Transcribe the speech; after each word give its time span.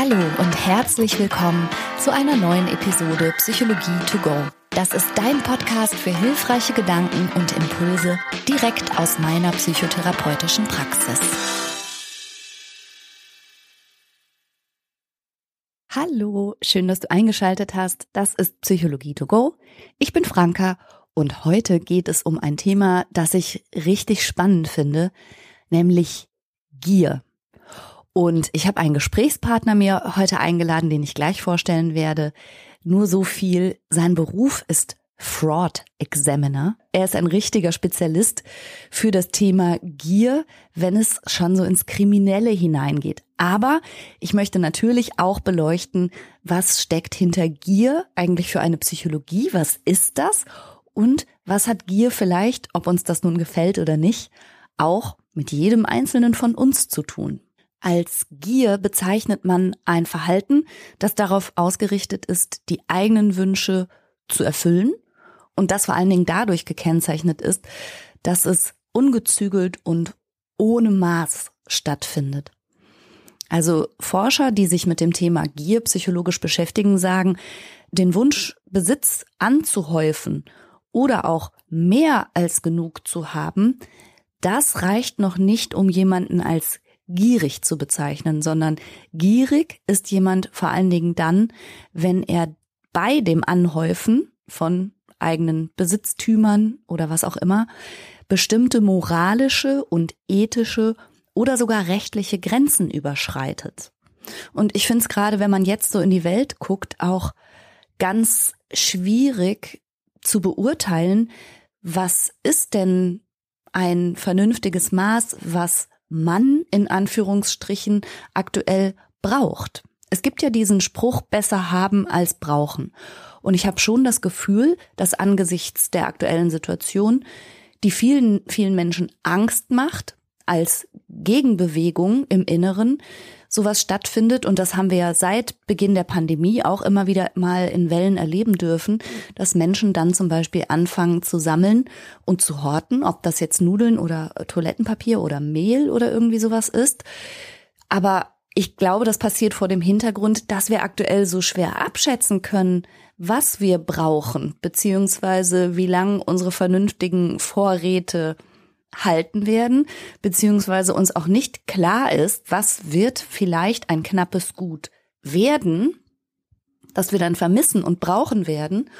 Hallo 0.00 0.14
und 0.14 0.54
herzlich 0.64 1.18
willkommen 1.18 1.68
zu 1.98 2.12
einer 2.12 2.36
neuen 2.36 2.68
Episode 2.68 3.34
Psychologie 3.38 3.98
to 4.06 4.18
go. 4.18 4.30
Das 4.70 4.94
ist 4.94 5.08
dein 5.16 5.42
Podcast 5.42 5.92
für 5.92 6.16
hilfreiche 6.16 6.72
Gedanken 6.72 7.28
und 7.34 7.50
Impulse 7.56 8.16
direkt 8.46 8.96
aus 8.96 9.18
meiner 9.18 9.50
psychotherapeutischen 9.50 10.66
Praxis. 10.66 11.18
Hallo, 15.90 16.54
schön, 16.62 16.86
dass 16.86 17.00
du 17.00 17.10
eingeschaltet 17.10 17.74
hast. 17.74 18.06
Das 18.12 18.36
ist 18.36 18.60
Psychologie 18.60 19.14
to 19.14 19.26
go. 19.26 19.56
Ich 19.98 20.12
bin 20.12 20.24
Franka 20.24 20.78
und 21.12 21.44
heute 21.44 21.80
geht 21.80 22.06
es 22.06 22.22
um 22.22 22.38
ein 22.38 22.56
Thema, 22.56 23.04
das 23.10 23.34
ich 23.34 23.64
richtig 23.74 24.24
spannend 24.24 24.68
finde, 24.68 25.10
nämlich 25.70 26.28
Gier. 26.70 27.24
Und 28.18 28.50
ich 28.52 28.66
habe 28.66 28.80
einen 28.80 28.94
Gesprächspartner 28.94 29.76
mir 29.76 30.16
heute 30.16 30.40
eingeladen, 30.40 30.90
den 30.90 31.04
ich 31.04 31.14
gleich 31.14 31.40
vorstellen 31.40 31.94
werde. 31.94 32.32
Nur 32.82 33.06
so 33.06 33.22
viel, 33.22 33.78
sein 33.90 34.16
Beruf 34.16 34.64
ist 34.66 34.96
Fraud 35.18 35.84
Examiner. 36.00 36.76
Er 36.90 37.04
ist 37.04 37.14
ein 37.14 37.28
richtiger 37.28 37.70
Spezialist 37.70 38.42
für 38.90 39.12
das 39.12 39.28
Thema 39.28 39.78
Gier, 39.82 40.44
wenn 40.74 40.96
es 40.96 41.20
schon 41.28 41.54
so 41.54 41.62
ins 41.62 41.86
Kriminelle 41.86 42.50
hineingeht. 42.50 43.22
Aber 43.36 43.80
ich 44.18 44.34
möchte 44.34 44.58
natürlich 44.58 45.20
auch 45.20 45.38
beleuchten, 45.38 46.10
was 46.42 46.82
steckt 46.82 47.14
hinter 47.14 47.48
Gier 47.48 48.04
eigentlich 48.16 48.50
für 48.50 48.58
eine 48.58 48.78
Psychologie? 48.78 49.50
Was 49.52 49.78
ist 49.84 50.18
das? 50.18 50.44
Und 50.92 51.24
was 51.44 51.68
hat 51.68 51.86
Gier 51.86 52.10
vielleicht, 52.10 52.68
ob 52.72 52.88
uns 52.88 53.04
das 53.04 53.22
nun 53.22 53.38
gefällt 53.38 53.78
oder 53.78 53.96
nicht, 53.96 54.32
auch 54.76 55.18
mit 55.34 55.52
jedem 55.52 55.86
Einzelnen 55.86 56.34
von 56.34 56.56
uns 56.56 56.88
zu 56.88 57.02
tun? 57.04 57.42
Als 57.80 58.26
Gier 58.30 58.78
bezeichnet 58.78 59.44
man 59.44 59.76
ein 59.84 60.04
Verhalten, 60.04 60.66
das 60.98 61.14
darauf 61.14 61.52
ausgerichtet 61.54 62.26
ist, 62.26 62.62
die 62.68 62.80
eigenen 62.88 63.36
Wünsche 63.36 63.88
zu 64.28 64.42
erfüllen 64.42 64.92
und 65.54 65.70
das 65.70 65.86
vor 65.86 65.94
allen 65.94 66.10
Dingen 66.10 66.26
dadurch 66.26 66.64
gekennzeichnet 66.64 67.40
ist, 67.40 67.66
dass 68.22 68.46
es 68.46 68.74
ungezügelt 68.92 69.78
und 69.84 70.14
ohne 70.56 70.90
Maß 70.90 71.52
stattfindet. 71.68 72.50
Also 73.48 73.88
Forscher, 73.98 74.52
die 74.52 74.66
sich 74.66 74.86
mit 74.86 75.00
dem 75.00 75.12
Thema 75.12 75.46
Gier 75.46 75.80
psychologisch 75.80 76.40
beschäftigen, 76.40 76.98
sagen, 76.98 77.38
den 77.90 78.14
Wunsch, 78.14 78.56
Besitz 78.66 79.24
anzuhäufen 79.38 80.44
oder 80.92 81.24
auch 81.24 81.52
mehr 81.68 82.28
als 82.34 82.60
genug 82.60 83.06
zu 83.06 83.32
haben, 83.32 83.78
das 84.40 84.82
reicht 84.82 85.18
noch 85.18 85.38
nicht, 85.38 85.74
um 85.74 85.88
jemanden 85.88 86.40
als 86.40 86.80
gierig 87.08 87.62
zu 87.62 87.78
bezeichnen, 87.78 88.42
sondern 88.42 88.76
gierig 89.12 89.80
ist 89.86 90.10
jemand 90.10 90.50
vor 90.52 90.68
allen 90.68 90.90
Dingen 90.90 91.14
dann, 91.14 91.52
wenn 91.92 92.22
er 92.22 92.54
bei 92.92 93.20
dem 93.20 93.42
Anhäufen 93.44 94.32
von 94.46 94.92
eigenen 95.18 95.70
Besitztümern 95.76 96.78
oder 96.86 97.10
was 97.10 97.24
auch 97.24 97.36
immer 97.36 97.66
bestimmte 98.28 98.80
moralische 98.80 99.84
und 99.84 100.14
ethische 100.28 100.94
oder 101.34 101.56
sogar 101.56 101.86
rechtliche 101.86 102.38
Grenzen 102.38 102.90
überschreitet. 102.90 103.92
Und 104.52 104.76
ich 104.76 104.86
finde 104.86 105.02
es 105.02 105.08
gerade, 105.08 105.38
wenn 105.38 105.50
man 105.50 105.64
jetzt 105.64 105.90
so 105.90 106.00
in 106.00 106.10
die 106.10 106.24
Welt 106.24 106.58
guckt, 106.58 106.96
auch 106.98 107.32
ganz 107.98 108.52
schwierig 108.72 109.82
zu 110.20 110.40
beurteilen, 110.40 111.30
was 111.80 112.32
ist 112.42 112.74
denn 112.74 113.22
ein 113.72 114.16
vernünftiges 114.16 114.92
Maß, 114.92 115.36
was 115.40 115.88
man 116.08 116.64
in 116.70 116.88
Anführungsstrichen 116.88 118.02
aktuell 118.34 118.94
braucht. 119.22 119.82
Es 120.10 120.22
gibt 120.22 120.42
ja 120.42 120.50
diesen 120.50 120.80
Spruch 120.80 121.20
besser 121.22 121.70
haben 121.70 122.06
als 122.06 122.34
brauchen. 122.34 122.92
Und 123.42 123.54
ich 123.54 123.66
habe 123.66 123.78
schon 123.78 124.04
das 124.04 124.20
Gefühl, 124.20 124.76
dass 124.96 125.14
angesichts 125.14 125.90
der 125.90 126.06
aktuellen 126.06 126.50
Situation 126.50 127.24
die 127.84 127.90
vielen, 127.90 128.40
vielen 128.48 128.74
Menschen 128.74 129.12
Angst 129.22 129.70
macht 129.70 130.16
als 130.46 130.88
Gegenbewegung 131.08 132.26
im 132.28 132.44
Inneren, 132.44 132.98
sowas 133.48 133.80
stattfindet. 133.80 134.46
Und 134.46 134.58
das 134.58 134.76
haben 134.76 134.90
wir 134.90 134.98
ja 134.98 135.14
seit 135.14 135.66
Beginn 135.66 135.94
der 135.94 136.04
Pandemie 136.04 136.64
auch 136.64 136.82
immer 136.82 137.06
wieder 137.06 137.30
mal 137.34 137.68
in 137.68 137.90
Wellen 137.90 138.16
erleben 138.16 138.52
dürfen, 138.52 138.98
dass 139.34 139.54
Menschen 139.54 139.92
dann 139.92 140.14
zum 140.14 140.28
Beispiel 140.28 140.64
anfangen 140.68 141.22
zu 141.22 141.38
sammeln 141.38 141.86
und 142.24 142.42
zu 142.42 142.62
horten, 142.62 143.02
ob 143.02 143.22
das 143.22 143.40
jetzt 143.40 143.60
Nudeln 143.60 143.98
oder 143.98 144.30
Toilettenpapier 144.46 145.20
oder 145.20 145.40
Mehl 145.40 145.90
oder 145.90 146.12
irgendwie 146.12 146.38
sowas 146.38 146.68
ist. 146.68 147.04
Aber 147.88 148.28
ich 148.54 148.76
glaube, 148.76 149.04
das 149.04 149.18
passiert 149.18 149.54
vor 149.54 149.68
dem 149.68 149.80
Hintergrund, 149.80 150.50
dass 150.50 150.68
wir 150.68 150.82
aktuell 150.82 151.26
so 151.26 151.40
schwer 151.40 151.80
abschätzen 151.80 152.42
können, 152.42 152.86
was 153.16 153.60
wir 153.60 153.78
brauchen, 153.78 154.54
beziehungsweise 154.60 155.76
wie 155.76 155.86
lang 155.86 156.20
unsere 156.20 156.52
vernünftigen 156.52 157.38
Vorräte 157.38 158.36
halten 158.94 159.46
werden, 159.46 159.86
beziehungsweise 160.22 160.94
uns 160.94 161.14
auch 161.14 161.26
nicht 161.26 161.66
klar 161.66 162.12
ist, 162.12 162.50
was 162.50 162.92
wird 162.92 163.18
vielleicht 163.18 163.90
ein 163.90 164.02
knappes 164.02 164.54
Gut 164.54 164.90
werden, 165.22 165.98
das 166.94 167.12
wir 167.12 167.18
dann 167.18 167.36
vermissen 167.36 167.84
und 167.84 168.00
brauchen 168.00 168.46
werden 168.46 168.90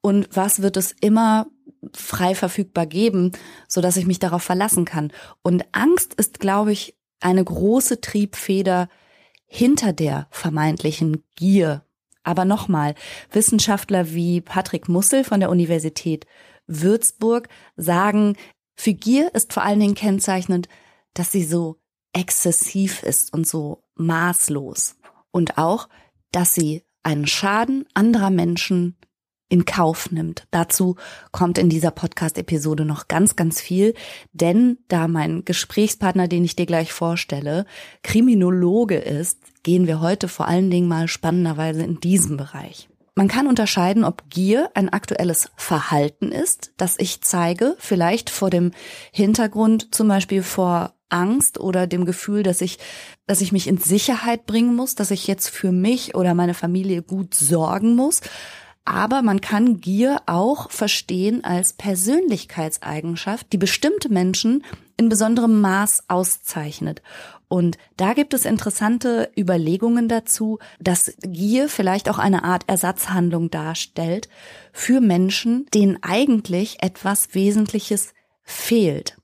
und 0.00 0.28
was 0.32 0.62
wird 0.62 0.76
es 0.76 0.92
immer 1.00 1.46
frei 1.92 2.34
verfügbar 2.34 2.86
geben, 2.86 3.32
so 3.68 3.80
dass 3.80 3.96
ich 3.96 4.06
mich 4.06 4.18
darauf 4.18 4.42
verlassen 4.42 4.84
kann. 4.84 5.12
Und 5.42 5.64
Angst 5.72 6.14
ist, 6.14 6.40
glaube 6.40 6.72
ich, 6.72 6.96
eine 7.20 7.44
große 7.44 8.00
Triebfeder 8.00 8.88
hinter 9.46 9.92
der 9.92 10.26
vermeintlichen 10.30 11.24
Gier. 11.36 11.84
Aber 12.22 12.44
nochmal, 12.44 12.94
Wissenschaftler 13.30 14.12
wie 14.12 14.40
Patrick 14.40 14.88
Mussel 14.88 15.24
von 15.24 15.40
der 15.40 15.50
Universität 15.50 16.26
Würzburg 16.66 17.48
sagen, 17.76 18.36
für 18.80 18.94
Gier 18.94 19.34
ist 19.34 19.52
vor 19.52 19.64
allen 19.64 19.80
Dingen 19.80 19.96
kennzeichnend, 19.96 20.68
dass 21.12 21.32
sie 21.32 21.42
so 21.42 21.80
exzessiv 22.12 23.02
ist 23.02 23.32
und 23.32 23.44
so 23.44 23.82
maßlos. 23.96 24.94
Und 25.32 25.58
auch, 25.58 25.88
dass 26.30 26.54
sie 26.54 26.84
einen 27.02 27.26
Schaden 27.26 27.86
anderer 27.92 28.30
Menschen 28.30 28.96
in 29.48 29.64
Kauf 29.64 30.12
nimmt. 30.12 30.46
Dazu 30.52 30.94
kommt 31.32 31.58
in 31.58 31.68
dieser 31.70 31.90
Podcast-Episode 31.90 32.84
noch 32.84 33.08
ganz, 33.08 33.34
ganz 33.34 33.60
viel, 33.60 33.94
denn 34.32 34.78
da 34.86 35.08
mein 35.08 35.44
Gesprächspartner, 35.44 36.28
den 36.28 36.44
ich 36.44 36.54
dir 36.54 36.66
gleich 36.66 36.92
vorstelle, 36.92 37.66
Kriminologe 38.04 38.96
ist, 38.96 39.40
gehen 39.64 39.88
wir 39.88 40.00
heute 40.00 40.28
vor 40.28 40.46
allen 40.46 40.70
Dingen 40.70 40.86
mal 40.86 41.08
spannenderweise 41.08 41.82
in 41.82 41.98
diesem 41.98 42.36
Bereich. 42.36 42.88
Man 43.18 43.26
kann 43.26 43.48
unterscheiden, 43.48 44.04
ob 44.04 44.30
Gier 44.30 44.70
ein 44.74 44.90
aktuelles 44.90 45.50
Verhalten 45.56 46.30
ist, 46.30 46.72
das 46.76 46.94
ich 47.00 47.20
zeige, 47.20 47.74
vielleicht 47.80 48.30
vor 48.30 48.48
dem 48.48 48.70
Hintergrund 49.10 49.92
zum 49.92 50.06
Beispiel 50.06 50.44
vor 50.44 50.94
Angst 51.08 51.58
oder 51.58 51.88
dem 51.88 52.04
Gefühl, 52.04 52.44
dass 52.44 52.60
ich, 52.60 52.78
dass 53.26 53.40
ich 53.40 53.50
mich 53.50 53.66
in 53.66 53.76
Sicherheit 53.76 54.46
bringen 54.46 54.76
muss, 54.76 54.94
dass 54.94 55.10
ich 55.10 55.26
jetzt 55.26 55.48
für 55.48 55.72
mich 55.72 56.14
oder 56.14 56.34
meine 56.34 56.54
Familie 56.54 57.02
gut 57.02 57.34
sorgen 57.34 57.96
muss. 57.96 58.20
Aber 58.84 59.22
man 59.22 59.40
kann 59.40 59.80
Gier 59.80 60.22
auch 60.26 60.70
verstehen 60.70 61.42
als 61.42 61.72
Persönlichkeitseigenschaft, 61.72 63.52
die 63.52 63.58
bestimmte 63.58 64.10
Menschen 64.10 64.64
in 64.96 65.08
besonderem 65.08 65.60
Maß 65.60 66.04
auszeichnet. 66.06 67.02
Und 67.48 67.78
da 67.96 68.12
gibt 68.12 68.34
es 68.34 68.44
interessante 68.44 69.30
Überlegungen 69.36 70.08
dazu, 70.08 70.58
dass 70.80 71.14
Gier 71.22 71.68
vielleicht 71.68 72.10
auch 72.10 72.18
eine 72.18 72.44
Art 72.44 72.64
Ersatzhandlung 72.66 73.50
darstellt 73.50 74.28
für 74.72 75.00
Menschen, 75.00 75.66
denen 75.72 75.98
eigentlich 76.02 76.82
etwas 76.82 77.34
Wesentliches 77.34 78.12
fehlt. 78.42 79.16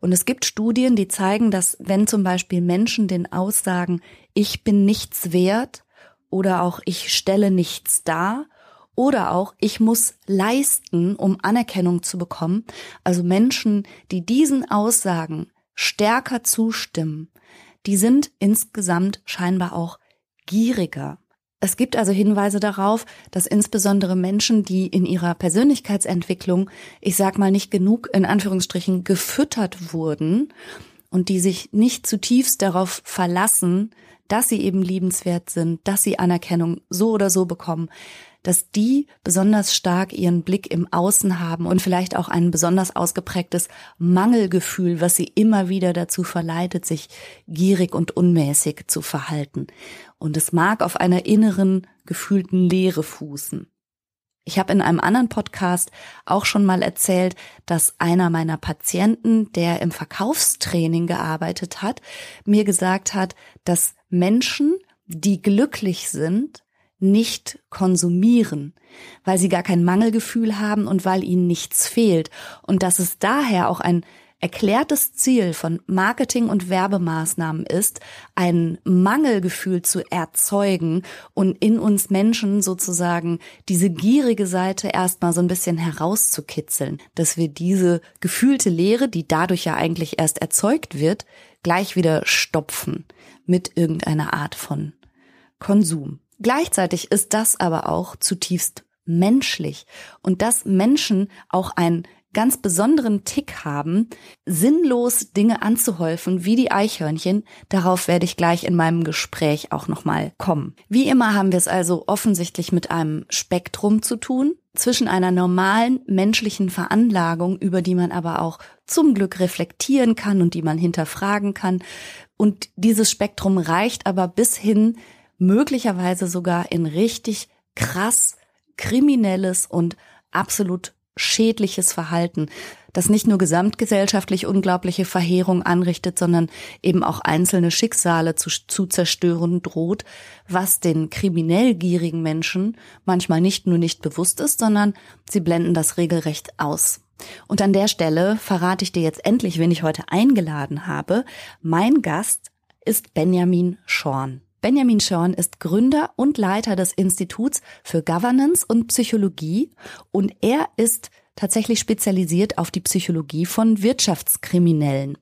Und 0.00 0.12
es 0.12 0.24
gibt 0.24 0.46
Studien, 0.46 0.96
die 0.96 1.08
zeigen, 1.08 1.50
dass 1.50 1.76
wenn 1.78 2.06
zum 2.06 2.22
Beispiel 2.22 2.62
Menschen 2.62 3.06
den 3.06 3.30
Aussagen, 3.30 4.00
ich 4.32 4.64
bin 4.64 4.86
nichts 4.86 5.32
wert 5.32 5.84
oder 6.30 6.62
auch 6.62 6.80
ich 6.86 7.14
stelle 7.14 7.50
nichts 7.50 8.02
dar 8.02 8.46
oder 8.94 9.32
auch 9.32 9.54
ich 9.58 9.78
muss 9.78 10.14
leisten, 10.26 11.16
um 11.16 11.38
Anerkennung 11.42 12.02
zu 12.02 12.18
bekommen, 12.18 12.64
also 13.04 13.22
Menschen, 13.22 13.86
die 14.10 14.24
diesen 14.24 14.70
Aussagen 14.70 15.52
stärker 15.74 16.42
zustimmen, 16.42 17.30
die 17.88 17.96
sind 17.96 18.30
insgesamt 18.38 19.22
scheinbar 19.24 19.72
auch 19.72 19.98
gieriger. 20.44 21.16
Es 21.58 21.78
gibt 21.78 21.96
also 21.96 22.12
Hinweise 22.12 22.60
darauf, 22.60 23.06
dass 23.30 23.46
insbesondere 23.46 24.14
Menschen, 24.14 24.62
die 24.62 24.88
in 24.88 25.06
ihrer 25.06 25.34
Persönlichkeitsentwicklung, 25.34 26.68
ich 27.00 27.16
sag 27.16 27.38
mal 27.38 27.50
nicht 27.50 27.70
genug 27.70 28.10
in 28.12 28.26
Anführungsstrichen 28.26 29.04
gefüttert 29.04 29.94
wurden 29.94 30.52
und 31.08 31.30
die 31.30 31.40
sich 31.40 31.72
nicht 31.72 32.06
zutiefst 32.06 32.60
darauf 32.60 33.00
verlassen, 33.04 33.92
dass 34.28 34.50
sie 34.50 34.60
eben 34.60 34.82
liebenswert 34.82 35.48
sind, 35.48 35.80
dass 35.84 36.02
sie 36.02 36.18
Anerkennung 36.18 36.82
so 36.90 37.12
oder 37.12 37.30
so 37.30 37.46
bekommen, 37.46 37.88
dass 38.42 38.70
die 38.70 39.06
besonders 39.24 39.74
stark 39.74 40.12
ihren 40.12 40.42
Blick 40.42 40.70
im 40.70 40.90
Außen 40.92 41.40
haben 41.40 41.66
und 41.66 41.82
vielleicht 41.82 42.16
auch 42.16 42.28
ein 42.28 42.50
besonders 42.50 42.94
ausgeprägtes 42.94 43.68
Mangelgefühl, 43.98 45.00
was 45.00 45.16
sie 45.16 45.26
immer 45.34 45.68
wieder 45.68 45.92
dazu 45.92 46.22
verleitet, 46.22 46.86
sich 46.86 47.08
gierig 47.46 47.94
und 47.94 48.16
unmäßig 48.16 48.84
zu 48.86 49.02
verhalten. 49.02 49.66
Und 50.18 50.36
es 50.36 50.52
mag 50.52 50.82
auf 50.82 50.96
einer 50.96 51.26
inneren, 51.26 51.86
gefühlten 52.06 52.68
Leere 52.68 53.02
fußen. 53.02 53.68
Ich 54.48 54.58
habe 54.58 54.72
in 54.72 54.80
einem 54.80 54.98
anderen 54.98 55.28
Podcast 55.28 55.90
auch 56.24 56.46
schon 56.46 56.64
mal 56.64 56.80
erzählt, 56.80 57.36
dass 57.66 57.94
einer 57.98 58.30
meiner 58.30 58.56
Patienten, 58.56 59.52
der 59.52 59.82
im 59.82 59.90
Verkaufstraining 59.90 61.06
gearbeitet 61.06 61.82
hat, 61.82 62.00
mir 62.46 62.64
gesagt 62.64 63.12
hat, 63.12 63.34
dass 63.64 63.94
Menschen, 64.08 64.78
die 65.04 65.42
glücklich 65.42 66.08
sind, 66.08 66.64
nicht 66.98 67.58
konsumieren, 67.70 68.74
weil 69.24 69.38
sie 69.38 69.48
gar 69.48 69.62
kein 69.62 69.84
Mangelgefühl 69.84 70.58
haben 70.58 70.86
und 70.86 71.04
weil 71.04 71.22
ihnen 71.22 71.46
nichts 71.46 71.86
fehlt 71.86 72.30
und 72.62 72.82
dass 72.82 72.98
es 72.98 73.18
daher 73.18 73.68
auch 73.68 73.80
ein 73.80 74.04
erklärtes 74.40 75.12
Ziel 75.14 75.52
von 75.52 75.80
Marketing- 75.86 76.48
und 76.48 76.68
Werbemaßnahmen 76.68 77.66
ist, 77.66 78.00
ein 78.36 78.78
Mangelgefühl 78.84 79.82
zu 79.82 80.08
erzeugen 80.10 81.02
und 81.34 81.56
in 81.58 81.78
uns 81.78 82.10
Menschen 82.10 82.62
sozusagen 82.62 83.40
diese 83.68 83.90
gierige 83.90 84.46
Seite 84.46 84.88
erstmal 84.88 85.32
so 85.32 85.40
ein 85.40 85.48
bisschen 85.48 85.76
herauszukitzeln, 85.76 86.98
dass 87.16 87.36
wir 87.36 87.48
diese 87.48 88.00
gefühlte 88.20 88.70
Leere, 88.70 89.08
die 89.08 89.26
dadurch 89.26 89.64
ja 89.64 89.74
eigentlich 89.74 90.20
erst 90.20 90.38
erzeugt 90.38 90.98
wird, 90.98 91.26
gleich 91.64 91.96
wieder 91.96 92.22
stopfen 92.24 93.06
mit 93.44 93.72
irgendeiner 93.76 94.34
Art 94.34 94.54
von 94.54 94.92
Konsum. 95.58 96.20
Gleichzeitig 96.40 97.10
ist 97.10 97.34
das 97.34 97.58
aber 97.58 97.88
auch 97.88 98.16
zutiefst 98.16 98.84
menschlich 99.04 99.86
und 100.22 100.42
dass 100.42 100.64
Menschen 100.64 101.30
auch 101.48 101.70
einen 101.76 102.06
ganz 102.34 102.58
besonderen 102.58 103.24
Tick 103.24 103.64
haben, 103.64 104.08
sinnlos 104.44 105.32
Dinge 105.32 105.62
anzuhäufen 105.62 106.44
wie 106.44 106.56
die 106.56 106.70
Eichhörnchen. 106.70 107.44
Darauf 107.68 108.06
werde 108.06 108.26
ich 108.26 108.36
gleich 108.36 108.64
in 108.64 108.76
meinem 108.76 109.02
Gespräch 109.02 109.72
auch 109.72 109.88
nochmal 109.88 110.32
kommen. 110.38 110.76
Wie 110.88 111.08
immer 111.08 111.34
haben 111.34 111.52
wir 111.52 111.56
es 111.56 111.68
also 111.68 112.04
offensichtlich 112.06 112.70
mit 112.70 112.90
einem 112.90 113.24
Spektrum 113.30 114.02
zu 114.02 114.16
tun 114.16 114.54
zwischen 114.74 115.08
einer 115.08 115.30
normalen 115.30 116.00
menschlichen 116.06 116.70
Veranlagung, 116.70 117.58
über 117.58 117.82
die 117.82 117.94
man 117.94 118.12
aber 118.12 118.42
auch 118.42 118.58
zum 118.86 119.14
Glück 119.14 119.40
reflektieren 119.40 120.14
kann 120.14 120.42
und 120.42 120.54
die 120.54 120.62
man 120.62 120.78
hinterfragen 120.78 121.54
kann. 121.54 121.82
Und 122.36 122.68
dieses 122.76 123.10
Spektrum 123.10 123.58
reicht 123.58 124.06
aber 124.06 124.28
bis 124.28 124.56
hin 124.56 124.96
möglicherweise 125.38 126.26
sogar 126.26 126.70
in 126.70 126.86
richtig 126.86 127.48
krass 127.74 128.36
kriminelles 128.76 129.66
und 129.66 129.96
absolut 130.30 130.92
schädliches 131.16 131.92
Verhalten, 131.92 132.46
das 132.92 133.08
nicht 133.08 133.26
nur 133.26 133.38
gesamtgesellschaftlich 133.38 134.46
unglaubliche 134.46 135.04
Verheerung 135.04 135.62
anrichtet, 135.62 136.18
sondern 136.18 136.48
eben 136.82 137.04
auch 137.04 137.20
einzelne 137.20 137.70
Schicksale 137.70 138.34
zu, 138.34 138.50
zu 138.50 138.86
zerstören 138.86 139.62
droht, 139.62 140.04
was 140.48 140.80
den 140.80 141.10
kriminell 141.10 141.74
gierigen 141.74 142.22
Menschen 142.22 142.76
manchmal 143.04 143.40
nicht 143.40 143.66
nur 143.66 143.78
nicht 143.78 144.00
bewusst 144.00 144.40
ist, 144.40 144.60
sondern 144.60 144.94
sie 145.28 145.40
blenden 145.40 145.74
das 145.74 145.96
regelrecht 145.96 146.58
aus. 146.58 147.00
Und 147.48 147.60
an 147.60 147.72
der 147.72 147.88
Stelle 147.88 148.36
verrate 148.36 148.84
ich 148.84 148.92
dir 148.92 149.02
jetzt 149.02 149.24
endlich, 149.26 149.58
wen 149.58 149.72
ich 149.72 149.82
heute 149.82 150.04
eingeladen 150.08 150.86
habe. 150.86 151.24
Mein 151.60 152.00
Gast 152.00 152.52
ist 152.84 153.12
Benjamin 153.12 153.76
Schorn. 153.86 154.40
Benjamin 154.60 154.98
Schorn 154.98 155.34
ist 155.34 155.60
Gründer 155.60 156.10
und 156.16 156.36
Leiter 156.36 156.74
des 156.74 156.92
Instituts 156.92 157.62
für 157.84 158.02
Governance 158.02 158.64
und 158.66 158.88
Psychologie 158.88 159.70
und 160.10 160.34
er 160.40 160.68
ist 160.76 161.10
tatsächlich 161.36 161.78
spezialisiert 161.78 162.58
auf 162.58 162.72
die 162.72 162.80
Psychologie 162.80 163.46
von 163.46 163.82
Wirtschaftskriminellen. 163.82 165.16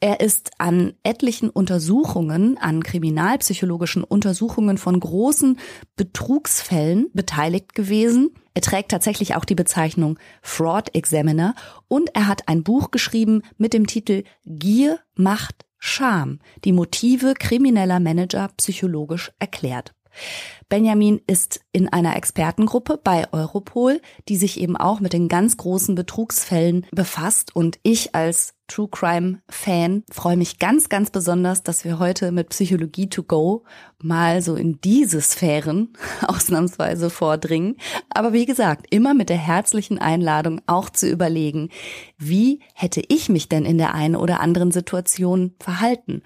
Er 0.00 0.20
ist 0.20 0.50
an 0.58 0.94
etlichen 1.02 1.50
Untersuchungen, 1.50 2.56
an 2.58 2.84
kriminalpsychologischen 2.84 4.04
Untersuchungen 4.04 4.78
von 4.78 4.98
großen 4.98 5.58
Betrugsfällen 5.96 7.08
beteiligt 7.14 7.74
gewesen. 7.74 8.30
Er 8.54 8.62
trägt 8.62 8.90
tatsächlich 8.90 9.34
auch 9.34 9.44
die 9.44 9.56
Bezeichnung 9.56 10.18
Fraud 10.42 10.94
Examiner 10.94 11.54
und 11.88 12.14
er 12.14 12.28
hat 12.28 12.48
ein 12.48 12.62
Buch 12.62 12.90
geschrieben 12.90 13.42
mit 13.56 13.72
dem 13.72 13.88
Titel 13.88 14.22
Gier, 14.44 15.00
Macht, 15.16 15.64
Scham 15.78 16.40
die 16.64 16.72
Motive 16.72 17.34
krimineller 17.34 18.00
Manager 18.00 18.48
psychologisch 18.56 19.30
erklärt. 19.38 19.94
Benjamin 20.68 21.20
ist 21.26 21.60
in 21.72 21.88
einer 21.88 22.16
Expertengruppe 22.16 23.00
bei 23.02 23.32
Europol, 23.32 24.02
die 24.28 24.36
sich 24.36 24.60
eben 24.60 24.76
auch 24.76 25.00
mit 25.00 25.14
den 25.14 25.28
ganz 25.28 25.56
großen 25.56 25.94
Betrugsfällen 25.94 26.86
befasst. 26.92 27.56
Und 27.56 27.78
ich 27.82 28.14
als 28.14 28.54
True 28.66 28.88
Crime 28.90 29.40
Fan 29.48 30.04
freue 30.10 30.36
mich 30.36 30.58
ganz, 30.58 30.90
ganz 30.90 31.10
besonders, 31.10 31.62
dass 31.62 31.84
wir 31.84 31.98
heute 31.98 32.32
mit 32.32 32.50
Psychologie 32.50 33.08
to 33.08 33.22
go 33.22 33.64
mal 34.02 34.42
so 34.42 34.56
in 34.56 34.78
diese 34.82 35.22
Sphären 35.22 35.94
ausnahmsweise 36.26 37.08
vordringen. 37.08 37.76
Aber 38.10 38.34
wie 38.34 38.44
gesagt, 38.44 38.86
immer 38.90 39.14
mit 39.14 39.30
der 39.30 39.38
herzlichen 39.38 39.98
Einladung 39.98 40.60
auch 40.66 40.90
zu 40.90 41.08
überlegen, 41.08 41.70
wie 42.18 42.60
hätte 42.74 43.02
ich 43.08 43.30
mich 43.30 43.48
denn 43.48 43.64
in 43.64 43.78
der 43.78 43.94
einen 43.94 44.16
oder 44.16 44.40
anderen 44.40 44.70
Situation 44.70 45.54
verhalten? 45.58 46.22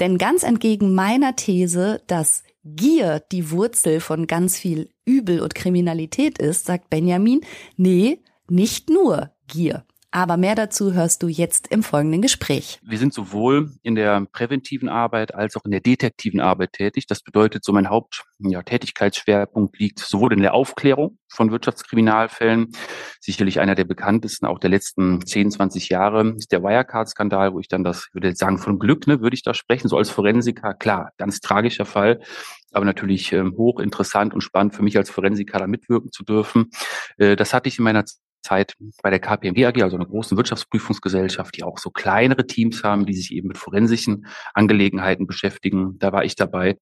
Denn 0.00 0.18
ganz 0.18 0.42
entgegen 0.42 0.94
meiner 0.94 1.36
These, 1.36 2.02
dass 2.06 2.42
Gier 2.76 3.20
die 3.32 3.50
Wurzel 3.50 4.00
von 4.00 4.26
ganz 4.26 4.58
viel 4.58 4.90
Übel 5.04 5.40
und 5.40 5.54
Kriminalität 5.54 6.38
ist, 6.38 6.66
sagt 6.66 6.90
Benjamin, 6.90 7.40
nee, 7.76 8.20
nicht 8.48 8.90
nur 8.90 9.32
Gier. 9.46 9.84
Aber 10.10 10.38
mehr 10.38 10.54
dazu 10.54 10.94
hörst 10.94 11.22
du 11.22 11.28
jetzt 11.28 11.68
im 11.68 11.82
folgenden 11.82 12.22
Gespräch. 12.22 12.78
Wir 12.82 12.96
sind 12.96 13.12
sowohl 13.12 13.72
in 13.82 13.94
der 13.94 14.24
präventiven 14.32 14.88
Arbeit 14.88 15.34
als 15.34 15.54
auch 15.54 15.64
in 15.66 15.70
der 15.70 15.80
detektiven 15.80 16.40
Arbeit 16.40 16.72
tätig. 16.72 17.06
Das 17.06 17.20
bedeutet, 17.20 17.62
so 17.62 17.72
mein 17.72 17.90
Haupttätigkeitsschwerpunkt 17.90 19.76
ja, 19.76 19.84
liegt 19.84 19.98
sowohl 19.98 20.32
in 20.32 20.40
der 20.40 20.54
Aufklärung 20.54 21.18
von 21.30 21.50
Wirtschaftskriminalfällen, 21.50 22.72
sicherlich 23.20 23.60
einer 23.60 23.74
der 23.74 23.84
bekanntesten 23.84 24.46
auch 24.46 24.58
der 24.58 24.70
letzten 24.70 25.24
10, 25.26 25.50
20 25.50 25.90
Jahre, 25.90 26.34
ist 26.38 26.52
der 26.52 26.62
Wirecard-Skandal, 26.62 27.52
wo 27.52 27.60
ich 27.60 27.68
dann 27.68 27.84
das, 27.84 28.08
würde 28.14 28.34
sagen, 28.34 28.56
von 28.56 28.78
Glück, 28.78 29.06
ne, 29.06 29.20
würde 29.20 29.34
ich 29.34 29.42
da 29.42 29.52
sprechen, 29.52 29.88
so 29.88 29.98
als 29.98 30.08
Forensiker, 30.08 30.72
klar, 30.72 31.12
ganz 31.18 31.40
tragischer 31.40 31.84
Fall, 31.84 32.20
aber 32.72 32.86
natürlich 32.86 33.32
ähm, 33.32 33.54
hochinteressant 33.58 34.32
und 34.32 34.40
spannend 34.40 34.74
für 34.74 34.82
mich 34.82 34.96
als 34.96 35.10
Forensiker 35.10 35.58
da 35.58 35.66
mitwirken 35.66 36.12
zu 36.12 36.24
dürfen. 36.24 36.70
Äh, 37.18 37.36
das 37.36 37.52
hatte 37.52 37.68
ich 37.68 37.78
in 37.78 37.84
meiner 37.84 38.04
Zeit 38.42 38.74
bei 39.02 39.10
der 39.10 39.20
KPMG 39.20 39.66
AG, 39.66 39.82
also 39.82 39.96
einer 39.96 40.06
großen 40.06 40.36
Wirtschaftsprüfungsgesellschaft, 40.36 41.56
die 41.56 41.64
auch 41.64 41.78
so 41.78 41.90
kleinere 41.90 42.46
Teams 42.46 42.84
haben, 42.84 43.06
die 43.06 43.14
sich 43.14 43.32
eben 43.32 43.48
mit 43.48 43.58
forensischen 43.58 44.26
Angelegenheiten 44.54 45.26
beschäftigen. 45.26 45.98
Da 45.98 46.12
war 46.12 46.24
ich 46.24 46.36
dabei. 46.36 46.78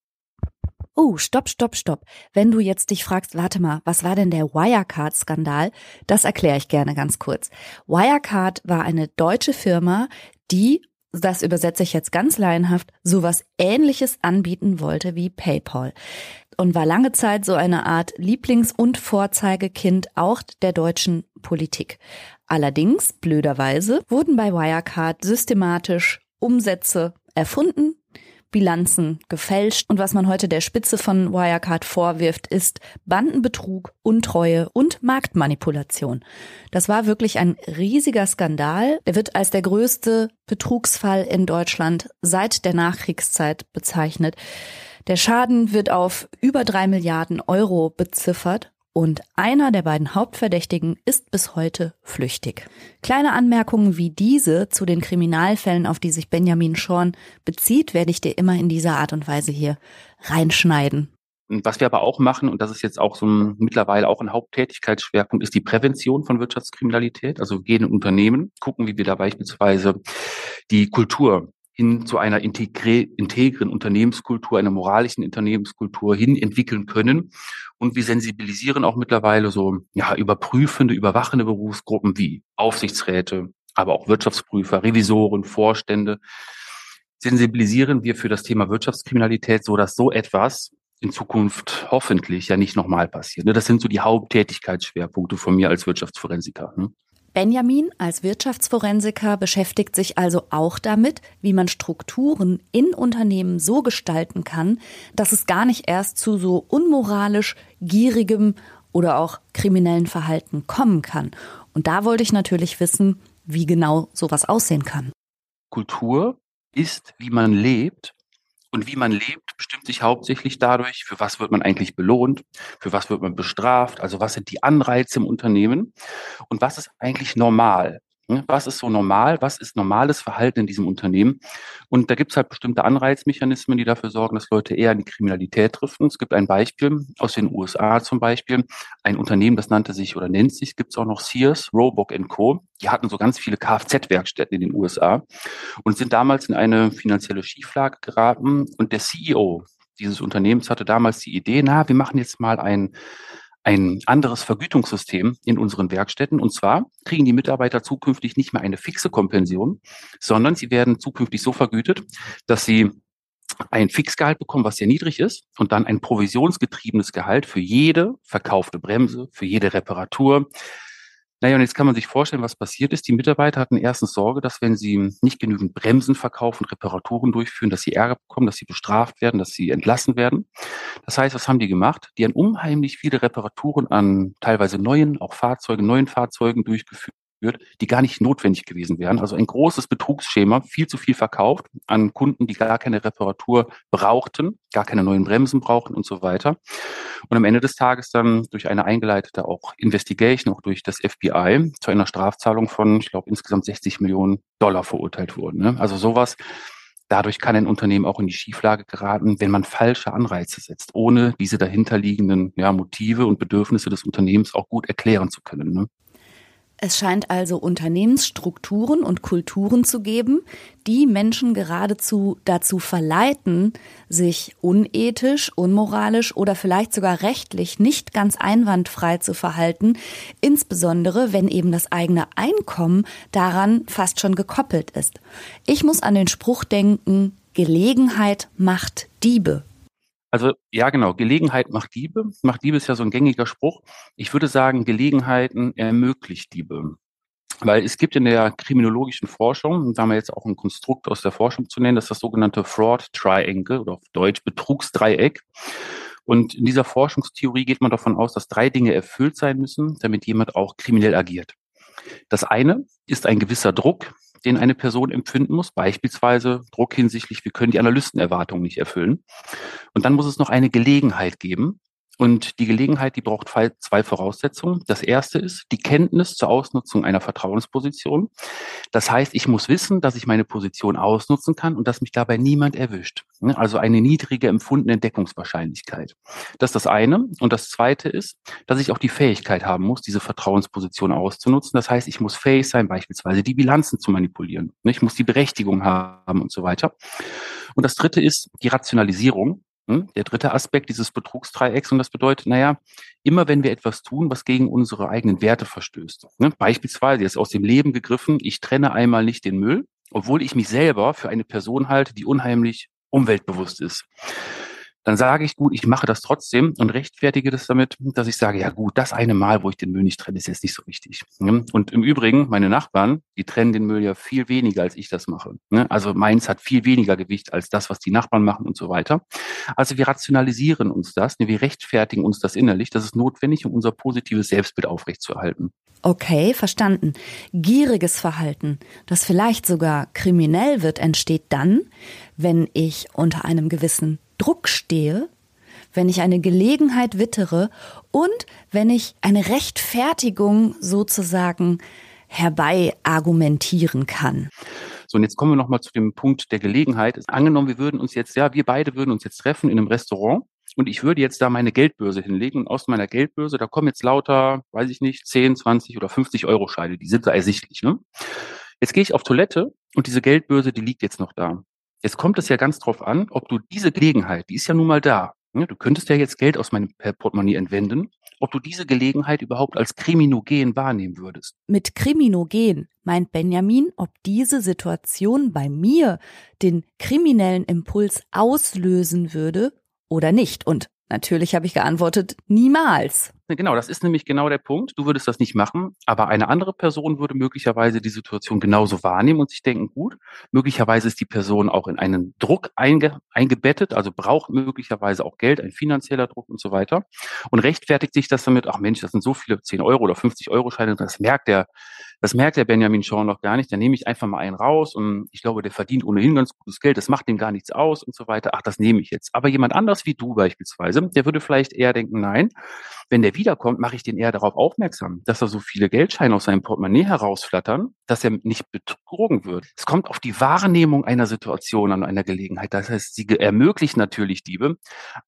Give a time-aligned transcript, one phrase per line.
[0.94, 2.04] Oh, stopp, stopp, stopp.
[2.32, 5.70] Wenn du jetzt dich fragst, warte mal, was war denn der Wirecard-Skandal?
[6.06, 7.50] Das erkläre ich gerne ganz kurz.
[7.86, 10.08] Wirecard war eine deutsche Firma,
[10.50, 10.82] die,
[11.12, 15.92] das übersetze ich jetzt ganz laienhaft, sowas ähnliches anbieten wollte wie PayPal
[16.56, 22.00] und war lange Zeit so eine Art Lieblings- und Vorzeigekind auch der deutschen Politik.
[22.48, 27.94] Allerdings, blöderweise, wurden bei Wirecard systematisch Umsätze erfunden,
[28.50, 35.04] Bilanzen gefälscht und was man heute der Spitze von Wirecard vorwirft, ist Bandenbetrug, Untreue und
[35.04, 36.24] Marktmanipulation.
[36.72, 38.98] Das war wirklich ein riesiger Skandal.
[39.06, 44.34] Der wird als der größte Betrugsfall in Deutschland seit der Nachkriegszeit bezeichnet.
[45.06, 51.30] Der Schaden wird auf über drei Milliarden Euro beziffert und einer der beiden Hauptverdächtigen ist
[51.30, 52.66] bis heute flüchtig.
[53.02, 57.12] Kleine Anmerkungen wie diese zu den Kriminalfällen, auf die sich Benjamin Schorn
[57.44, 59.76] bezieht, werde ich dir immer in dieser Art und Weise hier
[60.22, 61.12] reinschneiden.
[61.48, 64.32] Was wir aber auch machen, und das ist jetzt auch so ein, mittlerweile auch ein
[64.32, 67.38] Haupttätigkeitsschwerpunkt, ist die Prävention von Wirtschaftskriminalität.
[67.38, 70.00] Also wir gehen in Unternehmen, gucken, wie wir da beispielsweise
[70.70, 77.30] die Kultur hin zu einer integren Unternehmenskultur, einer moralischen Unternehmenskultur hin entwickeln können.
[77.76, 84.82] Und wir sensibilisieren auch mittlerweile so ja, überprüfende, überwachende Berufsgruppen wie Aufsichtsräte, aber auch Wirtschaftsprüfer,
[84.82, 86.18] Revisoren, Vorstände.
[87.18, 92.74] Sensibilisieren wir für das Thema Wirtschaftskriminalität, so dass so etwas in Zukunft hoffentlich ja nicht
[92.74, 93.44] nochmal passiert.
[93.44, 93.52] Ne?
[93.52, 96.72] Das sind so die Haupttätigkeitsschwerpunkte von mir als Wirtschaftsforensiker.
[97.36, 104.42] Benjamin als Wirtschaftsforensiker beschäftigt sich also auch damit, wie man Strukturen in Unternehmen so gestalten
[104.42, 104.80] kann,
[105.14, 108.54] dass es gar nicht erst zu so unmoralisch, gierigem
[108.90, 111.32] oder auch kriminellen Verhalten kommen kann.
[111.74, 115.12] Und da wollte ich natürlich wissen, wie genau sowas aussehen kann.
[115.68, 116.38] Kultur
[116.74, 118.14] ist, wie man lebt
[118.76, 122.42] und wie man lebt, bestimmt sich hauptsächlich dadurch, für was wird man eigentlich belohnt,
[122.78, 125.94] für was wird man bestraft, also was sind die Anreize im Unternehmen
[126.50, 128.00] und was ist eigentlich normal.
[128.28, 128.42] Ne?
[128.48, 129.38] Was ist so normal?
[129.40, 131.38] Was ist normales Verhalten in diesem Unternehmen?
[131.88, 135.04] Und da gibt es halt bestimmte Anreizmechanismen, die dafür sorgen, dass Leute eher in die
[135.04, 136.08] Kriminalität driften.
[136.08, 138.64] Es gibt ein Beispiel aus den USA zum Beispiel.
[139.04, 142.64] Ein Unternehmen, das nannte sich oder nennt sich, gibt es auch noch Sears, Roebuck Co.
[142.82, 145.22] Die hatten so ganz viele Kfz-Werkstätten in den USA
[145.84, 148.66] und sind damals in eine finanzielle Schieflage geraten.
[148.76, 149.64] Und der CEO
[149.98, 152.94] dieses Unternehmens hatte damals die Idee, na, wir machen jetzt mal ein
[153.66, 156.40] ein anderes Vergütungssystem in unseren Werkstätten.
[156.40, 159.80] Und zwar kriegen die Mitarbeiter zukünftig nicht mehr eine fixe Kompension,
[160.20, 162.04] sondern sie werden zukünftig so vergütet,
[162.46, 162.92] dass sie
[163.72, 168.78] ein Fixgehalt bekommen, was sehr niedrig ist, und dann ein provisionsgetriebenes Gehalt für jede verkaufte
[168.78, 170.48] Bremse, für jede Reparatur,
[171.40, 173.06] naja, und jetzt kann man sich vorstellen, was passiert ist.
[173.08, 177.82] Die Mitarbeiter hatten erstens Sorge, dass wenn sie nicht genügend Bremsen verkaufen, Reparaturen durchführen, dass
[177.82, 180.48] sie Ärger bekommen, dass sie bestraft werden, dass sie entlassen werden.
[181.04, 182.10] Das heißt, was haben die gemacht?
[182.16, 187.86] Die haben unheimlich viele Reparaturen an teilweise neuen, auch Fahrzeugen, neuen Fahrzeugen durchgeführt wird, die
[187.86, 189.18] gar nicht notwendig gewesen wären.
[189.18, 194.58] Also ein großes Betrugsschema, viel zu viel verkauft an Kunden, die gar keine Reparatur brauchten,
[194.72, 196.56] gar keine neuen Bremsen brauchten und so weiter.
[197.28, 201.72] Und am Ende des Tages dann durch eine eingeleitete auch Investigation, auch durch das FBI,
[201.80, 205.60] zu einer Strafzahlung von, ich glaube, insgesamt 60 Millionen Dollar verurteilt wurden.
[205.60, 205.76] Ne?
[205.78, 206.36] Also sowas,
[207.08, 211.34] Dadurch kann ein Unternehmen auch in die Schieflage geraten, wenn man falsche Anreize setzt, ohne
[211.38, 215.72] diese dahinterliegenden ja, Motive und Bedürfnisse des Unternehmens auch gut erklären zu können.
[215.72, 215.86] Ne?
[216.78, 220.42] Es scheint also Unternehmensstrukturen und Kulturen zu geben,
[220.86, 223.72] die Menschen geradezu dazu verleiten,
[224.10, 229.94] sich unethisch, unmoralisch oder vielleicht sogar rechtlich nicht ganz einwandfrei zu verhalten,
[230.42, 235.20] insbesondere wenn eben das eigene Einkommen daran fast schon gekoppelt ist.
[235.66, 239.64] Ich muss an den Spruch denken, Gelegenheit macht Diebe.
[240.30, 241.14] Also ja, genau.
[241.14, 242.24] Gelegenheit macht Diebe.
[242.42, 243.82] Macht Diebe ist ja so ein gängiger Spruch.
[244.16, 246.96] Ich würde sagen, Gelegenheiten ermöglicht Diebe.
[247.60, 251.22] Weil es gibt in der kriminologischen Forschung, da haben wir jetzt auch ein Konstrukt aus
[251.22, 255.42] der Forschung zu nennen, das ist das sogenannte Fraud Triangle oder auf Deutsch Betrugsdreieck.
[256.24, 260.26] Und in dieser Forschungstheorie geht man davon aus, dass drei Dinge erfüllt sein müssen, damit
[260.26, 261.54] jemand auch kriminell agiert.
[262.28, 264.12] Das eine ist ein gewisser Druck,
[264.46, 269.24] den eine Person empfinden muss, beispielsweise Druck hinsichtlich, wir können die Analystenerwartungen nicht erfüllen.
[269.92, 271.80] Und dann muss es noch eine Gelegenheit geben,
[272.18, 274.82] und die Gelegenheit, die braucht zwei Voraussetzungen.
[274.86, 278.30] Das erste ist die Kenntnis zur Ausnutzung einer Vertrauensposition.
[278.90, 282.38] Das heißt, ich muss wissen, dass ich meine Position ausnutzen kann und dass mich dabei
[282.38, 283.24] niemand erwischt.
[283.40, 283.56] Ne?
[283.56, 286.14] Also eine niedrige empfundene Deckungswahrscheinlichkeit.
[286.58, 287.26] Das ist das eine.
[287.40, 291.72] Und das zweite ist, dass ich auch die Fähigkeit haben muss, diese Vertrauensposition auszunutzen.
[291.74, 294.72] Das heißt, ich muss fähig sein, beispielsweise die Bilanzen zu manipulieren.
[294.82, 294.90] Ne?
[294.90, 296.94] Ich muss die Berechtigung haben und so weiter.
[297.74, 299.62] Und das dritte ist die Rationalisierung.
[299.88, 300.08] Hm?
[300.16, 302.78] Der dritte Aspekt dieses Betrugsdreiecks und das bedeutet, naja,
[303.22, 306.26] immer wenn wir etwas tun, was gegen unsere eigenen Werte verstößt.
[306.38, 306.50] Ne?
[306.58, 310.68] Beispielsweise jetzt aus dem Leben gegriffen, ich trenne einmal nicht den Müll, obwohl ich mich
[310.68, 314.04] selber für eine Person halte, die unheimlich umweltbewusst ist
[315.06, 318.58] dann sage ich, gut, ich mache das trotzdem und rechtfertige das damit, dass ich sage,
[318.58, 320.82] ja gut, das eine Mal, wo ich den Müll nicht trenne, ist jetzt nicht so
[320.84, 321.22] wichtig.
[321.38, 321.64] Ne?
[321.72, 325.28] Und im Übrigen, meine Nachbarn, die trennen den Müll ja viel weniger, als ich das
[325.28, 325.54] mache.
[325.70, 325.88] Ne?
[325.92, 329.22] Also meins hat viel weniger Gewicht als das, was die Nachbarn machen und so weiter.
[329.76, 331.46] Also wir rationalisieren uns das, ne?
[331.46, 332.90] wir rechtfertigen uns das innerlich.
[332.90, 335.70] Das ist notwendig, um unser positives Selbstbild aufrechtzuerhalten.
[336.02, 337.14] Okay, verstanden.
[337.52, 341.80] Gieriges Verhalten, das vielleicht sogar kriminell wird, entsteht dann,
[342.36, 345.28] wenn ich unter einem gewissen Druck stehe,
[345.92, 347.70] wenn ich eine Gelegenheit wittere
[348.10, 351.78] und wenn ich eine Rechtfertigung sozusagen
[352.28, 354.50] herbei argumentieren kann.
[355.06, 357.20] So, und jetzt kommen wir nochmal zu dem Punkt der Gelegenheit.
[357.28, 360.44] Angenommen, wir würden uns jetzt, ja, wir beide würden uns jetzt treffen in einem Restaurant
[360.74, 364.02] und ich würde jetzt da meine Geldbörse hinlegen und aus meiner Geldbörse, da kommen jetzt
[364.02, 367.82] lauter, weiß ich nicht, 10, 20 oder 50 Euro Scheine, die sind da ersichtlich.
[367.82, 367.98] Ne?
[368.80, 371.62] Jetzt gehe ich auf Toilette und diese Geldbörse, die liegt jetzt noch da.
[372.02, 374.86] Jetzt kommt es ja ganz drauf an, ob du diese Gelegenheit, die ist ja nun
[374.86, 375.34] mal da.
[375.52, 375.66] Ne?
[375.66, 378.10] Du könntest ja jetzt Geld aus meinem Portemonnaie entwenden,
[378.40, 381.54] ob du diese Gelegenheit überhaupt als kriminogen wahrnehmen würdest.
[381.66, 386.18] Mit kriminogen meint Benjamin, ob diese Situation bei mir
[386.62, 389.72] den kriminellen Impuls auslösen würde
[390.08, 390.66] oder nicht.
[390.66, 393.32] Und Natürlich habe ich geantwortet, niemals.
[393.48, 394.94] Genau, das ist nämlich genau der Punkt.
[394.96, 399.38] Du würdest das nicht machen, aber eine andere Person würde möglicherweise die Situation genauso wahrnehmen
[399.38, 400.16] und sich denken, gut,
[400.50, 405.60] möglicherweise ist die Person auch in einen Druck einge eingebettet, also braucht möglicherweise auch Geld,
[405.60, 407.04] ein finanzieller Druck und so weiter
[407.52, 410.50] und rechtfertigt sich das damit, ach Mensch, das sind so viele 10 Euro oder 50
[410.50, 411.68] Euro Scheine, das merkt der
[412.20, 413.70] das merkt der Benjamin Shaw noch gar nicht.
[413.70, 416.80] Da nehme ich einfach mal einen raus und ich glaube, der verdient ohnehin ganz gutes
[416.80, 416.96] Geld.
[416.96, 418.50] Das macht dem gar nichts aus und so weiter.
[418.54, 419.30] Ach, das nehme ich jetzt.
[419.34, 422.48] Aber jemand anders wie du beispielsweise, der würde vielleicht eher denken, nein,
[423.10, 426.44] wenn der wiederkommt, mache ich den eher darauf aufmerksam, dass da so viele Geldscheine aus
[426.44, 429.66] seinem Portemonnaie herausflattern, dass er nicht betrogen wird.
[429.76, 432.74] Es kommt auf die Wahrnehmung einer Situation an einer Gelegenheit.
[432.74, 434.76] Das heißt, sie ermöglicht natürlich Diebe,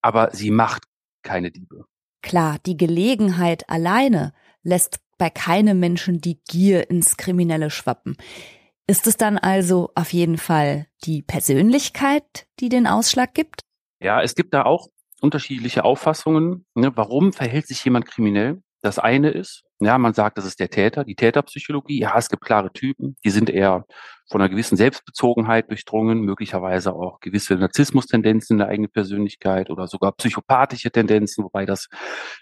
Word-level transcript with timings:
aber 0.01 0.29
sie 0.31 0.51
macht 0.51 0.83
keine 1.23 1.51
Diebe. 1.51 1.85
Klar, 2.21 2.57
die 2.65 2.77
Gelegenheit 2.77 3.69
alleine 3.69 4.33
lässt 4.63 4.99
bei 5.17 5.29
keinem 5.29 5.79
Menschen 5.79 6.21
die 6.21 6.41
Gier 6.47 6.89
ins 6.89 7.17
Kriminelle 7.17 7.69
schwappen. 7.69 8.17
Ist 8.87 9.05
es 9.05 9.17
dann 9.17 9.37
also 9.37 9.91
auf 9.93 10.13
jeden 10.13 10.37
Fall 10.37 10.87
die 11.03 11.21
Persönlichkeit, 11.21 12.47
die 12.59 12.69
den 12.69 12.87
Ausschlag 12.87 13.33
gibt? 13.33 13.61
Ja, 13.99 14.21
es 14.21 14.33
gibt 14.33 14.53
da 14.53 14.63
auch 14.63 14.87
unterschiedliche 15.19 15.83
Auffassungen. 15.85 16.65
Ne? 16.75 16.91
Warum 16.95 17.33
verhält 17.33 17.67
sich 17.67 17.83
jemand 17.83 18.05
kriminell? 18.05 18.61
Das 18.81 18.97
eine 18.97 19.29
ist, 19.31 19.63
ja, 19.81 19.97
man 19.97 20.13
sagt, 20.13 20.37
das 20.37 20.45
ist 20.45 20.59
der 20.59 20.69
Täter, 20.69 21.03
die 21.03 21.15
Täterpsychologie. 21.15 21.99
Ja, 21.99 22.17
es 22.17 22.29
gibt 22.29 22.43
klare 22.43 22.71
Typen, 22.71 23.17
die 23.23 23.29
sind 23.29 23.49
eher 23.49 23.85
von 24.29 24.41
einer 24.41 24.49
gewissen 24.49 24.77
Selbstbezogenheit 24.77 25.69
durchdrungen, 25.69 26.21
möglicherweise 26.21 26.93
auch 26.93 27.19
gewisse 27.19 27.55
Narzissmus-Tendenzen 27.55 28.53
in 28.53 28.57
der 28.59 28.67
eigenen 28.67 28.91
Persönlichkeit 28.91 29.69
oder 29.69 29.87
sogar 29.87 30.13
psychopathische 30.13 30.91
Tendenzen, 30.91 31.43
wobei 31.43 31.65
das 31.65 31.87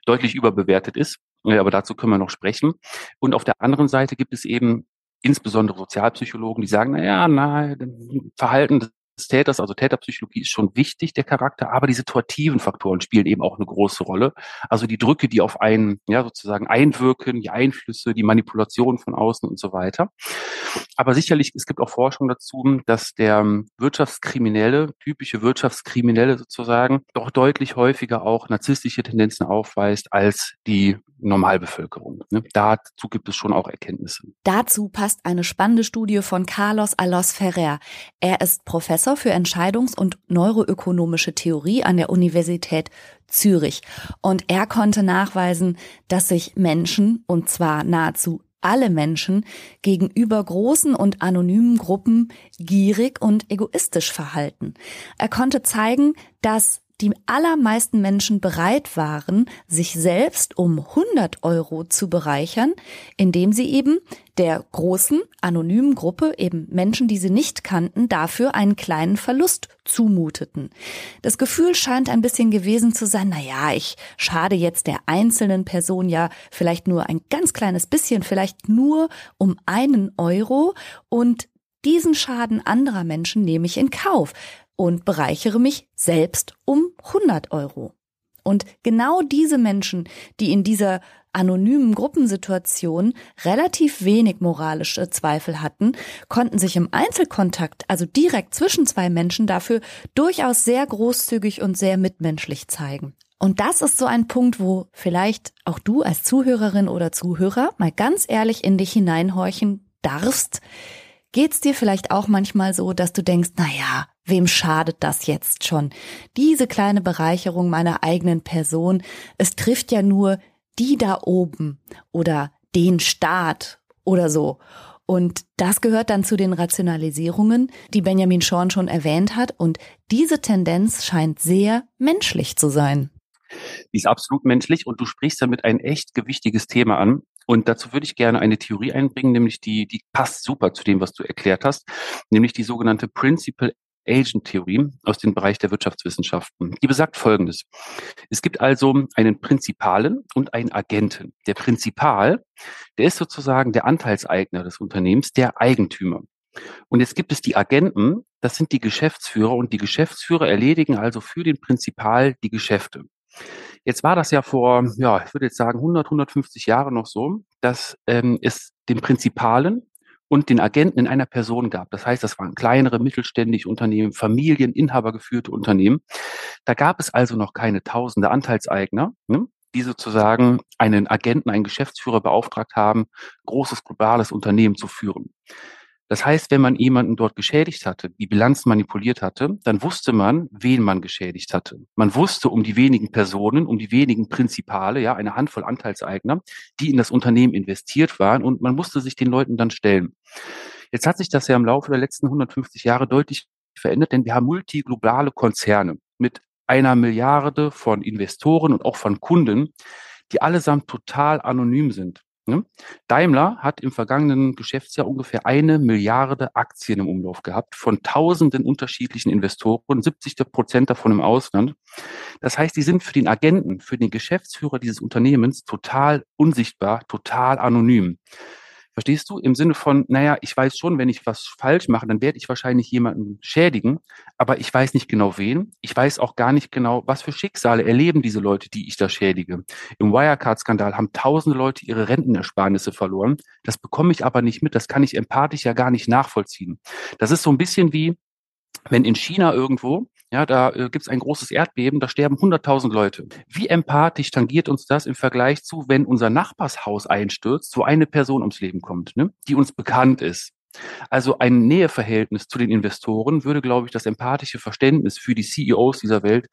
deutlich 0.06 0.36
überbewertet 0.36 0.98
ist. 0.98 1.18
Aber 1.44 1.72
dazu 1.72 1.96
können 1.96 2.12
wir 2.12 2.18
noch 2.18 2.30
sprechen. 2.30 2.74
Und 3.20 3.34
auf 3.34 3.44
der 3.44 3.56
anderen 3.60 3.88
Seite 3.88 4.16
gibt 4.16 4.34
es 4.34 4.44
eben 4.44 4.86
insbesondere 5.22 5.78
Sozialpsychologen, 5.78 6.62
die 6.62 6.68
sagen, 6.68 6.92
na 6.92 7.04
ja, 7.04 7.28
na, 7.28 7.76
Verhalten 8.36 8.90
des 9.18 9.28
Täters, 9.28 9.60
also 9.60 9.74
Täterpsychologie 9.74 10.42
ist 10.42 10.50
schon 10.50 10.76
wichtig, 10.76 11.14
der 11.14 11.24
Charakter, 11.24 11.72
aber 11.72 11.88
die 11.88 11.94
situativen 11.94 12.60
Faktoren 12.60 13.02
spielen 13.02 13.26
eben 13.26 13.42
auch 13.42 13.58
eine 13.58 13.66
große 13.66 14.04
Rolle. 14.04 14.34
Also 14.70 14.88
die 14.88 14.98
Drücke, 14.98 15.28
die 15.28 15.42
auf 15.42 15.62
einen, 15.62 16.00
ja, 16.08 16.24
sozusagen 16.24 16.68
einwirken, 16.68 17.42
die 17.42 17.50
Einflüsse, 17.50 18.14
die 18.14 18.24
Manipulation 18.24 18.98
von 18.98 19.16
außen 19.16 19.48
und 19.48 19.60
so 19.60 19.74
weiter. 19.74 20.10
Aber 20.96 21.14
sicherlich, 21.14 21.54
es 21.56 21.66
gibt 21.66 21.80
auch 21.80 21.90
Forschung 21.90 22.28
dazu, 22.28 22.82
dass 22.86 23.14
der 23.14 23.46
Wirtschaftskriminelle, 23.78 24.94
typische 25.00 25.42
Wirtschaftskriminelle 25.42 26.38
sozusagen, 26.38 27.02
doch 27.14 27.32
deutlich 27.32 27.76
häufiger 27.76 28.24
auch 28.24 28.50
narzisstische 28.50 29.04
Tendenzen 29.04 29.46
aufweist 29.46 30.14
als 30.14 30.56
die 30.66 30.98
Normalbevölkerung. 31.20 32.24
Ne? 32.30 32.44
Dazu 32.54 33.08
gibt 33.10 33.30
es 33.30 33.36
schon 33.36 33.54
auch 33.54 33.68
Erkenntnisse. 33.68 34.28
Dazu 34.44 34.90
passt 34.90 35.20
eine 35.24 35.44
spannende 35.44 35.84
Studie 35.84 36.22
von 36.22 36.46
Carlos 36.46 36.94
Alos 36.98 37.32
Ferrer. 37.32 37.80
Er 38.20 38.42
ist 38.42 38.66
Professor 38.66 39.07
für 39.16 39.32
Entscheidungs- 39.32 39.96
und 39.96 40.18
neuroökonomische 40.28 41.34
Theorie 41.34 41.84
an 41.84 41.98
der 41.98 42.10
Universität 42.10 42.90
Zürich. 43.28 43.82
Und 44.22 44.46
er 44.48 44.66
konnte 44.68 45.04
nachweisen, 45.04 45.78
dass 46.08 46.28
sich 46.30 46.56
Menschen, 46.56 47.24
und 47.28 47.50
zwar 47.50 47.84
nahezu 47.84 48.42
alle 48.62 48.90
Menschen 48.90 49.46
gegenüber 49.82 50.44
großen 50.44 50.96
und 50.96 51.22
anonymen 51.22 51.78
Gruppen 51.78 52.30
gierig 52.58 53.22
und 53.22 53.52
egoistisch 53.52 54.12
verhalten. 54.12 54.74
Er 55.18 55.30
konnte 55.30 55.62
zeigen, 55.62 56.14
dass 56.42 56.82
die 57.02 57.12
allermeisten 57.28 58.02
Menschen 58.02 58.40
bereit 58.40 58.98
waren, 58.98 59.46
sich 59.68 59.94
selbst 59.94 60.58
um 60.58 60.80
100 60.80 61.44
Euro 61.44 61.84
zu 61.84 62.10
bereichern, 62.10 62.74
indem 63.18 63.54
sie 63.54 63.72
eben 63.72 64.00
der 64.38 64.66
großen 64.72 65.22
anonymen 65.42 65.96
Gruppe, 65.96 66.34
eben 66.38 66.68
Menschen, 66.72 67.08
die 67.08 67.18
sie 67.18 67.30
nicht 67.30 67.64
kannten, 67.64 68.10
dafür 68.10 68.56
einen 68.56 68.76
kleinen 68.76 69.18
Verlust 69.18 69.68
zumuteten. 69.86 70.70
Das 71.22 71.38
Gefühl 71.38 71.76
scheint 71.76 72.10
ein 72.10 72.22
bisschen 72.22 72.52
gewesen 72.52 72.94
zu 72.94 73.06
sein, 73.06 73.30
na 73.30 73.40
ja, 73.40 73.74
ich 73.74 73.96
schade 74.18 74.56
jetzt 74.56 74.88
der 74.88 75.00
einzelnen 75.06 75.66
Person 75.66 76.10
ja 76.10 76.30
vielleicht 76.52 76.88
nur 76.88 77.10
ein 77.10 77.22
ganz 77.30 77.54
kleines 77.54 77.86
bisschen, 77.86 78.24
vielleicht 78.24 78.70
nur 78.70 79.10
um 79.38 79.58
einen 79.66 80.12
Euro 80.18 80.74
und 81.10 81.48
diesen 81.86 82.16
Schaden 82.16 82.66
anderer 82.66 83.04
Menschen 83.04 83.44
nehme 83.44 83.66
ich 83.66 83.78
in 83.78 83.92
Kauf, 83.92 84.34
und 84.78 85.04
bereichere 85.04 85.60
mich 85.60 85.90
selbst 85.96 86.54
um 86.64 86.92
100 87.04 87.52
Euro. 87.52 87.92
Und 88.44 88.64
genau 88.82 89.22
diese 89.22 89.58
Menschen, 89.58 90.08
die 90.40 90.54
in 90.54 90.64
dieser 90.64 91.02
anonymen 91.34 91.94
Gruppensituation 91.94 93.14
relativ 93.44 94.06
wenig 94.06 94.38
moralische 94.40 95.10
Zweifel 95.10 95.62
hatten, 95.62 95.92
konnten 96.30 96.58
sich 96.58 96.78
im 96.78 96.88
Einzelkontakt, 96.92 97.84
also 97.90 98.06
direkt 98.06 98.54
zwischen 98.54 98.86
zwei 98.86 99.10
Menschen, 99.10 99.48
dafür 99.48 99.82
durchaus 100.16 100.64
sehr 100.64 100.86
großzügig 100.86 101.62
und 101.62 101.78
sehr 101.78 101.98
mitmenschlich 101.98 102.70
zeigen. 102.70 103.14
Und 103.38 103.60
das 103.60 103.82
ist 103.82 103.98
so 103.98 104.06
ein 104.06 104.28
Punkt, 104.28 104.60
wo 104.60 104.88
vielleicht 104.94 105.54
auch 105.66 105.80
du 105.80 106.02
als 106.02 106.24
Zuhörerin 106.24 106.88
oder 106.88 107.12
Zuhörer 107.12 107.72
mal 107.78 107.92
ganz 107.92 108.26
ehrlich 108.28 108.64
in 108.64 108.78
dich 108.78 108.94
hineinhorchen 108.94 109.86
darfst. 110.02 110.62
Geht's 111.38 111.62
dir 111.62 111.76
vielleicht 111.76 112.10
auch 112.10 112.28
manchmal 112.28 112.74
so, 112.74 112.94
dass 112.94 113.14
du 113.14 113.22
denkst, 113.22 113.52
na 113.58 113.68
ja, 113.68 114.08
wem 114.26 114.48
schadet 114.48 114.98
das 115.02 115.28
jetzt 115.28 115.68
schon? 115.68 115.92
Diese 116.36 116.66
kleine 116.66 117.00
Bereicherung 117.00 117.70
meiner 117.70 118.04
eigenen 118.04 118.42
Person, 118.42 119.04
es 119.38 119.56
trifft 119.56 119.92
ja 119.92 120.02
nur 120.02 120.40
die 120.80 120.98
da 120.98 121.20
oben 121.22 121.80
oder 122.12 122.52
den 122.74 123.00
Staat 123.00 123.80
oder 124.04 124.32
so. 124.32 124.58
Und 125.06 125.42
das 125.58 125.80
gehört 125.82 126.10
dann 126.10 126.24
zu 126.24 126.38
den 126.38 126.54
Rationalisierungen, 126.54 127.72
die 127.94 128.02
Benjamin 128.02 128.42
Schorn 128.42 128.72
schon 128.72 128.88
erwähnt 128.88 129.36
hat. 129.36 129.54
Und 129.60 129.78
diese 130.10 130.42
Tendenz 130.42 131.06
scheint 131.06 131.38
sehr 131.38 131.84
menschlich 132.00 132.56
zu 132.56 132.70
sein. 132.70 133.12
Die 133.94 133.98
ist 133.98 134.08
absolut 134.08 134.44
menschlich 134.44 134.88
und 134.88 135.00
du 135.00 135.06
sprichst 135.06 135.40
damit 135.40 135.66
ein 135.66 135.80
echt 135.82 136.16
gewichtiges 136.16 136.66
Thema 136.66 136.98
an. 136.98 137.22
Und 137.48 137.68
dazu 137.68 137.94
würde 137.94 138.06
ich 138.06 138.16
gerne 138.16 138.40
eine 138.40 138.58
Theorie 138.58 138.92
einbringen, 138.92 139.32
nämlich 139.32 139.62
die, 139.62 139.88
die 139.88 140.02
passt 140.14 140.44
super 140.44 140.74
zu 140.74 140.84
dem, 140.84 141.00
was 141.00 141.14
du 141.14 141.24
erklärt 141.24 141.64
hast, 141.66 141.88
nämlich 142.30 142.54
die 142.54 142.64
sogenannte 142.64 143.08
Principal 143.08 143.74
Agent-Theorie 144.08 144.90
aus 145.04 145.18
dem 145.18 145.34
Bereich 145.34 145.58
der 145.58 145.72
Wirtschaftswissenschaften. 145.72 146.76
Die 146.82 146.88
besagt 146.88 147.18
Folgendes. 147.18 147.64
Es 148.30 148.42
gibt 148.42 148.62
also 148.62 149.06
einen 149.16 149.40
Prinzipalen 149.40 150.24
und 150.34 150.54
einen 150.54 150.72
Agenten. 150.72 151.34
Der 151.46 151.54
Prinzipal, 151.54 152.44
der 152.98 153.06
ist 153.06 153.18
sozusagen 153.18 153.74
der 153.74 153.86
Anteilseigner 153.86 154.64
des 154.64 154.80
Unternehmens, 154.80 155.32
der 155.32 155.60
Eigentümer. 155.60 156.22
Und 156.90 157.02
jetzt 157.02 157.16
gibt 157.16 157.32
es 157.32 157.42
die 157.42 157.56
Agenten, 157.56 158.26
das 158.42 158.56
sind 158.56 158.72
die 158.72 158.80
Geschäftsführer 158.80 159.56
und 159.56 159.74
die 159.74 159.78
Geschäftsführer 159.78 160.48
erledigen 160.48 160.98
also 160.98 161.22
für 161.22 161.44
den 161.44 161.60
Prinzipal 161.60 162.36
die 162.44 162.50
Geschäfte. 162.50 163.04
Jetzt 163.88 164.04
war 164.04 164.18
das 164.18 164.32
ja 164.32 164.42
vor, 164.42 164.84
ja, 164.98 165.24
ich 165.26 165.34
würde 165.34 165.46
jetzt 165.46 165.56
sagen 165.56 165.80
100, 165.80 166.08
150 166.08 166.66
Jahre 166.66 166.92
noch 166.92 167.06
so, 167.06 167.46
dass 167.62 167.98
ähm, 168.06 168.38
es 168.42 168.74
den 168.90 169.00
Prinzipalen 169.00 169.90
und 170.28 170.50
den 170.50 170.60
Agenten 170.60 171.00
in 171.00 171.08
einer 171.08 171.26
Person 171.26 171.70
gab. 171.70 171.90
Das 171.92 172.06
heißt, 172.06 172.22
das 172.22 172.38
waren 172.38 172.54
kleinere 172.54 173.00
mittelständische 173.00 173.70
Unternehmen, 173.70 174.12
Familien, 174.12 174.74
inhabergeführte 174.74 175.52
Unternehmen. 175.52 176.02
Da 176.66 176.74
gab 176.74 177.00
es 177.00 177.14
also 177.14 177.38
noch 177.38 177.54
keine 177.54 177.82
tausende 177.82 178.30
Anteilseigner, 178.30 179.14
ne, 179.28 179.46
die 179.74 179.84
sozusagen 179.84 180.60
einen 180.78 181.08
Agenten, 181.08 181.50
einen 181.50 181.64
Geschäftsführer 181.64 182.20
beauftragt 182.20 182.76
haben, 182.76 183.06
großes 183.46 183.86
globales 183.86 184.34
Unternehmen 184.34 184.76
zu 184.76 184.88
führen. 184.88 185.34
Das 186.10 186.26
heißt, 186.26 186.52
wenn 186.52 186.62
man 186.62 186.76
jemanden 186.76 187.18
dort 187.18 187.36
geschädigt 187.36 187.86
hatte, 187.86 188.10
die 188.12 188.28
Bilanz 188.28 188.66
manipuliert 188.66 189.22
hatte, 189.22 189.58
dann 189.64 189.82
wusste 189.82 190.14
man, 190.14 190.48
wen 190.52 190.82
man 190.82 191.02
geschädigt 191.02 191.54
hatte. 191.54 191.80
Man 191.96 192.16
wusste 192.16 192.50
um 192.50 192.64
die 192.64 192.78
wenigen 192.78 193.12
Personen, 193.12 193.66
um 193.66 193.78
die 193.78 193.92
wenigen 193.92 194.30
Prinzipale, 194.30 195.02
ja, 195.02 195.16
eine 195.16 195.36
Handvoll 195.36 195.66
Anteilseigner, 195.66 196.42
die 196.80 196.90
in 196.90 196.98
das 196.98 197.12
Unternehmen 197.12 197.54
investiert 197.54 198.20
waren 198.20 198.44
und 198.44 198.62
man 198.62 198.76
musste 198.76 199.02
sich 199.02 199.16
den 199.16 199.28
Leuten 199.28 199.58
dann 199.58 199.70
stellen. 199.70 200.16
Jetzt 200.92 201.06
hat 201.06 201.18
sich 201.18 201.28
das 201.28 201.48
ja 201.50 201.58
im 201.58 201.66
Laufe 201.66 201.92
der 201.92 202.00
letzten 202.00 202.28
150 202.28 202.86
Jahre 202.86 203.08
deutlich 203.08 203.48
verändert, 203.78 204.14
denn 204.14 204.24
wir 204.24 204.34
haben 204.34 204.46
multiglobale 204.46 205.32
Konzerne 205.32 205.98
mit 206.18 206.42
einer 206.68 206.96
Milliarde 206.96 207.72
von 207.72 208.02
Investoren 208.02 208.74
und 208.74 208.86
auch 208.86 208.96
von 208.96 209.20
Kunden, 209.20 209.74
die 210.32 210.42
allesamt 210.42 210.88
total 210.88 211.42
anonym 211.42 211.92
sind. 211.92 212.24
Ne? 212.48 212.66
Daimler 213.08 213.58
hat 213.58 213.82
im 213.82 213.92
vergangenen 213.92 214.56
Geschäftsjahr 214.56 215.08
ungefähr 215.08 215.46
eine 215.46 215.80
Milliarde 215.80 216.56
Aktien 216.56 217.02
im 217.02 217.10
Umlauf 217.10 217.44
gehabt 217.44 217.76
von 217.76 218.02
tausenden 218.02 218.64
unterschiedlichen 218.64 219.30
Investoren, 219.30 220.02
70 220.02 220.36
Prozent 220.52 220.90
davon 220.90 221.12
im 221.12 221.22
Ausland. 221.22 221.76
Das 222.40 222.58
heißt, 222.58 222.76
die 222.76 222.84
sind 222.84 223.04
für 223.04 223.14
den 223.14 223.28
Agenten, 223.28 223.82
für 223.82 223.98
den 223.98 224.10
Geschäftsführer 224.10 224.80
dieses 224.80 225.02
Unternehmens 225.02 225.66
total 225.66 226.24
unsichtbar, 226.38 227.06
total 227.08 227.60
anonym. 227.60 228.18
Verstehst 228.98 229.30
du? 229.30 229.38
Im 229.38 229.54
Sinne 229.54 229.76
von, 229.76 230.06
naja, 230.08 230.40
ich 230.42 230.58
weiß 230.58 230.76
schon, 230.76 230.98
wenn 230.98 231.08
ich 231.08 231.28
was 231.28 231.54
falsch 231.60 231.88
mache, 231.88 232.08
dann 232.08 232.20
werde 232.20 232.40
ich 232.40 232.50
wahrscheinlich 232.50 232.90
jemanden 232.90 233.38
schädigen, 233.42 234.00
aber 234.40 234.60
ich 234.60 234.74
weiß 234.74 234.96
nicht 234.96 235.08
genau 235.08 235.38
wen. 235.38 235.72
Ich 235.82 235.96
weiß 235.96 236.18
auch 236.18 236.36
gar 236.36 236.52
nicht 236.52 236.72
genau, 236.72 237.04
was 237.06 237.22
für 237.22 237.32
Schicksale 237.32 237.84
erleben 237.84 238.24
diese 238.24 238.40
Leute, 238.40 238.72
die 238.72 238.88
ich 238.88 238.98
da 238.98 239.08
schädige. 239.08 239.64
Im 240.00 240.12
Wirecard-Skandal 240.12 240.98
haben 240.98 241.12
tausende 241.14 241.56
Leute 241.56 241.86
ihre 241.86 242.10
Rentenersparnisse 242.10 242.92
verloren. 242.92 243.38
Das 243.62 243.78
bekomme 243.78 244.12
ich 244.14 244.26
aber 244.26 244.42
nicht 244.42 244.64
mit. 244.64 244.74
Das 244.74 244.88
kann 244.88 245.04
ich 245.04 245.16
empathisch 245.16 245.64
ja 245.64 245.74
gar 245.74 245.92
nicht 245.92 246.08
nachvollziehen. 246.08 246.80
Das 247.20 247.30
ist 247.30 247.44
so 247.44 247.52
ein 247.52 247.60
bisschen 247.60 247.94
wie, 247.94 248.18
wenn 248.90 249.06
in 249.06 249.16
China 249.16 249.54
irgendwo 249.54 250.08
ja, 250.32 250.46
da 250.46 250.72
äh, 250.72 250.90
gibt 250.90 251.04
es 251.04 251.08
ein 251.08 251.20
großes 251.20 251.52
Erdbeben, 251.52 252.00
da 252.00 252.10
sterben 252.10 252.36
100.000 252.36 252.92
Leute. 252.92 253.28
Wie 253.48 253.68
empathisch 253.68 254.32
tangiert 254.32 254.68
uns 254.68 254.86
das 254.86 255.06
im 255.06 255.16
Vergleich 255.16 255.64
zu, 255.64 255.86
wenn 255.88 256.06
unser 256.06 256.30
Nachbarshaus 256.30 257.08
einstürzt, 257.08 257.78
wo 257.78 257.84
eine 257.84 258.06
Person 258.06 258.42
ums 258.42 258.60
Leben 258.60 258.82
kommt, 258.82 259.16
ne, 259.16 259.32
die 259.48 259.56
uns 259.56 259.72
bekannt 259.72 260.22
ist? 260.22 260.52
Also 261.10 261.40
ein 261.40 261.68
Näheverhältnis 261.68 262.48
zu 262.48 262.58
den 262.58 262.70
Investoren 262.70 263.46
würde, 263.46 263.62
glaube 263.62 263.88
ich, 263.88 263.92
das 263.92 264.06
empathische 264.06 264.60
Verständnis 264.60 265.18
für 265.18 265.34
die 265.34 265.44
CEOs 265.44 266.00
dieser 266.00 266.24
Welt 266.24 266.48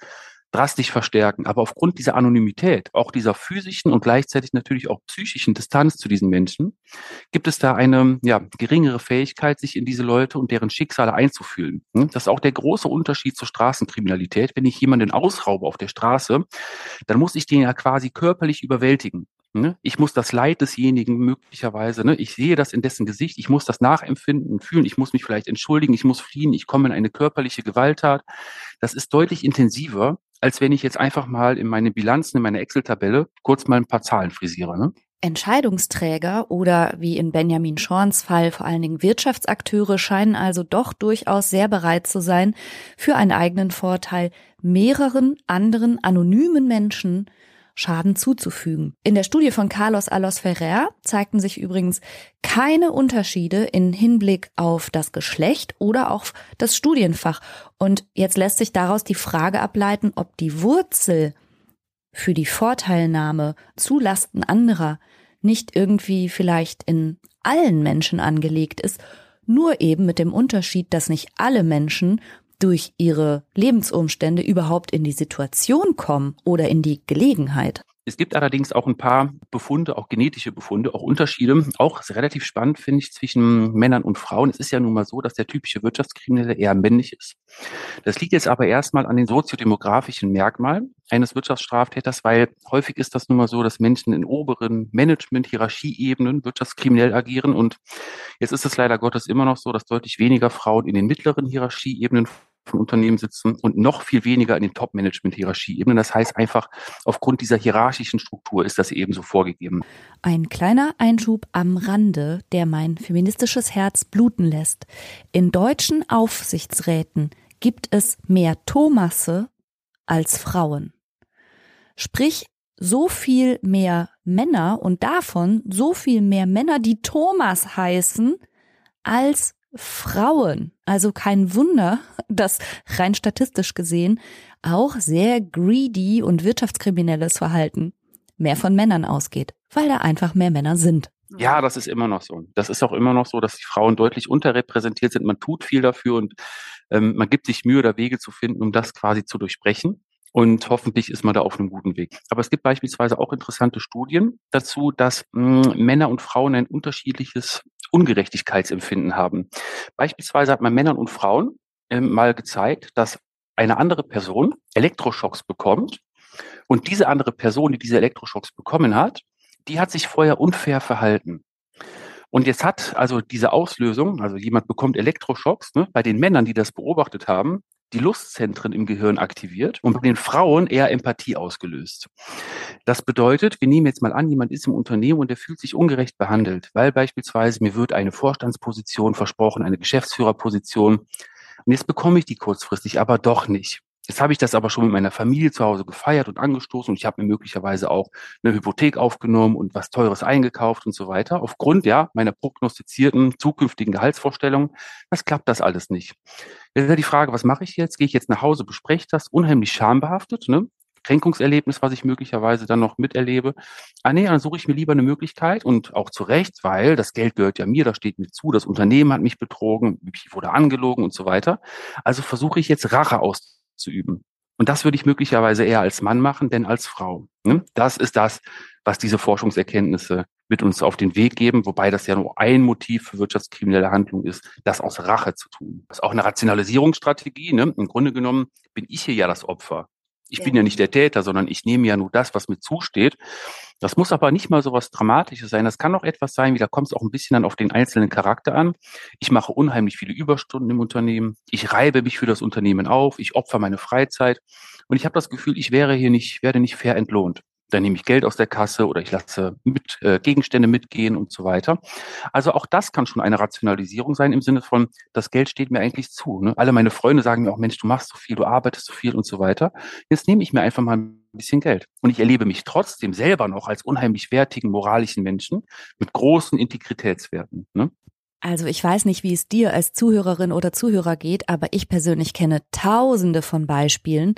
drastisch 0.54 0.90
verstärken. 0.90 1.46
Aber 1.46 1.62
aufgrund 1.62 1.98
dieser 1.98 2.14
Anonymität, 2.14 2.90
auch 2.92 3.10
dieser 3.10 3.34
physischen 3.34 3.92
und 3.92 4.02
gleichzeitig 4.02 4.52
natürlich 4.52 4.88
auch 4.88 5.00
psychischen 5.06 5.54
Distanz 5.54 5.96
zu 5.96 6.08
diesen 6.08 6.28
Menschen, 6.28 6.76
gibt 7.32 7.48
es 7.48 7.58
da 7.58 7.74
eine 7.74 8.18
ja, 8.22 8.40
geringere 8.58 9.00
Fähigkeit, 9.00 9.58
sich 9.58 9.76
in 9.76 9.84
diese 9.84 10.02
Leute 10.02 10.38
und 10.38 10.50
deren 10.50 10.70
Schicksale 10.70 11.12
einzufühlen. 11.12 11.84
Hm? 11.94 12.10
Das 12.10 12.24
ist 12.24 12.28
auch 12.28 12.40
der 12.40 12.52
große 12.52 12.88
Unterschied 12.88 13.36
zur 13.36 13.48
Straßenkriminalität. 13.48 14.52
Wenn 14.54 14.64
ich 14.64 14.80
jemanden 14.80 15.10
ausraube 15.10 15.66
auf 15.66 15.76
der 15.76 15.88
Straße, 15.88 16.44
dann 17.06 17.18
muss 17.18 17.34
ich 17.34 17.46
den 17.46 17.62
ja 17.62 17.72
quasi 17.72 18.10
körperlich 18.10 18.62
überwältigen. 18.62 19.26
Ne? 19.56 19.78
Ich 19.82 20.00
muss 20.00 20.12
das 20.12 20.32
Leid 20.32 20.60
desjenigen 20.60 21.16
möglicherweise, 21.16 22.04
ne? 22.04 22.16
ich 22.16 22.34
sehe 22.34 22.56
das 22.56 22.72
in 22.72 22.82
dessen 22.82 23.06
Gesicht, 23.06 23.38
ich 23.38 23.48
muss 23.48 23.64
das 23.64 23.80
nachempfinden 23.80 24.58
fühlen, 24.58 24.84
ich 24.84 24.98
muss 24.98 25.12
mich 25.12 25.24
vielleicht 25.24 25.46
entschuldigen, 25.46 25.94
ich 25.94 26.02
muss 26.02 26.20
fliehen, 26.20 26.52
ich 26.52 26.66
komme 26.66 26.88
in 26.88 26.92
eine 26.92 27.08
körperliche 27.08 27.62
Gewalttat. 27.62 28.22
Das 28.80 28.94
ist 28.94 29.14
deutlich 29.14 29.44
intensiver, 29.44 30.18
als 30.44 30.60
wenn 30.60 30.72
ich 30.72 30.82
jetzt 30.82 31.00
einfach 31.00 31.26
mal 31.26 31.56
in 31.56 31.66
meine 31.66 31.90
Bilanzen, 31.90 32.36
in 32.36 32.42
meine 32.42 32.60
Excel-Tabelle 32.60 33.28
kurz 33.42 33.66
mal 33.66 33.76
ein 33.76 33.86
paar 33.86 34.02
Zahlen 34.02 34.30
frisiere. 34.30 34.78
Ne? 34.78 34.92
Entscheidungsträger 35.22 36.50
oder 36.50 36.92
wie 36.98 37.16
in 37.16 37.32
Benjamin 37.32 37.78
Schorns 37.78 38.20
Fall 38.20 38.50
vor 38.50 38.66
allen 38.66 38.82
Dingen 38.82 39.02
Wirtschaftsakteure 39.02 39.96
scheinen 39.96 40.36
also 40.36 40.62
doch 40.62 40.92
durchaus 40.92 41.48
sehr 41.48 41.66
bereit 41.68 42.06
zu 42.06 42.20
sein, 42.20 42.54
für 42.98 43.16
einen 43.16 43.32
eigenen 43.32 43.70
Vorteil 43.70 44.32
mehreren 44.60 45.36
anderen 45.46 45.98
anonymen 46.04 46.68
Menschen 46.68 47.30
Schaden 47.74 48.14
zuzufügen. 48.14 48.94
In 49.02 49.14
der 49.14 49.24
Studie 49.24 49.50
von 49.50 49.68
Carlos 49.68 50.08
Alos 50.08 50.38
Ferrer 50.38 50.90
zeigten 51.02 51.40
sich 51.40 51.60
übrigens 51.60 52.00
keine 52.42 52.92
Unterschiede 52.92 53.64
in 53.64 53.92
Hinblick 53.92 54.50
auf 54.54 54.90
das 54.90 55.10
Geschlecht 55.10 55.74
oder 55.78 56.12
auf 56.12 56.34
das 56.56 56.76
Studienfach. 56.76 57.40
Und 57.78 58.06
jetzt 58.14 58.36
lässt 58.36 58.58
sich 58.58 58.72
daraus 58.72 59.02
die 59.02 59.16
Frage 59.16 59.60
ableiten, 59.60 60.12
ob 60.14 60.36
die 60.36 60.62
Wurzel 60.62 61.34
für 62.12 62.32
die 62.32 62.46
Vorteilnahme 62.46 63.56
zu 63.76 63.98
Lasten 63.98 64.44
anderer 64.44 65.00
nicht 65.42 65.76
irgendwie 65.76 66.28
vielleicht 66.28 66.84
in 66.84 67.18
allen 67.42 67.82
Menschen 67.82 68.20
angelegt 68.20 68.80
ist, 68.80 69.02
nur 69.46 69.80
eben 69.80 70.06
mit 70.06 70.18
dem 70.18 70.32
Unterschied, 70.32 70.94
dass 70.94 71.08
nicht 71.08 71.28
alle 71.36 71.62
Menschen 71.62 72.20
durch 72.58 72.94
ihre 72.96 73.44
Lebensumstände 73.54 74.42
überhaupt 74.42 74.90
in 74.90 75.04
die 75.04 75.12
Situation 75.12 75.96
kommen 75.96 76.36
oder 76.44 76.68
in 76.68 76.82
die 76.82 77.02
Gelegenheit. 77.06 77.82
Es 78.06 78.18
gibt 78.18 78.36
allerdings 78.36 78.72
auch 78.72 78.86
ein 78.86 78.98
paar 78.98 79.32
Befunde, 79.50 79.96
auch 79.96 80.10
genetische 80.10 80.52
Befunde, 80.52 80.94
auch 80.94 81.00
Unterschiede. 81.00 81.64
Auch 81.78 82.02
relativ 82.10 82.44
spannend 82.44 82.78
finde 82.78 82.98
ich 82.98 83.12
zwischen 83.12 83.72
Männern 83.72 84.02
und 84.02 84.18
Frauen. 84.18 84.50
Es 84.50 84.58
ist 84.58 84.70
ja 84.70 84.80
nun 84.80 84.92
mal 84.92 85.06
so, 85.06 85.22
dass 85.22 85.32
der 85.32 85.46
typische 85.46 85.82
Wirtschaftskriminelle 85.82 86.52
eher 86.54 86.74
männlich 86.74 87.14
ist. 87.14 87.36
Das 88.04 88.20
liegt 88.20 88.34
jetzt 88.34 88.46
aber 88.46 88.66
erstmal 88.66 89.06
an 89.06 89.16
den 89.16 89.26
soziodemografischen 89.26 90.30
Merkmalen 90.32 90.94
eines 91.08 91.34
Wirtschaftsstraftäters, 91.34 92.24
weil 92.24 92.48
häufig 92.70 92.98
ist 92.98 93.14
das 93.14 93.28
nun 93.28 93.38
mal 93.38 93.48
so, 93.48 93.62
dass 93.62 93.80
Menschen 93.80 94.12
in 94.12 94.26
oberen 94.26 94.90
Management-Hierarchieebenen 94.92 96.44
wirtschaftskriminell 96.44 97.14
agieren. 97.14 97.54
Und 97.54 97.78
jetzt 98.38 98.52
ist 98.52 98.66
es 98.66 98.76
leider 98.76 98.98
Gottes 98.98 99.26
immer 99.26 99.46
noch 99.46 99.56
so, 99.56 99.72
dass 99.72 99.84
deutlich 99.86 100.18
weniger 100.18 100.50
Frauen 100.50 100.86
in 100.86 100.94
den 100.94 101.06
mittleren 101.06 101.46
Hierarchieebenen 101.46 102.28
von 102.66 102.80
Unternehmen 102.80 103.18
sitzen 103.18 103.56
und 103.56 103.76
noch 103.76 104.02
viel 104.02 104.24
weniger 104.24 104.56
in 104.56 104.62
den 104.62 104.74
Top-Management-Hierarchieebenen. 104.74 105.96
Das 105.96 106.14
heißt 106.14 106.36
einfach, 106.36 106.68
aufgrund 107.04 107.40
dieser 107.40 107.56
hierarchischen 107.56 108.18
Struktur 108.18 108.64
ist 108.64 108.78
das 108.78 108.90
ebenso 108.90 109.22
vorgegeben. 109.22 109.82
Ein 110.22 110.48
kleiner 110.48 110.94
Einschub 110.98 111.46
am 111.52 111.76
Rande, 111.76 112.40
der 112.52 112.66
mein 112.66 112.96
feministisches 112.96 113.74
Herz 113.74 114.04
bluten 114.04 114.44
lässt. 114.44 114.86
In 115.32 115.50
deutschen 115.50 116.08
Aufsichtsräten 116.08 117.30
gibt 117.60 117.88
es 117.90 118.18
mehr 118.26 118.56
Thomasse 118.66 119.48
als 120.06 120.38
Frauen. 120.38 120.92
Sprich, 121.96 122.46
so 122.76 123.08
viel 123.08 123.58
mehr 123.62 124.10
Männer 124.24 124.80
und 124.82 125.02
davon 125.02 125.62
so 125.68 125.94
viel 125.94 126.20
mehr 126.20 126.46
Männer, 126.46 126.78
die 126.78 127.02
Thomas 127.02 127.76
heißen, 127.76 128.36
als 129.02 129.54
Frauen. 129.76 130.72
Also 130.86 131.12
kein 131.12 131.54
Wunder, 131.54 131.98
dass 132.28 132.58
rein 132.96 133.14
statistisch 133.14 133.74
gesehen 133.74 134.20
auch 134.62 134.96
sehr 134.96 135.40
greedy 135.40 136.22
und 136.22 136.44
wirtschaftskriminelles 136.44 137.38
Verhalten 137.38 137.92
mehr 138.36 138.56
von 138.56 138.74
Männern 138.74 139.04
ausgeht, 139.04 139.54
weil 139.72 139.88
da 139.88 139.98
einfach 139.98 140.34
mehr 140.34 140.50
Männer 140.50 140.76
sind. 140.76 141.10
Ja, 141.36 141.60
das 141.60 141.76
ist 141.76 141.88
immer 141.88 142.08
noch 142.08 142.22
so. 142.22 142.42
Das 142.54 142.70
ist 142.70 142.82
auch 142.82 142.92
immer 142.92 143.12
noch 143.12 143.26
so, 143.26 143.40
dass 143.40 143.56
die 143.56 143.64
Frauen 143.64 143.96
deutlich 143.96 144.28
unterrepräsentiert 144.28 145.12
sind. 145.12 145.24
Man 145.24 145.40
tut 145.40 145.64
viel 145.64 145.82
dafür 145.82 146.16
und 146.16 146.34
ähm, 146.90 147.16
man 147.16 147.28
gibt 147.28 147.46
sich 147.46 147.64
Mühe, 147.64 147.82
da 147.82 147.96
Wege 147.96 148.18
zu 148.18 148.30
finden, 148.30 148.62
um 148.62 148.72
das 148.72 148.94
quasi 148.94 149.24
zu 149.24 149.38
durchbrechen. 149.38 150.04
Und 150.32 150.68
hoffentlich 150.68 151.10
ist 151.10 151.24
man 151.24 151.32
da 151.32 151.42
auf 151.42 151.60
einem 151.60 151.70
guten 151.70 151.96
Weg. 151.96 152.18
Aber 152.28 152.40
es 152.40 152.50
gibt 152.50 152.64
beispielsweise 152.64 153.18
auch 153.20 153.32
interessante 153.32 153.78
Studien 153.78 154.40
dazu, 154.50 154.90
dass 154.90 155.24
mh, 155.32 155.74
Männer 155.76 156.08
und 156.08 156.20
Frauen 156.20 156.56
ein 156.56 156.66
unterschiedliches 156.66 157.62
Ungerechtigkeitsempfinden 157.94 159.14
haben. 159.14 159.48
Beispielsweise 159.96 160.50
hat 160.50 160.60
man 160.60 160.74
Männern 160.74 160.96
und 160.96 161.10
Frauen 161.10 161.58
äh, 161.88 162.00
mal 162.00 162.34
gezeigt, 162.34 162.90
dass 162.94 163.18
eine 163.56 163.76
andere 163.76 164.02
Person 164.02 164.54
Elektroschocks 164.74 165.44
bekommt 165.44 166.00
und 166.66 166.90
diese 166.90 167.06
andere 167.06 167.30
Person, 167.30 167.70
die 167.70 167.78
diese 167.78 167.96
Elektroschocks 167.96 168.52
bekommen 168.52 168.96
hat, 168.96 169.20
die 169.68 169.78
hat 169.78 169.92
sich 169.92 170.08
vorher 170.08 170.40
unfair 170.40 170.80
verhalten. 170.80 171.44
Und 172.30 172.48
jetzt 172.48 172.64
hat 172.64 172.96
also 172.96 173.20
diese 173.20 173.52
Auslösung, 173.52 174.20
also 174.20 174.36
jemand 174.36 174.66
bekommt 174.66 174.96
Elektroschocks, 174.96 175.76
ne, 175.76 175.86
bei 175.92 176.02
den 176.02 176.18
Männern, 176.18 176.44
die 176.44 176.52
das 176.52 176.72
beobachtet 176.72 177.28
haben, 177.28 177.62
die 177.92 177.98
Lustzentren 178.00 178.72
im 178.72 178.86
Gehirn 178.86 179.18
aktiviert 179.18 179.78
und 179.82 179.92
bei 179.92 180.00
den 180.00 180.16
Frauen 180.16 180.66
eher 180.66 180.90
Empathie 180.90 181.36
ausgelöst. 181.36 182.08
Das 182.84 183.02
bedeutet, 183.02 183.60
wir 183.60 183.68
nehmen 183.68 183.86
jetzt 183.86 184.02
mal 184.02 184.12
an, 184.12 184.28
jemand 184.28 184.50
ist 184.50 184.66
im 184.66 184.74
Unternehmen 184.74 185.20
und 185.20 185.28
der 185.28 185.36
fühlt 185.36 185.60
sich 185.60 185.74
ungerecht 185.74 186.18
behandelt, 186.18 186.70
weil 186.74 186.90
beispielsweise 186.90 187.62
mir 187.62 187.74
wird 187.74 187.92
eine 187.92 188.10
Vorstandsposition 188.10 189.14
versprochen, 189.14 189.62
eine 189.62 189.78
Geschäftsführerposition. 189.78 191.06
Und 191.66 191.72
jetzt 191.72 191.86
bekomme 191.86 192.18
ich 192.18 192.24
die 192.24 192.36
kurzfristig, 192.36 192.98
aber 192.98 193.18
doch 193.18 193.46
nicht. 193.46 193.83
Jetzt 194.06 194.20
habe 194.20 194.32
ich 194.34 194.38
das 194.38 194.54
aber 194.54 194.68
schon 194.68 194.84
mit 194.84 194.92
meiner 194.92 195.10
Familie 195.10 195.50
zu 195.50 195.64
Hause 195.64 195.84
gefeiert 195.86 196.28
und 196.28 196.38
angestoßen 196.38 196.92
und 196.92 196.98
ich 196.98 197.06
habe 197.06 197.22
mir 197.22 197.28
möglicherweise 197.28 197.90
auch 197.90 198.08
eine 198.42 198.52
Hypothek 198.52 198.98
aufgenommen 198.98 199.56
und 199.56 199.74
was 199.74 199.88
Teures 199.88 200.22
eingekauft 200.22 200.84
und 200.84 200.94
so 200.94 201.08
weiter. 201.08 201.42
Aufgrund 201.42 201.86
ja 201.86 202.10
meiner 202.12 202.32
prognostizierten 202.32 203.38
zukünftigen 203.38 203.92
Gehaltsvorstellungen, 203.92 204.70
das 205.08 205.24
klappt 205.24 205.48
das 205.48 205.62
alles 205.62 205.88
nicht. 205.88 206.14
Jetzt 206.74 206.84
ist 206.84 206.90
ja 206.90 206.96
die 206.96 207.02
Frage, 207.02 207.32
was 207.32 207.44
mache 207.44 207.64
ich 207.64 207.76
jetzt? 207.76 207.96
Gehe 207.96 208.06
ich 208.06 208.12
jetzt 208.12 208.28
nach 208.28 208.42
Hause, 208.42 208.64
bespreche 208.64 209.06
das, 209.10 209.28
unheimlich 209.28 209.72
schambehaftet, 209.72 210.48
ne? 210.48 210.68
Kränkungserlebnis, 211.04 211.82
was 211.82 211.92
ich 211.92 212.04
möglicherweise 212.04 212.66
dann 212.66 212.80
noch 212.80 212.98
miterlebe. 212.98 213.54
Ah 214.02 214.12
nee, 214.12 214.24
dann 214.24 214.40
suche 214.40 214.56
ich 214.56 214.66
mir 214.66 214.74
lieber 214.74 214.92
eine 214.92 215.02
Möglichkeit 215.02 215.64
und 215.64 215.94
auch 215.94 216.10
zu 216.10 216.24
Recht, 216.24 216.60
weil 216.62 216.96
das 216.96 217.12
Geld 217.12 217.36
gehört 217.36 217.58
ja 217.58 217.66
mir, 217.66 217.84
das 217.84 217.96
steht 217.98 218.18
mir 218.18 218.28
zu, 218.28 218.50
das 218.52 218.64
Unternehmen 218.66 219.12
hat 219.12 219.20
mich 219.20 219.38
betrogen, 219.38 220.00
ich 220.14 220.32
wurde 220.32 220.50
angelogen 220.50 221.04
und 221.04 221.12
so 221.12 221.26
weiter. 221.26 221.60
Also 222.04 222.22
versuche 222.22 222.58
ich 222.58 222.68
jetzt 222.68 222.90
Rache 222.92 223.20
aus 223.20 223.60
zu 223.76 223.90
üben. 223.90 224.24
Und 224.56 224.68
das 224.68 224.84
würde 224.84 224.96
ich 224.96 225.06
möglicherweise 225.06 225.64
eher 225.64 225.80
als 225.80 226.00
Mann 226.00 226.20
machen, 226.20 226.48
denn 226.48 226.64
als 226.64 226.86
Frau. 226.86 227.28
Ne? 227.44 227.64
Das 227.74 227.96
ist 227.96 228.16
das, 228.16 228.40
was 228.84 228.98
diese 228.98 229.18
Forschungserkenntnisse 229.18 230.26
mit 230.48 230.62
uns 230.62 230.82
auf 230.82 230.96
den 230.96 231.16
Weg 231.16 231.36
geben, 231.36 231.66
wobei 231.66 231.90
das 231.90 232.06
ja 232.06 232.14
nur 232.14 232.38
ein 232.38 232.62
Motiv 232.62 233.08
für 233.08 233.18
wirtschaftskriminelle 233.18 233.90
Handlung 233.90 234.24
ist, 234.24 234.48
das 234.62 234.80
aus 234.80 235.00
Rache 235.00 235.34
zu 235.34 235.48
tun. 235.48 235.84
Das 235.88 235.98
ist 235.98 236.02
auch 236.02 236.12
eine 236.12 236.24
Rationalisierungsstrategie. 236.24 237.52
Ne? 237.52 237.74
Im 237.76 237.88
Grunde 237.88 238.12
genommen 238.12 238.46
bin 238.74 238.84
ich 238.88 239.02
hier 239.02 239.14
ja 239.14 239.26
das 239.26 239.44
Opfer. 239.48 239.88
Ich 240.28 240.38
ja. 240.38 240.44
bin 240.44 240.56
ja 240.56 240.62
nicht 240.62 240.78
der 240.78 240.90
Täter, 240.90 241.22
sondern 241.22 241.48
ich 241.48 241.64
nehme 241.64 241.86
ja 241.86 241.96
nur 241.96 242.10
das, 242.10 242.34
was 242.34 242.48
mir 242.48 242.58
zusteht. 242.58 243.16
Das 243.80 243.96
muss 243.96 244.12
aber 244.12 244.32
nicht 244.32 244.50
mal 244.50 244.62
so 244.62 244.72
was 244.72 244.90
Dramatisches 244.90 245.50
sein. 245.50 245.64
Das 245.64 245.78
kann 245.78 245.94
auch 245.94 246.04
etwas 246.04 246.34
sein, 246.34 246.54
wie 246.54 246.58
da 246.58 246.66
kommt 246.66 246.88
es 246.88 246.92
auch 246.92 247.02
ein 247.02 247.10
bisschen 247.10 247.34
dann 247.34 247.44
auf 247.44 247.56
den 247.56 247.72
einzelnen 247.72 248.08
Charakter 248.08 248.54
an. 248.54 248.74
Ich 249.20 249.30
mache 249.30 249.52
unheimlich 249.52 249.96
viele 249.96 250.14
Überstunden 250.14 250.70
im 250.70 250.80
Unternehmen. 250.80 251.36
Ich 251.50 251.72
reibe 251.72 252.02
mich 252.02 252.18
für 252.18 252.26
das 252.26 252.42
Unternehmen 252.42 252.86
auf. 252.86 253.18
Ich 253.18 253.34
opfer 253.34 253.58
meine 253.58 253.78
Freizeit. 253.78 254.40
Und 254.88 254.96
ich 254.96 255.04
habe 255.04 255.14
das 255.14 255.28
Gefühl, 255.28 255.58
ich 255.58 255.70
wäre 255.70 255.94
hier 255.94 256.10
nicht, 256.10 256.42
werde 256.42 256.60
nicht 256.60 256.76
fair 256.76 256.96
entlohnt 256.96 257.42
dann 257.74 257.82
nehme 257.82 257.96
ich 257.96 258.04
Geld 258.04 258.24
aus 258.24 258.36
der 258.36 258.46
Kasse 258.46 258.86
oder 258.86 259.02
ich 259.02 259.10
lasse 259.10 259.56
mit, 259.64 259.98
äh, 260.00 260.18
Gegenstände 260.20 260.68
mitgehen 260.68 261.16
und 261.16 261.32
so 261.32 261.44
weiter. 261.44 261.78
Also 262.32 262.52
auch 262.52 262.66
das 262.66 262.92
kann 262.92 263.06
schon 263.06 263.20
eine 263.20 263.38
Rationalisierung 263.38 264.14
sein 264.14 264.32
im 264.32 264.42
Sinne 264.42 264.62
von, 264.62 264.88
das 265.12 265.30
Geld 265.30 265.48
steht 265.48 265.70
mir 265.70 265.80
eigentlich 265.80 266.10
zu. 266.10 266.40
Ne? 266.40 266.54
Alle 266.56 266.72
meine 266.72 266.90
Freunde 266.90 267.22
sagen 267.22 267.42
mir 267.42 267.52
auch, 267.52 267.58
Mensch, 267.58 267.76
du 267.78 267.86
machst 267.86 268.10
so 268.10 268.16
viel, 268.16 268.36
du 268.36 268.44
arbeitest 268.44 268.86
so 268.86 268.92
viel 268.92 269.14
und 269.14 269.26
so 269.26 269.38
weiter. 269.38 269.72
Jetzt 270.08 270.28
nehme 270.28 270.42
ich 270.42 270.52
mir 270.52 270.60
einfach 270.60 270.82
mal 270.82 270.96
ein 270.96 271.20
bisschen 271.32 271.60
Geld. 271.60 271.86
Und 272.00 272.10
ich 272.10 272.20
erlebe 272.20 272.44
mich 272.44 272.64
trotzdem 272.64 273.12
selber 273.12 273.48
noch 273.48 273.68
als 273.68 273.82
unheimlich 273.82 274.30
wertigen, 274.30 274.70
moralischen 274.70 275.22
Menschen 275.22 275.64
mit 275.98 276.12
großen 276.12 276.58
Integritätswerten. 276.58 277.66
Ne? 277.74 277.90
Also 278.44 278.66
ich 278.66 278.84
weiß 278.84 279.06
nicht, 279.06 279.22
wie 279.22 279.32
es 279.32 279.48
dir 279.48 279.72
als 279.72 279.94
Zuhörerin 279.94 280.52
oder 280.52 280.70
Zuhörer 280.70 281.16
geht, 281.16 281.48
aber 281.48 281.68
ich 281.70 281.88
persönlich 281.88 282.34
kenne 282.34 282.60
tausende 282.72 283.40
von 283.40 283.66
Beispielen, 283.66 284.34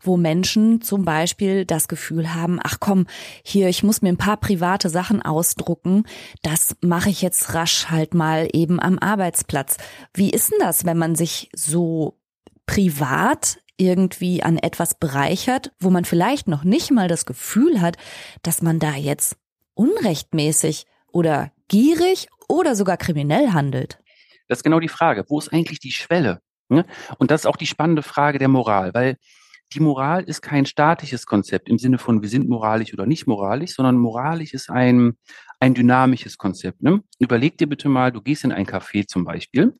wo 0.00 0.16
Menschen 0.16 0.80
zum 0.80 1.04
Beispiel 1.04 1.66
das 1.66 1.86
Gefühl 1.86 2.32
haben, 2.34 2.58
ach 2.62 2.78
komm, 2.80 3.06
hier, 3.44 3.68
ich 3.68 3.82
muss 3.82 4.00
mir 4.00 4.08
ein 4.08 4.16
paar 4.16 4.38
private 4.38 4.88
Sachen 4.88 5.20
ausdrucken, 5.20 6.04
das 6.40 6.74
mache 6.80 7.10
ich 7.10 7.20
jetzt 7.20 7.52
rasch 7.52 7.90
halt 7.90 8.14
mal 8.14 8.48
eben 8.54 8.80
am 8.80 8.98
Arbeitsplatz. 8.98 9.76
Wie 10.14 10.30
ist 10.30 10.50
denn 10.52 10.60
das, 10.60 10.86
wenn 10.86 10.96
man 10.96 11.14
sich 11.14 11.50
so 11.54 12.18
privat 12.64 13.58
irgendwie 13.76 14.42
an 14.42 14.56
etwas 14.56 14.94
bereichert, 14.94 15.72
wo 15.78 15.90
man 15.90 16.06
vielleicht 16.06 16.48
noch 16.48 16.64
nicht 16.64 16.90
mal 16.92 17.08
das 17.08 17.26
Gefühl 17.26 17.82
hat, 17.82 17.98
dass 18.40 18.62
man 18.62 18.78
da 18.78 18.94
jetzt 18.94 19.36
unrechtmäßig 19.74 20.86
oder 21.12 21.52
gierig 21.68 22.28
oder 22.50 22.74
sogar 22.74 22.96
kriminell 22.96 23.52
handelt? 23.52 23.98
Das 24.48 24.58
ist 24.58 24.64
genau 24.64 24.80
die 24.80 24.88
Frage. 24.88 25.24
Wo 25.28 25.38
ist 25.38 25.52
eigentlich 25.52 25.78
die 25.78 25.92
Schwelle? 25.92 26.40
Ne? 26.68 26.84
Und 27.18 27.30
das 27.30 27.42
ist 27.42 27.46
auch 27.46 27.56
die 27.56 27.66
spannende 27.66 28.02
Frage 28.02 28.38
der 28.38 28.48
Moral, 28.48 28.92
weil 28.94 29.16
die 29.72 29.80
Moral 29.80 30.24
ist 30.24 30.42
kein 30.42 30.66
statisches 30.66 31.26
Konzept 31.26 31.68
im 31.68 31.78
Sinne 31.78 31.98
von, 31.98 32.22
wir 32.22 32.28
sind 32.28 32.48
moralisch 32.48 32.92
oder 32.92 33.06
nicht 33.06 33.28
moralisch, 33.28 33.74
sondern 33.74 33.96
moralisch 33.96 34.52
ist 34.52 34.68
ein, 34.68 35.16
ein 35.60 35.74
dynamisches 35.74 36.38
Konzept. 36.38 36.82
Ne? 36.82 37.02
Überleg 37.20 37.56
dir 37.58 37.68
bitte 37.68 37.88
mal, 37.88 38.10
du 38.10 38.20
gehst 38.20 38.42
in 38.44 38.50
ein 38.50 38.66
Café 38.66 39.06
zum 39.06 39.24
Beispiel 39.24 39.76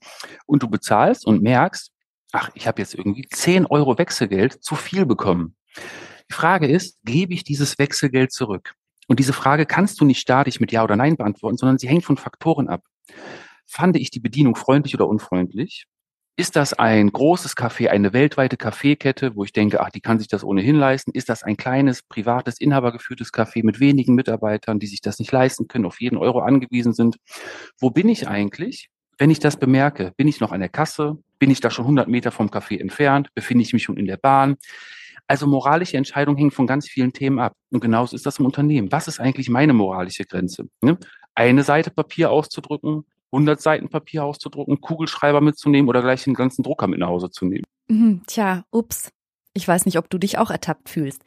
und 0.47 0.63
du 0.63 0.69
bezahlst 0.69 1.27
und 1.27 1.43
merkst, 1.43 1.91
ach, 2.33 2.51
ich 2.55 2.69
habe 2.69 2.81
jetzt 2.81 2.95
irgendwie 2.95 3.27
10 3.29 3.67
Euro 3.67 3.99
Wechselgeld 3.99 4.63
zu 4.63 4.77
viel 4.77 5.07
bekommen. 5.07 5.57
Die 6.31 6.35
Frage 6.35 6.69
ist, 6.69 7.01
gebe 7.03 7.35
ich 7.35 7.43
dieses 7.43 7.77
Wechselgeld 7.79 8.31
zurück? 8.31 8.75
Und 9.11 9.19
diese 9.19 9.33
Frage 9.33 9.67
kannst 9.67 10.01
du 10.01 10.05
nicht 10.05 10.21
statisch 10.21 10.61
mit 10.61 10.71
Ja 10.71 10.85
oder 10.85 10.95
Nein 10.95 11.17
beantworten, 11.17 11.57
sondern 11.57 11.79
sie 11.79 11.89
hängt 11.89 12.05
von 12.05 12.17
Faktoren 12.17 12.69
ab. 12.69 12.85
Fand 13.67 13.97
ich 13.97 14.13
die 14.13 14.21
Bedienung 14.21 14.55
freundlich 14.55 14.95
oder 14.95 15.09
unfreundlich? 15.09 15.87
Ist 16.37 16.55
das 16.55 16.75
ein 16.75 17.11
großes 17.11 17.57
Café, 17.57 17.89
eine 17.89 18.13
weltweite 18.13 18.57
Kaffeekette, 18.57 19.35
wo 19.35 19.43
ich 19.43 19.53
denke, 19.53 19.81
ach, 19.81 19.91
die 19.91 20.01
kann 20.01 20.21
sich 20.21 20.29
das 20.29 20.45
ohnehin 20.45 20.77
leisten? 20.77 21.11
Ist 21.13 21.29
das 21.29 21.43
ein 21.43 21.57
kleines, 21.57 22.05
privates, 22.05 22.61
inhabergeführtes 22.61 23.33
Café 23.33 23.65
mit 23.65 23.81
wenigen 23.81 24.15
Mitarbeitern, 24.15 24.79
die 24.79 24.87
sich 24.87 25.01
das 25.01 25.19
nicht 25.19 25.33
leisten 25.33 25.67
können, 25.67 25.87
auf 25.87 26.01
jeden 26.01 26.17
Euro 26.17 26.39
angewiesen 26.39 26.93
sind? 26.93 27.17
Wo 27.81 27.91
bin 27.91 28.09
ich 28.09 28.29
eigentlich, 28.29 28.91
wenn 29.19 29.31
ich 29.31 29.41
das 29.41 29.57
bemerke? 29.57 30.13
Bin 30.17 30.29
ich 30.29 30.39
noch 30.39 30.53
an 30.53 30.61
der 30.61 30.69
Kasse? 30.69 31.19
Bin 31.41 31.51
ich 31.51 31.59
da 31.59 31.73
schon 31.73 31.87
100 31.87 32.07
Meter 32.07 32.31
vom 32.31 32.47
Café 32.47 32.79
entfernt? 32.79 33.35
Befinde 33.35 33.63
ich 33.63 33.73
mich 33.73 33.83
schon 33.83 33.97
in 33.97 34.07
der 34.07 34.19
Bahn? 34.19 34.57
Also 35.31 35.47
moralische 35.47 35.97
Entscheidungen 35.97 36.37
hängen 36.37 36.51
von 36.51 36.67
ganz 36.67 36.89
vielen 36.89 37.13
Themen 37.13 37.39
ab. 37.39 37.53
Und 37.71 37.79
genauso 37.79 38.17
ist 38.17 38.27
das 38.27 38.41
im 38.41 38.47
Unternehmen. 38.47 38.91
Was 38.91 39.07
ist 39.07 39.21
eigentlich 39.21 39.49
meine 39.49 39.73
moralische 39.73 40.25
Grenze? 40.25 40.65
Ne? 40.83 40.99
Eine 41.37 41.63
Seite 41.63 41.93
Papier 41.93 42.33
auszudrücken, 42.33 43.05
100 43.31 43.61
Seiten 43.61 43.89
Papier 43.89 44.25
auszudrucken, 44.25 44.81
Kugelschreiber 44.81 45.41
mitzunehmen 45.41 45.89
oder 45.89 46.03
gleich 46.03 46.25
den 46.25 46.35
ganzen 46.35 46.65
Drucker 46.65 46.89
mit 46.89 46.99
nach 46.99 47.07
Hause 47.07 47.31
zu 47.31 47.45
nehmen. 47.45 47.63
Mhm, 47.87 48.23
tja, 48.27 48.65
ups. 48.73 49.13
Ich 49.53 49.69
weiß 49.69 49.87
nicht, 49.87 49.99
ob 49.99 50.11
du 50.11 50.19
dich 50.19 50.37
auch 50.37 50.51
ertappt 50.51 50.89
fühlst. 50.89 51.23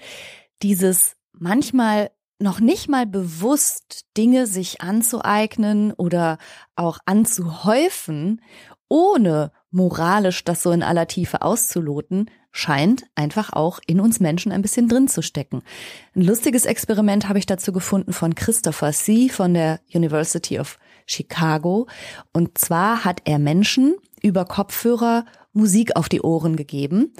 Dieses 0.61 1.15
manchmal 1.31 2.11
noch 2.39 2.59
nicht 2.59 2.89
mal 2.89 3.05
bewusst 3.05 4.01
Dinge 4.17 4.47
sich 4.47 4.81
anzueignen 4.81 5.93
oder 5.93 6.39
auch 6.75 6.97
anzuhäufen, 7.05 8.41
ohne 8.89 9.53
moralisch 9.71 10.43
das 10.43 10.61
so 10.61 10.71
in 10.71 10.83
aller 10.83 11.07
Tiefe 11.07 11.41
auszuloten, 11.41 12.29
scheint 12.53 13.03
einfach 13.15 13.51
auch 13.51 13.79
in 13.85 13.99
uns 13.99 14.21
Menschen 14.21 14.53
ein 14.53 14.61
bisschen 14.61 14.87
drin 14.87 15.09
zu 15.09 15.21
stecken. 15.21 15.63
Ein 16.15 16.21
lustiges 16.21 16.65
Experiment 16.65 17.27
habe 17.27 17.39
ich 17.39 17.45
dazu 17.45 17.73
gefunden 17.73 18.13
von 18.13 18.35
Christopher 18.35 18.93
C. 18.93 19.27
von 19.27 19.53
der 19.53 19.81
University 19.93 20.59
of 20.59 20.79
Chicago. 21.05 21.87
Und 22.31 22.57
zwar 22.57 23.03
hat 23.03 23.21
er 23.25 23.39
Menschen 23.39 23.95
über 24.21 24.45
Kopfhörer 24.45 25.25
Musik 25.53 25.95
auf 25.95 26.09
die 26.09 26.21
Ohren 26.21 26.55
gegeben 26.55 27.13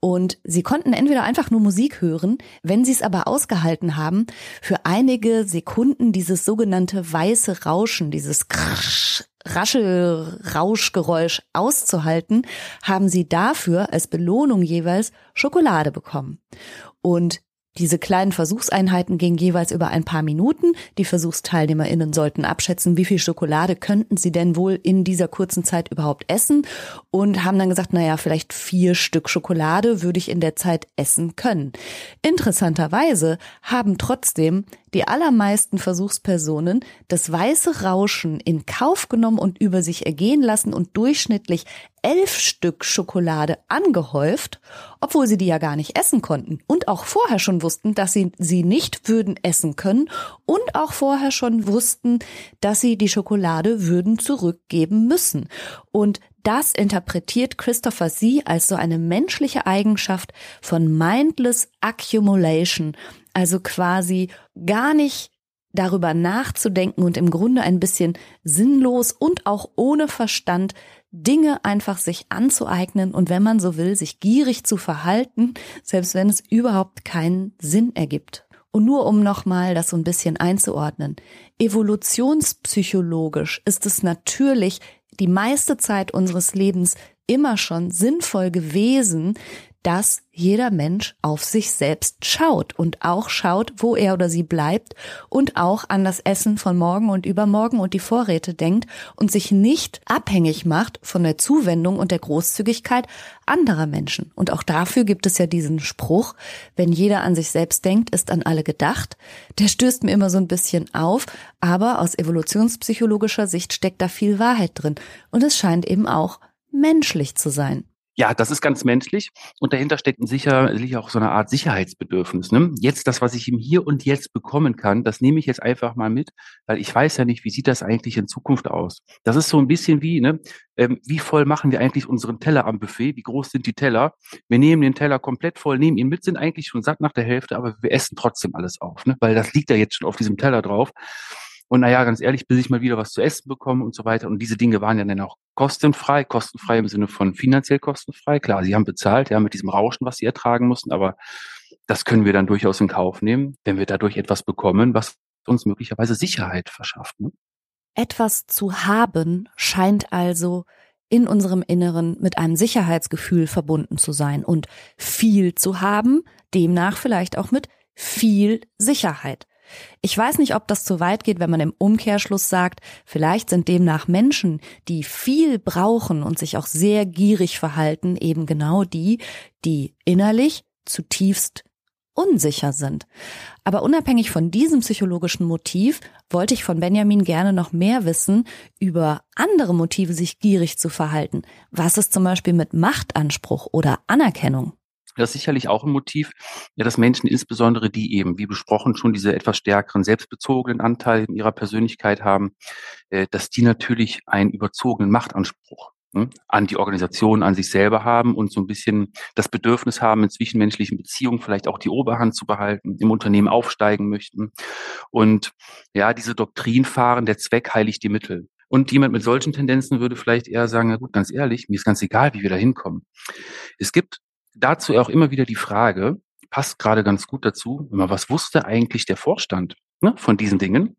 und 0.00 0.38
sie 0.44 0.62
konnten 0.62 0.92
entweder 0.92 1.24
einfach 1.24 1.50
nur 1.50 1.60
Musik 1.60 2.00
hören, 2.00 2.38
wenn 2.62 2.84
sie 2.84 2.92
es 2.92 3.02
aber 3.02 3.26
ausgehalten 3.26 3.96
haben, 3.96 4.26
für 4.62 4.84
einige 4.84 5.44
Sekunden 5.44 6.12
dieses 6.12 6.44
sogenannte 6.44 7.12
weiße 7.12 7.64
Rauschen, 7.64 8.10
dieses 8.10 8.48
Krsch, 8.48 9.24
Raschelrauschgeräusch 9.44 11.42
auszuhalten, 11.52 12.42
haben 12.82 13.08
sie 13.08 13.28
dafür 13.28 13.92
als 13.92 14.06
Belohnung 14.06 14.62
jeweils 14.62 15.12
Schokolade 15.34 15.90
bekommen. 15.90 16.40
Und 17.00 17.40
diese 17.78 17.98
kleinen 17.98 18.32
Versuchseinheiten 18.32 19.18
gingen 19.18 19.38
jeweils 19.38 19.70
über 19.70 19.88
ein 19.88 20.04
paar 20.04 20.22
Minuten. 20.22 20.72
Die 20.98 21.04
VersuchsteilnehmerInnen 21.04 22.12
sollten 22.12 22.44
abschätzen, 22.44 22.96
wie 22.96 23.04
viel 23.04 23.18
Schokolade 23.18 23.76
könnten 23.76 24.16
sie 24.16 24.32
denn 24.32 24.56
wohl 24.56 24.78
in 24.82 25.04
dieser 25.04 25.28
kurzen 25.28 25.64
Zeit 25.64 25.90
überhaupt 25.90 26.24
essen 26.28 26.66
und 27.10 27.44
haben 27.44 27.58
dann 27.58 27.68
gesagt, 27.68 27.92
naja, 27.92 28.16
vielleicht 28.16 28.52
vier 28.52 28.94
Stück 28.94 29.28
Schokolade 29.28 30.02
würde 30.02 30.18
ich 30.18 30.28
in 30.28 30.40
der 30.40 30.56
Zeit 30.56 30.88
essen 30.96 31.36
können. 31.36 31.72
Interessanterweise 32.22 33.38
haben 33.62 33.98
trotzdem 33.98 34.64
die 34.94 35.06
allermeisten 35.06 35.78
Versuchspersonen 35.78 36.84
das 37.08 37.30
weiße 37.30 37.82
Rauschen 37.82 38.40
in 38.40 38.66
Kauf 38.66 39.08
genommen 39.08 39.38
und 39.38 39.60
über 39.60 39.82
sich 39.82 40.06
ergehen 40.06 40.42
lassen 40.42 40.72
und 40.72 40.96
durchschnittlich 40.96 41.64
elf 42.02 42.38
Stück 42.38 42.84
Schokolade 42.84 43.58
angehäuft, 43.68 44.60
obwohl 45.00 45.26
sie 45.26 45.36
die 45.36 45.46
ja 45.46 45.58
gar 45.58 45.76
nicht 45.76 45.98
essen 45.98 46.22
konnten 46.22 46.60
und 46.66 46.88
auch 46.88 47.04
vorher 47.04 47.38
schon 47.38 47.62
wussten, 47.62 47.94
dass 47.94 48.12
sie 48.12 48.32
sie 48.38 48.62
nicht 48.62 49.08
würden 49.08 49.38
essen 49.42 49.76
können 49.76 50.08
und 50.46 50.74
auch 50.74 50.92
vorher 50.92 51.30
schon 51.30 51.66
wussten, 51.66 52.20
dass 52.60 52.80
sie 52.80 52.96
die 52.96 53.08
Schokolade 53.08 53.86
würden 53.86 54.18
zurückgeben 54.18 55.06
müssen. 55.08 55.48
Und 55.90 56.20
das 56.44 56.72
interpretiert 56.72 57.58
Christopher 57.58 58.08
Sie 58.08 58.46
als 58.46 58.68
so 58.68 58.74
eine 58.74 58.98
menschliche 58.98 59.66
Eigenschaft 59.66 60.32
von 60.62 60.96
mindless 60.96 61.68
accumulation, 61.80 62.96
also 63.38 63.60
quasi 63.60 64.30
gar 64.66 64.94
nicht 64.94 65.30
darüber 65.72 66.12
nachzudenken 66.12 67.04
und 67.04 67.16
im 67.16 67.30
Grunde 67.30 67.62
ein 67.62 67.78
bisschen 67.78 68.18
sinnlos 68.42 69.12
und 69.12 69.46
auch 69.46 69.70
ohne 69.76 70.08
Verstand 70.08 70.74
Dinge 71.12 71.64
einfach 71.64 71.98
sich 71.98 72.26
anzueignen 72.30 73.14
und 73.14 73.30
wenn 73.30 73.44
man 73.44 73.60
so 73.60 73.76
will, 73.76 73.94
sich 73.94 74.18
gierig 74.18 74.64
zu 74.64 74.76
verhalten, 74.76 75.54
selbst 75.84 76.16
wenn 76.16 76.28
es 76.28 76.42
überhaupt 76.50 77.04
keinen 77.04 77.54
Sinn 77.60 77.94
ergibt. 77.94 78.44
Und 78.72 78.84
nur 78.84 79.06
um 79.06 79.22
nochmal 79.22 79.76
das 79.76 79.90
so 79.90 79.96
ein 79.96 80.04
bisschen 80.04 80.36
einzuordnen. 80.36 81.14
Evolutionspsychologisch 81.60 83.62
ist 83.64 83.86
es 83.86 84.02
natürlich 84.02 84.80
die 85.20 85.28
meiste 85.28 85.76
Zeit 85.76 86.12
unseres 86.12 86.56
Lebens 86.56 86.96
immer 87.28 87.56
schon 87.56 87.92
sinnvoll 87.92 88.50
gewesen, 88.50 89.34
dass 89.82 90.22
jeder 90.32 90.70
Mensch 90.70 91.16
auf 91.22 91.44
sich 91.44 91.70
selbst 91.70 92.24
schaut 92.24 92.78
und 92.78 93.02
auch 93.02 93.30
schaut, 93.30 93.72
wo 93.76 93.96
er 93.96 94.14
oder 94.14 94.28
sie 94.28 94.42
bleibt 94.42 94.94
und 95.28 95.56
auch 95.56 95.84
an 95.88 96.04
das 96.04 96.20
Essen 96.20 96.58
von 96.58 96.76
morgen 96.76 97.10
und 97.10 97.26
übermorgen 97.26 97.80
und 97.80 97.94
die 97.94 97.98
Vorräte 97.98 98.54
denkt 98.54 98.86
und 99.16 99.30
sich 99.30 99.50
nicht 99.50 100.00
abhängig 100.04 100.66
macht 100.66 100.98
von 101.02 101.22
der 101.22 101.38
Zuwendung 101.38 101.98
und 101.98 102.10
der 102.10 102.18
Großzügigkeit 102.18 103.06
anderer 103.46 103.86
Menschen. 103.86 104.30
Und 104.34 104.52
auch 104.52 104.62
dafür 104.62 105.04
gibt 105.04 105.26
es 105.26 105.38
ja 105.38 105.46
diesen 105.46 105.80
Spruch, 105.80 106.34
wenn 106.76 106.92
jeder 106.92 107.22
an 107.22 107.34
sich 107.34 107.50
selbst 107.50 107.84
denkt, 107.84 108.10
ist 108.10 108.30
an 108.30 108.42
alle 108.42 108.62
gedacht. 108.64 109.16
Der 109.58 109.68
stößt 109.68 110.04
mir 110.04 110.12
immer 110.12 110.30
so 110.30 110.38
ein 110.38 110.48
bisschen 110.48 110.92
auf, 110.94 111.26
aber 111.60 112.00
aus 112.00 112.18
evolutionspsychologischer 112.18 113.46
Sicht 113.46 113.72
steckt 113.72 114.02
da 114.02 114.08
viel 114.08 114.38
Wahrheit 114.38 114.72
drin. 114.74 114.96
Und 115.30 115.42
es 115.42 115.56
scheint 115.56 115.86
eben 115.86 116.06
auch 116.06 116.40
menschlich 116.70 117.34
zu 117.36 117.50
sein. 117.50 117.84
Ja, 118.18 118.34
das 118.34 118.50
ist 118.50 118.60
ganz 118.60 118.82
menschlich 118.82 119.30
und 119.60 119.72
dahinter 119.72 119.96
steckt 119.96 120.18
sicherlich 120.26 120.96
auch 120.96 121.08
so 121.08 121.20
eine 121.20 121.30
Art 121.30 121.50
Sicherheitsbedürfnis. 121.50 122.50
Ne? 122.50 122.74
Jetzt 122.80 123.06
das, 123.06 123.22
was 123.22 123.32
ich 123.32 123.46
im 123.46 123.58
Hier 123.58 123.86
und 123.86 124.04
Jetzt 124.04 124.32
bekommen 124.32 124.74
kann, 124.74 125.04
das 125.04 125.20
nehme 125.20 125.38
ich 125.38 125.46
jetzt 125.46 125.62
einfach 125.62 125.94
mal 125.94 126.10
mit, 126.10 126.30
weil 126.66 126.78
ich 126.78 126.92
weiß 126.92 127.16
ja 127.18 127.24
nicht, 127.24 127.44
wie 127.44 127.50
sieht 127.50 127.68
das 127.68 127.80
eigentlich 127.84 128.16
in 128.16 128.26
Zukunft 128.26 128.66
aus. 128.66 129.04
Das 129.22 129.36
ist 129.36 129.48
so 129.48 129.60
ein 129.60 129.68
bisschen 129.68 130.02
wie, 130.02 130.20
ne, 130.20 130.40
ähm, 130.76 130.98
wie 131.06 131.20
voll 131.20 131.44
machen 131.44 131.70
wir 131.70 131.78
eigentlich 131.78 132.08
unseren 132.08 132.40
Teller 132.40 132.66
am 132.66 132.80
Buffet? 132.80 133.14
Wie 133.14 133.22
groß 133.22 133.50
sind 133.50 133.66
die 133.66 133.72
Teller? 133.72 134.14
Wir 134.48 134.58
nehmen 134.58 134.82
den 134.82 134.96
Teller 134.96 135.20
komplett 135.20 135.60
voll, 135.60 135.78
nehmen 135.78 135.96
ihn 135.96 136.08
mit, 136.08 136.24
sind 136.24 136.36
eigentlich 136.36 136.66
schon 136.66 136.82
satt 136.82 137.00
nach 137.00 137.12
der 137.12 137.22
Hälfte, 137.22 137.56
aber 137.56 137.76
wir 137.80 137.92
essen 137.92 138.16
trotzdem 138.16 138.52
alles 138.56 138.80
auf, 138.80 139.06
ne? 139.06 139.16
weil 139.20 139.36
das 139.36 139.54
liegt 139.54 139.70
ja 139.70 139.76
jetzt 139.76 139.94
schon 139.94 140.08
auf 140.08 140.16
diesem 140.16 140.36
Teller 140.36 140.60
drauf. 140.60 140.90
Und 141.68 141.80
naja, 141.80 142.02
ganz 142.04 142.20
ehrlich, 142.20 142.46
bis 142.46 142.58
ich 142.58 142.70
mal 142.70 142.80
wieder 142.80 142.96
was 142.96 143.12
zu 143.12 143.20
essen 143.20 143.48
bekomme 143.48 143.84
und 143.84 143.94
so 143.94 144.04
weiter. 144.04 144.26
Und 144.26 144.40
diese 144.40 144.56
Dinge 144.56 144.80
waren 144.80 144.98
ja 144.98 145.04
dann 145.04 145.20
auch 145.20 145.36
kostenfrei, 145.54 146.24
kostenfrei 146.24 146.78
im 146.78 146.88
Sinne 146.88 147.08
von 147.08 147.34
finanziell 147.34 147.78
kostenfrei. 147.78 148.40
Klar, 148.40 148.64
sie 148.64 148.74
haben 148.74 148.84
bezahlt, 148.84 149.28
ja, 149.30 149.38
mit 149.38 149.52
diesem 149.52 149.68
Rauschen, 149.68 150.06
was 150.06 150.16
sie 150.16 150.26
ertragen 150.26 150.66
mussten, 150.66 150.92
aber 150.92 151.16
das 151.86 152.04
können 152.04 152.24
wir 152.24 152.32
dann 152.32 152.46
durchaus 152.46 152.80
in 152.80 152.88
Kauf 152.88 153.22
nehmen, 153.22 153.56
wenn 153.64 153.78
wir 153.78 153.86
dadurch 153.86 154.16
etwas 154.16 154.42
bekommen, 154.42 154.94
was 154.94 155.16
uns 155.46 155.66
möglicherweise 155.66 156.14
Sicherheit 156.14 156.70
verschafft. 156.70 157.18
Ne? 157.20 157.32
Etwas 157.94 158.46
zu 158.46 158.84
haben 158.84 159.48
scheint 159.56 160.12
also 160.12 160.64
in 161.08 161.26
unserem 161.26 161.64
Inneren 161.66 162.16
mit 162.20 162.38
einem 162.38 162.54
Sicherheitsgefühl 162.54 163.46
verbunden 163.46 163.98
zu 163.98 164.12
sein 164.12 164.44
und 164.44 164.66
viel 164.96 165.54
zu 165.54 165.80
haben, 165.80 166.22
demnach 166.54 166.96
vielleicht 166.96 167.36
auch 167.36 167.50
mit 167.50 167.68
viel 167.94 168.60
Sicherheit. 168.76 169.47
Ich 170.00 170.16
weiß 170.16 170.38
nicht, 170.38 170.54
ob 170.54 170.68
das 170.68 170.84
zu 170.84 171.00
weit 171.00 171.24
geht, 171.24 171.40
wenn 171.40 171.50
man 171.50 171.60
im 171.60 171.74
Umkehrschluss 171.76 172.48
sagt, 172.48 172.80
vielleicht 173.04 173.50
sind 173.50 173.68
demnach 173.68 174.08
Menschen, 174.08 174.60
die 174.88 175.02
viel 175.02 175.58
brauchen 175.58 176.22
und 176.22 176.38
sich 176.38 176.56
auch 176.56 176.66
sehr 176.66 177.06
gierig 177.06 177.58
verhalten, 177.58 178.16
eben 178.16 178.46
genau 178.46 178.84
die, 178.84 179.18
die 179.64 179.94
innerlich 180.04 180.64
zutiefst 180.84 181.64
unsicher 182.18 182.72
sind. 182.72 183.06
Aber 183.62 183.82
unabhängig 183.82 184.30
von 184.32 184.50
diesem 184.50 184.80
psychologischen 184.80 185.46
Motiv 185.46 186.00
wollte 186.28 186.52
ich 186.52 186.64
von 186.64 186.80
Benjamin 186.80 187.22
gerne 187.22 187.52
noch 187.52 187.72
mehr 187.72 188.04
wissen 188.04 188.44
über 188.80 189.22
andere 189.36 189.72
Motive, 189.72 190.12
sich 190.12 190.40
gierig 190.40 190.78
zu 190.78 190.88
verhalten. 190.88 191.42
Was 191.70 191.96
ist 191.96 192.12
zum 192.12 192.24
Beispiel 192.24 192.54
mit 192.54 192.74
Machtanspruch 192.74 193.68
oder 193.70 194.00
Anerkennung? 194.08 194.72
Das 195.18 195.30
ist 195.30 195.40
sicherlich 195.40 195.68
auch 195.68 195.84
ein 195.84 195.90
Motiv, 195.90 196.30
ja, 196.76 196.84
dass 196.84 196.96
Menschen 196.96 197.26
insbesondere, 197.26 197.90
die 197.90 198.16
eben, 198.16 198.38
wie 198.38 198.46
besprochen, 198.46 198.96
schon 198.96 199.12
diese 199.12 199.34
etwas 199.34 199.56
stärkeren 199.56 200.04
selbstbezogenen 200.04 200.80
Anteil 200.80 201.24
in 201.24 201.34
ihrer 201.34 201.52
Persönlichkeit 201.52 202.22
haben, 202.22 202.52
äh, 203.10 203.26
dass 203.30 203.50
die 203.50 203.62
natürlich 203.62 204.20
einen 204.26 204.50
überzogenen 204.50 205.10
Machtanspruch 205.10 205.90
hm, 206.14 206.30
an 206.46 206.66
die 206.66 206.76
Organisation, 206.76 207.42
an 207.42 207.54
sich 207.54 207.70
selber 207.70 208.04
haben 208.04 208.34
und 208.34 208.52
so 208.52 208.60
ein 208.60 208.66
bisschen 208.66 209.12
das 209.34 209.48
Bedürfnis 209.48 210.00
haben, 210.00 210.22
in 210.22 210.30
zwischenmenschlichen 210.30 210.96
Beziehungen 210.96 211.40
vielleicht 211.40 211.68
auch 211.68 211.78
die 211.78 211.90
Oberhand 211.90 212.34
zu 212.34 212.46
behalten, 212.46 212.96
im 212.98 213.10
Unternehmen 213.10 213.48
aufsteigen 213.48 214.08
möchten. 214.08 214.52
Und 215.10 215.50
ja, 215.94 216.14
diese 216.14 216.34
Doktrin 216.34 216.84
fahren, 216.84 217.26
der 217.26 217.38
Zweck 217.38 217.74
heiligt 217.74 218.02
die 218.02 218.08
Mittel. 218.08 218.48
Und 218.68 218.92
jemand 218.92 219.12
mit 219.12 219.22
solchen 219.22 219.52
Tendenzen 219.52 220.00
würde 220.00 220.16
vielleicht 220.16 220.46
eher 220.46 220.68
sagen, 220.68 220.90
na 220.90 220.96
gut, 220.96 221.12
ganz 221.12 221.32
ehrlich, 221.32 221.68
mir 221.68 221.76
ist 221.76 221.84
ganz 221.84 222.02
egal, 222.02 222.34
wie 222.34 222.42
wir 222.42 222.50
da 222.50 222.56
hinkommen. 222.56 223.06
Es 223.78 223.92
gibt 223.92 224.18
dazu 224.58 224.96
auch 224.98 225.08
immer 225.08 225.30
wieder 225.30 225.44
die 225.44 225.54
Frage, 225.54 226.20
passt 226.50 226.78
gerade 226.78 227.04
ganz 227.04 227.26
gut 227.26 227.44
dazu, 227.44 227.88
was 227.90 228.30
wusste 228.30 228.64
eigentlich 228.64 229.06
der 229.06 229.16
Vorstand 229.16 229.76
ne, 230.00 230.14
von 230.16 230.36
diesen 230.36 230.58
Dingen? 230.58 230.96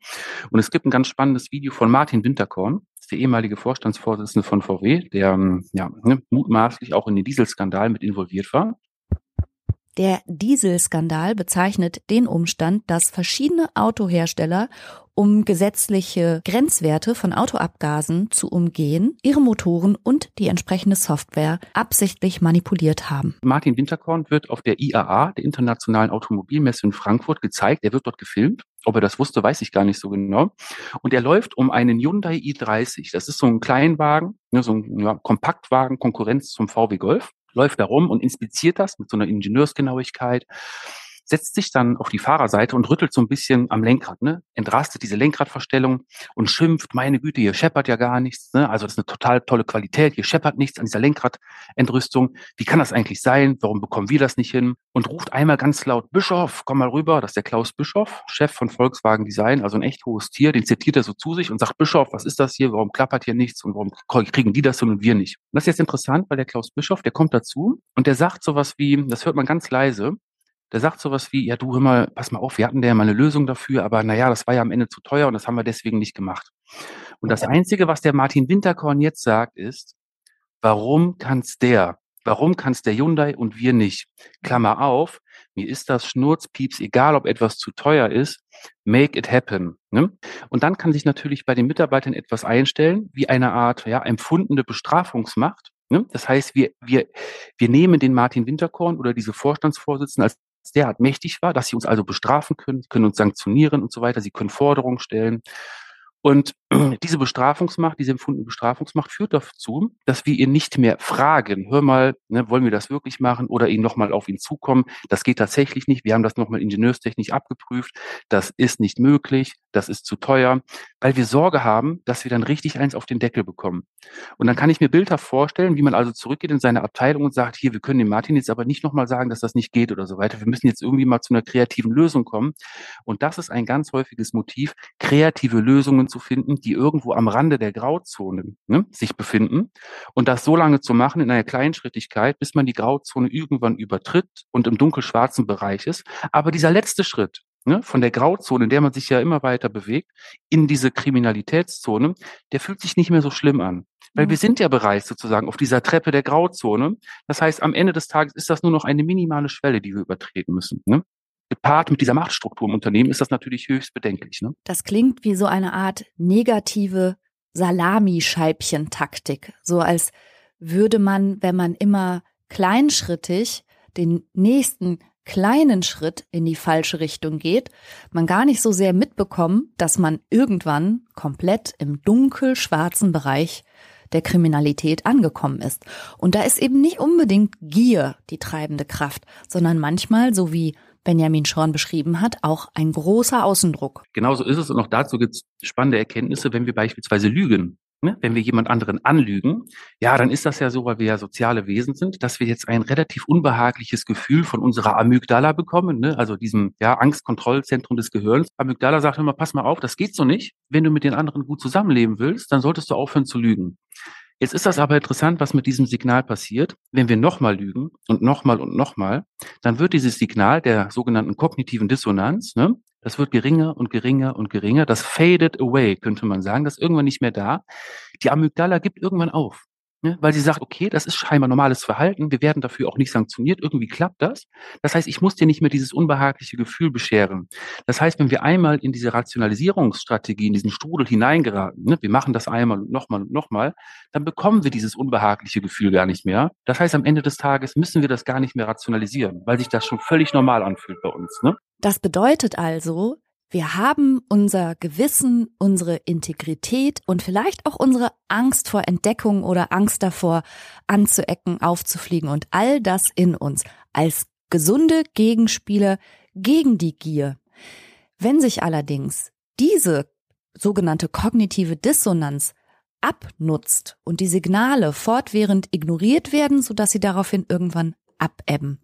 Und 0.52 0.60
es 0.60 0.72
gibt 0.72 0.86
ein 0.86 0.91
ganz 0.91 1.08
spannendes 1.08 1.52
Video 1.52 1.72
von 1.72 1.89
Martin 1.89 2.24
Winterkorn, 2.24 2.82
der 3.10 3.19
ehemalige 3.19 3.58
Vorstandsvorsitzende 3.58 4.48
von 4.48 4.62
VW, 4.62 5.10
der 5.10 5.32
ähm, 5.32 5.65
ja, 5.74 5.89
ne, 6.04 6.22
mutmaßlich 6.30 6.93
auch 6.93 7.08
in 7.08 7.15
den 7.15 7.26
Dieselskandal 7.26 7.89
mit 7.89 8.04
involviert 8.04 8.54
war. 8.54 8.80
Der 9.97 10.21
Dieselskandal 10.28 11.36
bezeichnet 11.36 12.02
den 12.10 12.28
Umstand, 12.28 12.84
dass 12.88 13.10
verschiedene 13.10 13.69
Autohersteller 13.75 14.69
um 15.19 15.43
gesetzliche 15.43 16.41
Grenzwerte 16.45 17.13
von 17.13 17.34
Autoabgasen 17.34 18.32
zu 18.32 18.47
umgehen, 18.47 19.17
ihre 19.21 19.41
Motoren 19.41 19.97
und 20.02 20.30
die 20.39 20.47
entsprechende 20.47 20.95
Software 20.95 21.60
absichtlich 21.73 22.39
manipuliert 22.39 23.10
haben. 23.10 23.36
Martin 23.43 23.75
Winterkorn 23.75 24.30
wird 24.30 24.49
auf 24.49 24.62
der 24.62 24.80
IAA, 24.80 25.34
der 25.34 25.43
Internationalen 25.43 26.10
Automobilmesse 26.10 26.88
in 26.88 26.93
Frankfurt, 26.93 27.41
gezeigt. 27.41 27.84
Er 27.84 27.91
wird 27.91 28.08
dort 28.08 28.17
gefilmt. 28.17 28.63
Ob 28.86 28.95
er 28.95 29.02
das 29.02 29.19
wusste, 29.19 29.43
weiß 29.43 29.62
ich 29.62 29.73
gar 29.73 29.84
nicht 29.84 29.99
so 29.99 30.08
genau. 30.08 30.54
Und 31.02 31.13
er 31.13 31.19
läuft 31.19 31.58
um 31.58 31.69
einen 31.69 31.99
Hyundai 31.99 32.36
i30. 32.36 33.10
Das 33.12 33.28
ist 33.28 33.39
so 33.39 33.47
ein 33.47 33.60
Kleinwagen, 33.60 34.39
ne, 34.52 34.63
so 34.63 34.71
ein 34.71 35.19
Kompaktwagen, 35.21 35.99
Konkurrenz 35.99 36.52
zum 36.52 36.69
VW 36.69 36.97
Golf 36.97 37.34
läuft 37.53 37.79
da 37.79 37.85
rum 37.85 38.09
und 38.09 38.21
inspiziert 38.21 38.79
das 38.79 38.99
mit 38.99 39.09
so 39.09 39.17
einer 39.17 39.27
Ingenieursgenauigkeit 39.27 40.45
setzt 41.29 41.55
sich 41.55 41.71
dann 41.71 41.97
auf 41.97 42.09
die 42.09 42.19
Fahrerseite 42.19 42.75
und 42.75 42.89
rüttelt 42.89 43.13
so 43.13 43.21
ein 43.21 43.27
bisschen 43.27 43.69
am 43.69 43.83
Lenkrad, 43.83 44.21
ne? 44.21 44.41
Entrastet 44.53 45.03
diese 45.03 45.15
Lenkradverstellung 45.15 46.01
und 46.35 46.49
schimpft, 46.49 46.93
meine 46.93 47.19
Güte, 47.19 47.41
hier 47.41 47.53
scheppert 47.53 47.87
ja 47.87 47.95
gar 47.95 48.19
nichts, 48.19 48.53
ne? 48.53 48.69
Also 48.69 48.85
das 48.85 48.93
ist 48.93 48.99
eine 48.99 49.05
total 49.05 49.41
tolle 49.41 49.63
Qualität, 49.63 50.15
hier 50.15 50.23
scheppert 50.23 50.57
nichts 50.57 50.79
an 50.79 50.85
dieser 50.85 50.99
Lenkradentrüstung. 50.99 52.35
Wie 52.57 52.65
kann 52.65 52.79
das 52.79 52.93
eigentlich 52.93 53.21
sein? 53.21 53.57
Warum 53.61 53.81
bekommen 53.81 54.09
wir 54.09 54.19
das 54.19 54.37
nicht 54.37 54.51
hin? 54.51 54.75
Und 54.91 55.09
ruft 55.09 55.33
einmal 55.33 55.57
ganz 55.57 55.85
laut, 55.85 56.09
Bischof, 56.11 56.63
komm 56.65 56.79
mal 56.79 56.89
rüber. 56.89 57.21
Das 57.21 57.31
ist 57.31 57.35
der 57.35 57.43
Klaus 57.43 57.73
Bischof, 57.73 58.23
Chef 58.27 58.51
von 58.51 58.69
Volkswagen 58.69 59.25
Design, 59.25 59.61
also 59.61 59.77
ein 59.77 59.83
echt 59.83 60.05
hohes 60.05 60.29
Tier. 60.29 60.51
Den 60.51 60.65
zitiert 60.65 60.95
er 60.95 61.03
so 61.03 61.13
zu 61.13 61.35
sich 61.35 61.51
und 61.51 61.59
sagt, 61.59 61.77
Bischof, 61.77 62.09
was 62.11 62.25
ist 62.25 62.39
das 62.39 62.55
hier? 62.55 62.71
Warum 62.71 62.91
klappert 62.91 63.25
hier 63.25 63.35
nichts? 63.35 63.63
Und 63.63 63.75
warum 63.75 63.91
kriegen 64.31 64.53
die 64.53 64.61
das 64.61 64.79
hin 64.79 64.89
und 64.89 65.01
wir 65.01 65.15
nicht? 65.15 65.37
Und 65.37 65.57
das 65.57 65.63
ist 65.63 65.67
jetzt 65.67 65.79
interessant, 65.79 66.25
weil 66.29 66.37
der 66.37 66.45
Klaus 66.45 66.71
Bischof, 66.71 67.01
der 67.01 67.11
kommt 67.11 67.33
dazu 67.33 67.81
und 67.95 68.07
der 68.07 68.15
sagt 68.15 68.43
sowas 68.43 68.73
wie, 68.77 69.05
das 69.07 69.25
hört 69.25 69.35
man 69.35 69.45
ganz 69.45 69.69
leise, 69.69 70.13
der 70.71 70.79
sagt 70.79 70.99
sowas 70.99 71.32
wie, 71.32 71.45
ja 71.47 71.58
du, 71.58 71.73
hör 71.73 71.79
mal, 71.79 72.08
pass 72.13 72.32
mal 72.32 72.39
auf, 72.39 72.58
wir 72.58 72.67
hatten 72.67 72.82
da 72.82 72.88
ja 72.88 72.93
mal 72.93 73.03
eine 73.03 73.13
Lösung 73.13 73.47
dafür, 73.47 73.84
aber 73.84 74.03
naja, 74.03 74.29
das 74.29 74.45
war 74.47 74.53
ja 74.53 74.62
am 74.62 74.71
Ende 74.71 74.88
zu 74.88 75.01
teuer 75.01 75.27
und 75.27 75.34
das 75.34 75.47
haben 75.47 75.55
wir 75.55 75.63
deswegen 75.63 75.99
nicht 75.99 76.15
gemacht. 76.15 76.49
Und 77.19 77.29
das 77.29 77.43
Einzige, 77.43 77.88
was 77.88 78.01
der 78.01 78.13
Martin 78.13 78.47
Winterkorn 78.47 79.01
jetzt 79.01 79.23
sagt, 79.23 79.58
ist, 79.58 79.95
warum 80.62 81.17
kann's 81.17 81.58
der? 81.58 81.97
Warum 82.25 82.55
kann's 82.55 82.82
der 82.82 82.93
Hyundai 82.93 83.36
und 83.36 83.58
wir 83.58 83.73
nicht? 83.73 84.08
Klammer 84.43 84.82
auf, 84.82 85.19
mir 85.55 85.67
ist 85.67 85.89
das 85.89 86.05
Schnurzpieps, 86.05 86.79
egal 86.79 87.15
ob 87.15 87.25
etwas 87.25 87.58
zu 87.58 87.71
teuer 87.71 88.10
ist, 88.10 88.41
make 88.84 89.17
it 89.17 89.32
happen. 89.32 89.77
Ne? 89.89 90.12
Und 90.49 90.63
dann 90.63 90.77
kann 90.77 90.93
sich 90.93 91.05
natürlich 91.05 91.45
bei 91.45 91.55
den 91.55 91.65
Mitarbeitern 91.65 92.13
etwas 92.13 92.43
einstellen, 92.43 93.10
wie 93.13 93.29
eine 93.29 93.53
Art 93.53 93.86
ja, 93.86 94.01
empfundene 94.01 94.63
Bestrafungsmacht. 94.63 95.69
Ne? 95.89 96.05
Das 96.12 96.29
heißt, 96.29 96.55
wir, 96.55 96.71
wir, 96.82 97.08
wir 97.58 97.69
nehmen 97.69 97.99
den 97.99 98.13
Martin 98.13 98.45
Winterkorn 98.45 98.97
oder 98.97 99.13
diese 99.13 99.34
Vorstandsvorsitzenden 99.34 100.23
als 100.23 100.38
derart 100.71 100.99
mächtig 100.99 101.41
war, 101.41 101.53
dass 101.53 101.67
sie 101.67 101.75
uns 101.75 101.86
also 101.86 102.03
bestrafen 102.03 102.58
können, 102.58 102.84
können 102.89 103.05
uns 103.05 103.17
sanktionieren 103.17 103.82
und 103.82 103.91
so 103.91 104.01
weiter, 104.01 104.21
sie 104.21 104.32
können 104.32 104.49
Forderungen 104.49 104.99
stellen. 104.99 105.41
Und 106.21 106.53
diese 107.03 107.17
Bestrafungsmacht, 107.17 107.99
diese 107.99 108.12
empfundene 108.12 108.45
Bestrafungsmacht 108.45 109.12
führt 109.12 109.34
dazu, 109.34 109.95
dass 110.05 110.25
wir 110.25 110.36
ihn 110.36 110.51
nicht 110.51 110.77
mehr 110.77 110.97
fragen, 110.99 111.67
hör 111.69 111.82
mal, 111.82 112.15
ne, 112.27 112.49
wollen 112.49 112.63
wir 112.63 112.71
das 112.71 112.89
wirklich 112.89 113.19
machen 113.19 113.47
oder 113.47 113.69
ihn 113.69 113.82
nochmal 113.82 114.12
auf 114.12 114.27
ihn 114.27 114.38
zukommen. 114.38 114.86
Das 115.08 115.23
geht 115.23 115.38
tatsächlich 115.38 115.88
nicht. 115.88 116.03
Wir 116.03 116.13
haben 116.13 116.23
das 116.23 116.38
nochmal 116.38 116.62
ingenieurstechnisch 116.62 117.32
abgeprüft. 117.32 117.95
Das 118.27 118.53
ist 118.58 118.79
nicht 118.79 118.99
möglich. 118.99 119.53
Das 119.71 119.88
ist 119.88 120.05
zu 120.05 120.15
teuer, 120.15 120.62
weil 120.99 121.15
wir 121.15 121.25
Sorge 121.25 121.63
haben, 121.63 122.01
dass 122.05 122.23
wir 122.23 122.29
dann 122.29 122.43
richtig 122.43 122.79
eins 122.79 122.95
auf 122.95 123.05
den 123.05 123.19
Deckel 123.19 123.43
bekommen. 123.43 123.84
Und 124.38 124.47
dann 124.47 124.55
kann 124.55 124.69
ich 124.69 124.79
mir 124.79 124.89
bildhaft 124.89 125.23
vorstellen, 125.23 125.75
wie 125.75 125.82
man 125.84 125.93
also 125.93 126.12
zurückgeht 126.12 126.51
in 126.51 126.60
seine 126.60 126.84
Abteilung 126.84 127.23
und 127.23 127.34
sagt, 127.34 127.55
hier, 127.55 127.71
wir 127.71 127.79
können 127.79 127.99
dem 127.99 128.10
Martin 128.10 128.36
jetzt 128.36 128.49
aber 128.49 128.65
nicht 128.65 128.84
nochmal 128.84 129.08
sagen, 129.08 129.29
dass 129.29 129.39
das 129.39 129.55
nicht 129.55 129.71
geht 129.71 129.91
oder 129.91 130.08
so 130.08 130.17
weiter. 130.17 130.39
Wir 130.39 130.47
müssen 130.47 130.67
jetzt 130.67 130.82
irgendwie 130.82 131.05
mal 131.05 131.21
zu 131.21 131.34
einer 131.34 131.43
kreativen 131.43 131.91
Lösung 131.91 132.25
kommen. 132.25 132.53
Und 133.05 133.21
das 133.21 133.38
ist 133.38 133.51
ein 133.51 133.65
ganz 133.65 133.93
häufiges 133.93 134.34
Motiv, 134.34 134.73
kreative 134.99 135.60
Lösungen 135.60 136.09
zu 136.10 136.19
finden, 136.19 136.56
die 136.56 136.74
irgendwo 136.74 137.13
am 137.13 137.28
Rande 137.28 137.58
der 137.58 137.72
Grauzone 137.72 138.56
ne, 138.67 138.86
sich 138.91 139.15
befinden 139.15 139.72
und 140.13 140.28
das 140.28 140.43
so 140.43 140.56
lange 140.56 140.82
zu 140.82 140.93
machen 140.93 141.22
in 141.22 141.32
einer 141.32 141.43
Kleinschrittigkeit, 141.43 142.38
bis 142.39 142.56
man 142.56 142.65
die 142.65 142.74
Grauzone 142.74 143.30
irgendwann 143.30 143.78
übertritt 143.78 144.30
und 144.52 144.67
im 144.67 144.78
dunkelschwarzen 144.78 145.48
Bereich 145.48 145.88
ist. 145.88 146.04
Aber 146.32 146.52
dieser 146.52 146.72
letzte 146.72 147.04
Schritt, 147.04 147.43
ne, 147.65 147.82
von 147.84 148.02
der 148.02 148.12
Grauzone, 148.12 148.65
in 148.65 148.69
der 148.69 148.82
man 148.82 148.93
sich 148.93 149.10
ja 149.10 149.19
immer 149.19 149.43
weiter 149.43 149.69
bewegt, 149.69 150.12
in 150.50 150.67
diese 150.67 150.91
Kriminalitätszone, 150.91 152.15
der 152.52 152.60
fühlt 152.60 152.82
sich 152.82 152.98
nicht 152.98 153.12
mehr 153.12 153.22
so 153.22 153.32
schlimm 153.32 153.62
an. 153.62 153.86
Weil 154.13 154.26
mhm. 154.26 154.32
wir 154.32 154.38
sind 154.38 154.60
ja 154.60 154.67
bereits 154.67 155.08
sozusagen 155.08 155.48
auf 155.48 155.58
dieser 155.58 155.84
Treppe 155.84 156.12
der 156.12 156.24
Grauzone. 156.24 156.98
Das 157.28 157.41
heißt, 157.41 157.62
am 157.62 157.74
Ende 157.74 157.93
des 157.93 158.08
Tages 158.08 158.34
ist 158.36 158.50
das 158.50 158.63
nur 158.63 158.72
noch 158.72 158.84
eine 158.84 159.04
minimale 159.04 159.50
Schwelle, 159.50 159.82
die 159.82 159.93
wir 159.93 160.02
übertreten 160.02 160.54
müssen. 160.54 160.82
Ne? 160.86 161.04
Gepaart 161.49 161.91
mit 161.91 162.01
dieser 162.01 162.13
Machtstruktur 162.13 162.67
im 162.67 162.75
Unternehmen 162.75 163.09
ist 163.09 163.21
das 163.21 163.29
natürlich 163.29 163.67
höchst 163.67 163.93
bedenklich. 163.93 164.41
Ne? 164.41 164.53
Das 164.63 164.83
klingt 164.83 165.23
wie 165.23 165.35
so 165.35 165.45
eine 165.45 165.73
Art 165.73 166.05
negative 166.17 167.17
Salamischeibchen-Taktik. 167.53 169.53
So 169.63 169.80
als 169.80 170.11
würde 170.59 170.99
man, 170.99 171.41
wenn 171.41 171.55
man 171.55 171.74
immer 171.74 172.21
kleinschrittig 172.49 173.63
den 173.97 174.24
nächsten 174.34 174.99
kleinen 175.26 175.84
Schritt 175.84 176.26
in 176.32 176.45
die 176.45 176.55
falsche 176.55 176.99
Richtung 176.99 177.38
geht, 177.38 177.69
man 178.11 178.26
gar 178.26 178.45
nicht 178.45 178.61
so 178.61 178.71
sehr 178.71 178.93
mitbekommen, 178.93 179.74
dass 179.78 179.97
man 179.97 180.19
irgendwann 180.30 181.05
komplett 181.13 181.74
im 181.78 182.01
dunkel-schwarzen 182.01 183.11
Bereich 183.11 183.63
der 184.11 184.21
Kriminalität 184.21 185.05
angekommen 185.05 185.61
ist. 185.61 185.86
Und 186.17 186.34
da 186.34 186.41
ist 186.41 186.59
eben 186.59 186.82
nicht 186.82 186.99
unbedingt 186.99 187.55
Gier 187.61 188.15
die 188.32 188.39
treibende 188.39 188.86
Kraft, 188.86 189.26
sondern 189.47 189.78
manchmal, 189.78 190.34
so 190.34 190.51
wie 190.51 190.76
Benjamin 191.10 191.43
Schorn 191.43 191.72
beschrieben 191.72 192.22
hat, 192.22 192.38
auch 192.43 192.68
ein 192.76 192.91
großer 192.91 193.43
Außendruck. 193.43 194.03
Genauso 194.14 194.43
ist 194.43 194.57
es 194.57 194.70
und 194.70 194.80
auch 194.80 194.86
dazu 194.86 195.18
gibt 195.18 195.34
es 195.34 195.41
spannende 195.64 195.97
Erkenntnisse, 195.97 196.53
wenn 196.53 196.68
wir 196.68 196.76
beispielsweise 196.76 197.30
lügen. 197.30 197.80
Ne? 198.03 198.16
Wenn 198.22 198.36
wir 198.36 198.43
jemand 198.43 198.70
anderen 198.70 199.03
anlügen, 199.03 199.64
ja, 199.99 200.16
dann 200.20 200.30
ist 200.30 200.45
das 200.45 200.60
ja 200.60 200.70
so, 200.70 200.86
weil 200.86 200.99
wir 200.99 201.07
ja 201.07 201.18
soziale 201.18 201.66
Wesen 201.66 201.95
sind, 201.95 202.22
dass 202.22 202.39
wir 202.39 202.45
jetzt 202.45 202.70
ein 202.70 202.84
relativ 202.84 203.24
unbehagliches 203.26 204.05
Gefühl 204.05 204.43
von 204.43 204.60
unserer 204.60 204.99
Amygdala 204.99 205.53
bekommen, 205.53 205.99
ne? 205.99 206.16
also 206.16 206.36
diesem 206.36 206.76
ja, 206.80 206.93
Angstkontrollzentrum 206.93 207.97
des 207.97 208.12
Gehirns. 208.12 208.49
Amygdala 208.57 209.01
sagt 209.01 209.18
immer, 209.18 209.34
pass 209.34 209.55
mal 209.55 209.64
auf, 209.64 209.80
das 209.80 209.95
geht 209.95 210.14
so 210.14 210.26
nicht. 210.26 210.53
Wenn 210.70 210.84
du 210.84 210.91
mit 210.91 211.03
den 211.03 211.16
anderen 211.16 211.47
gut 211.47 211.60
zusammenleben 211.60 212.20
willst, 212.20 212.51
dann 212.51 212.62
solltest 212.62 212.91
du 212.91 212.93
aufhören 212.93 213.26
zu 213.26 213.39
lügen. 213.39 213.80
Jetzt 214.39 214.53
ist 214.53 214.65
das 214.65 214.79
aber 214.79 214.95
interessant, 214.95 215.39
was 215.39 215.53
mit 215.53 215.65
diesem 215.65 215.85
Signal 215.85 216.23
passiert. 216.23 216.75
Wenn 216.91 217.09
wir 217.09 217.17
nochmal 217.17 217.57
lügen 217.57 217.89
und 218.07 218.21
nochmal 218.21 218.61
und 218.61 218.75
nochmal, 218.75 219.25
dann 219.61 219.79
wird 219.79 219.93
dieses 219.93 220.17
Signal 220.17 220.61
der 220.61 220.91
sogenannten 220.91 221.35
kognitiven 221.35 221.89
Dissonanz, 221.89 222.55
ne, 222.55 222.75
das 223.01 223.17
wird 223.17 223.31
geringer 223.31 223.77
und 223.77 223.89
geringer 223.89 224.35
und 224.35 224.49
geringer. 224.49 224.85
Das 224.85 225.01
faded 225.01 225.59
away, 225.61 225.95
könnte 225.95 226.25
man 226.25 226.41
sagen. 226.41 226.65
Das 226.65 226.73
ist 226.75 226.81
irgendwann 226.81 227.05
nicht 227.05 227.21
mehr 227.21 227.31
da. 227.31 227.63
Die 228.23 228.29
Amygdala 228.29 228.79
gibt 228.79 229.01
irgendwann 229.01 229.29
auf. 229.29 229.65
Ne? 230.02 230.18
Weil 230.22 230.32
sie 230.32 230.39
sagt, 230.39 230.62
okay, 230.62 230.89
das 230.89 231.06
ist 231.06 231.16
scheinbar 231.16 231.50
normales 231.50 231.84
Verhalten, 231.84 232.32
wir 232.32 232.41
werden 232.41 232.62
dafür 232.62 232.88
auch 232.88 232.97
nicht 232.97 233.12
sanktioniert, 233.12 233.60
irgendwie 233.62 233.88
klappt 233.88 234.22
das. 234.22 234.45
Das 234.82 234.95
heißt, 234.95 235.08
ich 235.10 235.22
muss 235.22 235.36
dir 235.36 235.45
nicht 235.45 235.62
mehr 235.62 235.70
dieses 235.70 235.91
unbehagliche 235.91 236.56
Gefühl 236.56 236.89
bescheren. 236.89 237.50
Das 237.86 238.00
heißt, 238.00 238.18
wenn 238.18 238.32
wir 238.32 238.41
einmal 238.41 238.78
in 238.80 238.93
diese 238.93 239.14
Rationalisierungsstrategie, 239.14 240.47
in 240.47 240.54
diesen 240.54 240.72
Strudel 240.72 241.06
hineingeraten, 241.06 241.84
ne, 241.84 241.97
wir 242.00 242.10
machen 242.10 242.32
das 242.32 242.47
einmal 242.47 242.80
und 242.80 242.91
nochmal 242.91 243.24
und 243.24 243.32
nochmal, 243.32 243.74
dann 244.14 244.24
bekommen 244.24 244.64
wir 244.64 244.72
dieses 244.72 244.95
unbehagliche 244.95 245.60
Gefühl 245.60 245.91
gar 245.91 246.06
nicht 246.06 246.26
mehr. 246.26 246.52
Das 246.66 246.80
heißt, 246.80 246.95
am 246.95 247.04
Ende 247.04 247.22
des 247.22 247.36
Tages 247.36 247.76
müssen 247.76 248.02
wir 248.02 248.08
das 248.08 248.24
gar 248.24 248.39
nicht 248.39 248.56
mehr 248.56 248.68
rationalisieren, 248.68 249.41
weil 249.45 249.58
sich 249.58 249.68
das 249.68 249.86
schon 249.86 250.00
völlig 250.00 250.34
normal 250.34 250.64
anfühlt 250.64 251.02
bei 251.02 251.10
uns. 251.10 251.41
Ne? 251.43 251.58
Das 251.82 252.00
bedeutet 252.00 252.58
also, 252.58 253.18
wir 253.52 253.76
haben 253.76 254.22
unser 254.30 254.76
Gewissen, 254.76 255.47
unsere 255.58 255.95
Integrität 255.95 257.02
und 257.08 257.24
vielleicht 257.24 257.66
auch 257.66 257.76
unsere 257.76 258.12
Angst 258.28 258.70
vor 258.70 258.84
Entdeckung 258.88 259.43
oder 259.43 259.72
Angst 259.72 260.04
davor, 260.04 260.43
anzuecken, 260.86 261.60
aufzufliegen 261.62 262.30
und 262.30 262.47
all 262.52 262.80
das 262.80 263.10
in 263.16 263.36
uns 263.36 263.64
als 263.91 264.28
gesunde 264.52 265.04
Gegenspieler 265.16 265.97
gegen 266.36 266.78
die 266.78 266.97
Gier. 266.97 267.38
Wenn 268.20 268.39
sich 268.39 268.62
allerdings 268.62 269.32
diese 269.60 270.12
sogenannte 270.56 271.08
kognitive 271.08 271.76
Dissonanz 271.76 272.54
abnutzt 273.02 273.97
und 274.04 274.20
die 274.20 274.28
Signale 274.28 274.93
fortwährend 274.93 275.70
ignoriert 275.72 276.32
werden, 276.34 276.62
sodass 276.62 276.91
sie 276.91 277.00
daraufhin 277.00 277.45
irgendwann 277.47 277.95
abebben, 278.18 278.80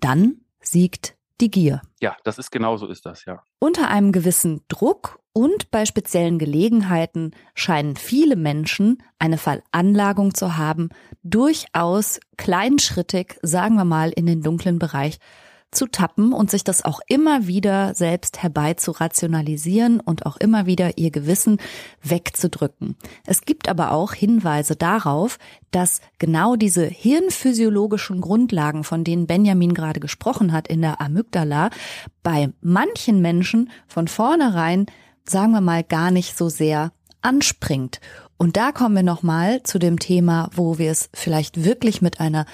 dann 0.00 0.40
siegt 0.60 1.15
die 1.40 1.50
Gier. 1.50 1.82
Ja, 2.00 2.16
das 2.24 2.38
ist 2.38 2.50
genau 2.50 2.76
so 2.76 2.86
ist 2.86 3.06
das, 3.06 3.24
ja. 3.24 3.42
Unter 3.58 3.88
einem 3.88 4.12
gewissen 4.12 4.62
Druck 4.68 5.18
und 5.32 5.70
bei 5.70 5.84
speziellen 5.84 6.38
Gelegenheiten 6.38 7.32
scheinen 7.54 7.96
viele 7.96 8.36
Menschen 8.36 9.02
eine 9.18 9.36
Veranlagung 9.36 10.34
zu 10.34 10.56
haben, 10.56 10.88
durchaus 11.22 12.20
kleinschrittig, 12.38 13.38
sagen 13.42 13.74
wir 13.74 13.84
mal, 13.84 14.10
in 14.10 14.24
den 14.24 14.40
dunklen 14.40 14.78
Bereich 14.78 15.18
zu 15.76 15.86
tappen 15.86 16.32
und 16.32 16.50
sich 16.50 16.64
das 16.64 16.84
auch 16.84 17.00
immer 17.06 17.46
wieder 17.46 17.94
selbst 17.94 18.42
herbei 18.42 18.74
zu 18.74 18.90
rationalisieren 18.90 20.00
und 20.00 20.26
auch 20.26 20.36
immer 20.36 20.66
wieder 20.66 20.98
ihr 20.98 21.10
Gewissen 21.10 21.58
wegzudrücken. 22.02 22.96
Es 23.26 23.42
gibt 23.42 23.68
aber 23.68 23.92
auch 23.92 24.12
Hinweise 24.12 24.74
darauf, 24.74 25.38
dass 25.70 26.00
genau 26.18 26.56
diese 26.56 26.86
hirnphysiologischen 26.86 28.20
Grundlagen, 28.20 28.82
von 28.82 29.04
denen 29.04 29.26
Benjamin 29.26 29.74
gerade 29.74 30.00
gesprochen 30.00 30.52
hat 30.52 30.66
in 30.68 30.80
der 30.80 31.00
Amygdala, 31.00 31.70
bei 32.22 32.52
manchen 32.60 33.20
Menschen 33.20 33.70
von 33.86 34.08
vornherein, 34.08 34.86
sagen 35.24 35.52
wir 35.52 35.60
mal, 35.60 35.84
gar 35.84 36.10
nicht 36.10 36.36
so 36.36 36.48
sehr 36.48 36.92
anspringt. 37.20 38.00
Und 38.38 38.56
da 38.56 38.72
kommen 38.72 38.96
wir 38.96 39.02
nochmal 39.02 39.62
zu 39.62 39.78
dem 39.78 39.98
Thema, 39.98 40.50
wo 40.54 40.78
wir 40.78 40.90
es 40.90 41.08
vielleicht 41.14 41.64
wirklich 41.64 42.02
mit 42.02 42.20
einer 42.20 42.44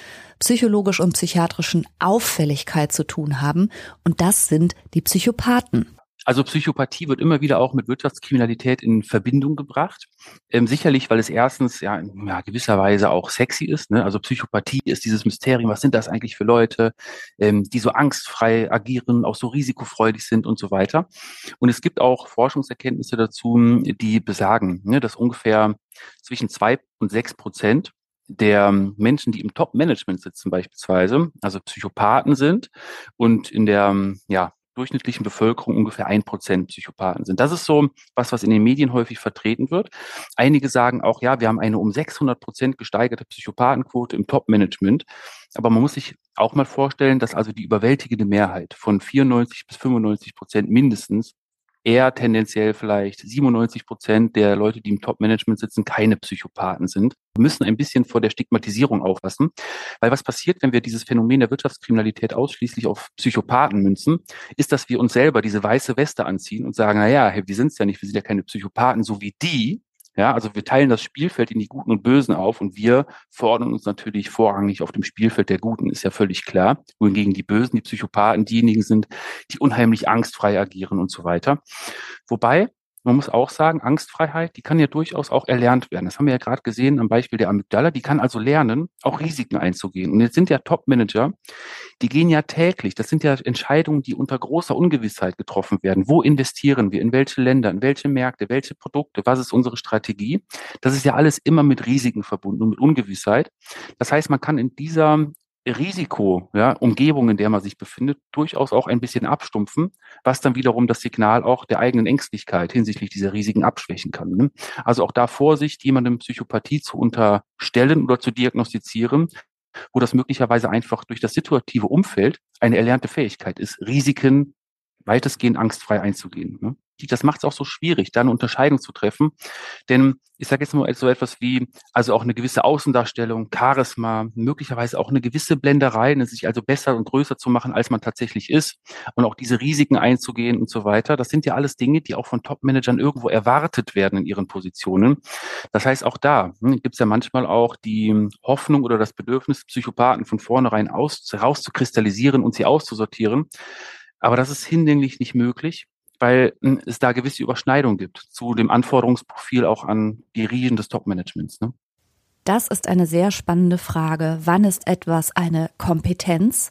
psychologisch 0.42 0.98
und 0.98 1.12
psychiatrischen 1.12 1.86
Auffälligkeit 2.00 2.90
zu 2.90 3.06
tun 3.06 3.40
haben. 3.40 3.70
Und 4.02 4.20
das 4.20 4.48
sind 4.48 4.74
die 4.92 5.00
Psychopathen. 5.00 5.96
Also 6.24 6.42
Psychopathie 6.42 7.06
wird 7.06 7.20
immer 7.20 7.40
wieder 7.40 7.60
auch 7.60 7.74
mit 7.74 7.86
Wirtschaftskriminalität 7.86 8.82
in 8.82 9.04
Verbindung 9.04 9.54
gebracht. 9.54 10.08
Ähm, 10.50 10.66
sicherlich, 10.66 11.10
weil 11.10 11.20
es 11.20 11.30
erstens 11.30 11.80
ja 11.80 11.96
in 11.96 12.26
ja, 12.26 12.40
gewisser 12.40 12.76
Weise 12.76 13.10
auch 13.10 13.30
sexy 13.30 13.66
ist. 13.66 13.92
Ne? 13.92 14.04
Also 14.04 14.18
Psychopathie 14.18 14.82
ist 14.84 15.04
dieses 15.04 15.24
Mysterium, 15.24 15.70
was 15.70 15.80
sind 15.80 15.94
das 15.94 16.08
eigentlich 16.08 16.36
für 16.36 16.44
Leute, 16.44 16.92
ähm, 17.38 17.62
die 17.62 17.78
so 17.78 17.90
angstfrei 17.90 18.70
agieren, 18.70 19.24
auch 19.24 19.36
so 19.36 19.46
risikofreudig 19.46 20.26
sind 20.26 20.44
und 20.44 20.58
so 20.58 20.72
weiter. 20.72 21.08
Und 21.60 21.68
es 21.68 21.80
gibt 21.80 22.00
auch 22.00 22.26
Forschungserkenntnisse 22.26 23.16
dazu, 23.16 23.80
die 23.84 24.18
besagen, 24.18 24.80
ne, 24.84 24.98
dass 24.98 25.14
ungefähr 25.14 25.76
zwischen 26.20 26.48
zwei 26.48 26.80
und 26.98 27.12
sechs 27.12 27.32
Prozent 27.32 27.92
der 28.40 28.72
Menschen, 28.72 29.32
die 29.32 29.40
im 29.40 29.54
Top-Management 29.54 30.20
sitzen 30.20 30.50
beispielsweise, 30.50 31.30
also 31.40 31.60
Psychopathen 31.60 32.34
sind 32.34 32.70
und 33.16 33.50
in 33.50 33.66
der 33.66 34.14
ja, 34.28 34.52
durchschnittlichen 34.74 35.24
Bevölkerung 35.24 35.76
ungefähr 35.76 36.06
ein 36.06 36.22
Prozent 36.22 36.68
Psychopathen 36.68 37.24
sind. 37.24 37.40
Das 37.40 37.52
ist 37.52 37.64
so 37.64 37.88
was, 38.14 38.32
was 38.32 38.42
in 38.42 38.50
den 38.50 38.62
Medien 38.62 38.92
häufig 38.92 39.18
vertreten 39.18 39.70
wird. 39.70 39.90
Einige 40.36 40.68
sagen 40.68 41.02
auch, 41.02 41.22
ja, 41.22 41.40
wir 41.40 41.48
haben 41.48 41.60
eine 41.60 41.78
um 41.78 41.92
600 41.92 42.40
Prozent 42.40 42.78
gesteigerte 42.78 43.24
Psychopathenquote 43.24 44.16
im 44.16 44.26
Top-Management. 44.26 45.04
Aber 45.54 45.68
man 45.68 45.82
muss 45.82 45.94
sich 45.94 46.14
auch 46.36 46.54
mal 46.54 46.64
vorstellen, 46.64 47.18
dass 47.18 47.34
also 47.34 47.52
die 47.52 47.64
überwältigende 47.64 48.24
Mehrheit 48.24 48.74
von 48.74 49.00
94 49.00 49.66
bis 49.66 49.76
95 49.76 50.34
Prozent 50.34 50.70
mindestens 50.70 51.34
eher 51.84 52.14
tendenziell 52.14 52.74
vielleicht 52.74 53.20
97 53.20 53.86
Prozent 53.86 54.36
der 54.36 54.56
Leute, 54.56 54.80
die 54.80 54.90
im 54.90 55.00
Top-Management 55.00 55.58
sitzen, 55.58 55.84
keine 55.84 56.16
Psychopathen 56.16 56.86
sind. 56.88 57.14
Wir 57.36 57.42
müssen 57.42 57.64
ein 57.64 57.76
bisschen 57.76 58.04
vor 58.04 58.20
der 58.20 58.30
Stigmatisierung 58.30 59.02
aufpassen, 59.02 59.50
weil 60.00 60.10
was 60.10 60.22
passiert, 60.22 60.62
wenn 60.62 60.72
wir 60.72 60.80
dieses 60.80 61.04
Phänomen 61.04 61.40
der 61.40 61.50
Wirtschaftskriminalität 61.50 62.34
ausschließlich 62.34 62.86
auf 62.86 63.08
Psychopathen 63.16 63.82
münzen, 63.82 64.20
ist, 64.56 64.72
dass 64.72 64.88
wir 64.88 65.00
uns 65.00 65.12
selber 65.12 65.42
diese 65.42 65.62
weiße 65.62 65.96
Weste 65.96 66.26
anziehen 66.26 66.66
und 66.66 66.74
sagen, 66.74 66.98
na 66.98 67.08
ja, 67.08 67.28
hey, 67.28 67.42
wir 67.46 67.54
sind 67.54 67.68
es 67.68 67.78
ja 67.78 67.84
nicht, 67.84 68.00
wir 68.00 68.06
sind 68.06 68.16
ja 68.16 68.22
keine 68.22 68.42
Psychopathen, 68.42 69.02
so 69.02 69.20
wie 69.20 69.34
die, 69.42 69.82
ja, 70.16 70.34
also 70.34 70.54
wir 70.54 70.64
teilen 70.64 70.90
das 70.90 71.02
Spielfeld 71.02 71.50
in 71.50 71.58
die 71.58 71.68
Guten 71.68 71.90
und 71.90 72.02
Bösen 72.02 72.34
auf 72.34 72.60
und 72.60 72.76
wir 72.76 73.06
fordern 73.30 73.72
uns 73.72 73.86
natürlich 73.86 74.28
vorrangig 74.28 74.82
auf 74.82 74.92
dem 74.92 75.02
Spielfeld 75.02 75.48
der 75.48 75.58
Guten, 75.58 75.90
ist 75.90 76.02
ja 76.02 76.10
völlig 76.10 76.44
klar. 76.44 76.84
Wohingegen 76.98 77.32
die 77.32 77.42
Bösen, 77.42 77.76
die 77.76 77.82
Psychopathen 77.82 78.44
diejenigen 78.44 78.82
sind, 78.82 79.08
die 79.50 79.58
unheimlich 79.58 80.08
angstfrei 80.08 80.60
agieren 80.60 80.98
und 80.98 81.10
so 81.10 81.24
weiter. 81.24 81.62
Wobei 82.28 82.68
man 83.04 83.16
muss 83.16 83.28
auch 83.28 83.50
sagen, 83.50 83.80
Angstfreiheit, 83.80 84.56
die 84.56 84.62
kann 84.62 84.78
ja 84.78 84.86
durchaus 84.86 85.30
auch 85.30 85.48
erlernt 85.48 85.90
werden. 85.90 86.04
Das 86.04 86.18
haben 86.18 86.26
wir 86.26 86.32
ja 86.32 86.38
gerade 86.38 86.62
gesehen 86.62 87.00
am 87.00 87.08
Beispiel 87.08 87.38
der 87.38 87.48
Amygdala. 87.48 87.90
Die 87.90 88.02
kann 88.02 88.20
also 88.20 88.38
lernen, 88.38 88.88
auch 89.02 89.20
Risiken 89.20 89.56
einzugehen. 89.56 90.12
Und 90.12 90.20
jetzt 90.20 90.34
sind 90.34 90.50
ja 90.50 90.58
Top-Manager, 90.58 91.32
die 92.00 92.08
gehen 92.08 92.28
ja 92.28 92.42
täglich. 92.42 92.94
Das 92.94 93.08
sind 93.08 93.24
ja 93.24 93.34
Entscheidungen, 93.44 94.02
die 94.02 94.14
unter 94.14 94.38
großer 94.38 94.76
Ungewissheit 94.76 95.36
getroffen 95.36 95.78
werden. 95.82 96.08
Wo 96.08 96.22
investieren 96.22 96.92
wir? 96.92 97.00
In 97.00 97.12
welche 97.12 97.40
Länder? 97.40 97.70
In 97.70 97.82
welche 97.82 98.08
Märkte? 98.08 98.48
Welche 98.48 98.74
Produkte? 98.74 99.22
Was 99.24 99.38
ist 99.38 99.52
unsere 99.52 99.76
Strategie? 99.76 100.44
Das 100.80 100.94
ist 100.94 101.04
ja 101.04 101.14
alles 101.14 101.38
immer 101.38 101.62
mit 101.62 101.86
Risiken 101.86 102.22
verbunden 102.22 102.62
und 102.62 102.70
mit 102.70 102.80
Ungewissheit. 102.80 103.50
Das 103.98 104.12
heißt, 104.12 104.30
man 104.30 104.40
kann 104.40 104.58
in 104.58 104.74
dieser 104.76 105.26
Risiko, 105.66 106.50
ja, 106.54 106.72
Umgebung, 106.72 107.30
in 107.30 107.36
der 107.36 107.48
man 107.48 107.60
sich 107.60 107.78
befindet, 107.78 108.18
durchaus 108.32 108.72
auch 108.72 108.88
ein 108.88 109.00
bisschen 109.00 109.26
abstumpfen, 109.26 109.92
was 110.24 110.40
dann 110.40 110.56
wiederum 110.56 110.86
das 110.86 111.00
Signal 111.00 111.44
auch 111.44 111.64
der 111.64 111.78
eigenen 111.78 112.06
Ängstlichkeit 112.06 112.72
hinsichtlich 112.72 113.10
dieser 113.10 113.32
Risiken 113.32 113.62
abschwächen 113.62 114.10
kann. 114.10 114.30
Ne? 114.30 114.50
Also 114.84 115.04
auch 115.04 115.12
da 115.12 115.26
Vorsicht, 115.26 115.84
jemandem 115.84 116.18
Psychopathie 116.18 116.80
zu 116.80 116.98
unterstellen 116.98 118.04
oder 118.04 118.18
zu 118.18 118.32
diagnostizieren, 118.32 119.28
wo 119.92 120.00
das 120.00 120.14
möglicherweise 120.14 120.68
einfach 120.68 121.04
durch 121.04 121.20
das 121.20 121.32
situative 121.32 121.86
Umfeld 121.86 122.38
eine 122.60 122.76
erlernte 122.76 123.08
Fähigkeit 123.08 123.58
ist, 123.58 123.80
Risiken 123.80 124.54
weitestgehend 125.04 125.56
angstfrei 125.56 126.00
einzugehen. 126.00 126.58
Ne? 126.60 126.76
Das 127.06 127.22
macht 127.22 127.38
es 127.38 127.44
auch 127.44 127.52
so 127.52 127.64
schwierig, 127.64 128.12
da 128.12 128.20
eine 128.20 128.30
Unterscheidung 128.30 128.80
zu 128.80 128.92
treffen. 128.92 129.30
Denn 129.88 130.20
ich 130.42 130.48
sage 130.48 130.64
jetzt 130.64 130.74
nur 130.74 130.92
so 130.94 131.08
etwas 131.08 131.40
wie, 131.40 131.68
also 131.92 132.14
auch 132.14 132.22
eine 132.24 132.34
gewisse 132.34 132.64
Außendarstellung, 132.64 133.48
Charisma, 133.54 134.26
möglicherweise 134.34 134.98
auch 134.98 135.08
eine 135.08 135.20
gewisse 135.20 135.56
Blenderei, 135.56 136.16
ne, 136.16 136.26
sich 136.26 136.48
also 136.48 136.62
besser 136.62 136.96
und 136.96 137.04
größer 137.04 137.38
zu 137.38 137.48
machen, 137.48 137.72
als 137.72 137.90
man 137.90 138.00
tatsächlich 138.00 138.50
ist 138.50 138.78
und 139.14 139.24
auch 139.24 139.36
diese 139.36 139.60
Risiken 139.60 139.96
einzugehen 139.96 140.58
und 140.58 140.68
so 140.68 140.84
weiter. 140.84 141.16
Das 141.16 141.28
sind 141.28 141.46
ja 141.46 141.54
alles 141.54 141.76
Dinge, 141.76 142.00
die 142.00 142.16
auch 142.16 142.26
von 142.26 142.42
Top-Managern 142.42 142.98
irgendwo 142.98 143.28
erwartet 143.28 143.94
werden 143.94 144.18
in 144.18 144.26
ihren 144.26 144.48
Positionen. 144.48 145.18
Das 145.70 145.86
heißt, 145.86 146.04
auch 146.04 146.16
da 146.16 146.52
hm, 146.60 146.82
gibt 146.82 146.96
es 146.96 146.98
ja 146.98 147.06
manchmal 147.06 147.46
auch 147.46 147.76
die 147.76 148.28
Hoffnung 148.42 148.82
oder 148.82 148.98
das 148.98 149.12
Bedürfnis, 149.12 149.64
Psychopathen 149.64 150.24
von 150.24 150.40
vornherein 150.40 150.88
aus, 150.90 151.24
herauszukristallisieren 151.30 152.42
und 152.42 152.56
sie 152.56 152.64
auszusortieren. 152.64 153.44
Aber 154.18 154.34
das 154.34 154.50
ist 154.50 154.64
hinlänglich 154.64 155.20
nicht 155.20 155.36
möglich 155.36 155.86
weil 156.22 156.52
es 156.86 157.00
da 157.00 157.10
gewisse 157.10 157.42
Überschneidungen 157.42 157.98
gibt 157.98 158.16
zu 158.30 158.54
dem 158.54 158.70
Anforderungsprofil 158.70 159.64
auch 159.64 159.82
an 159.82 160.22
die 160.36 160.44
Riegen 160.44 160.76
des 160.76 160.88
Top-Managements. 160.88 161.60
Ne? 161.60 161.74
Das 162.44 162.68
ist 162.68 162.86
eine 162.86 163.06
sehr 163.06 163.32
spannende 163.32 163.76
Frage. 163.76 164.38
Wann 164.44 164.62
ist 164.62 164.86
etwas 164.86 165.34
eine 165.34 165.68
Kompetenz 165.78 166.70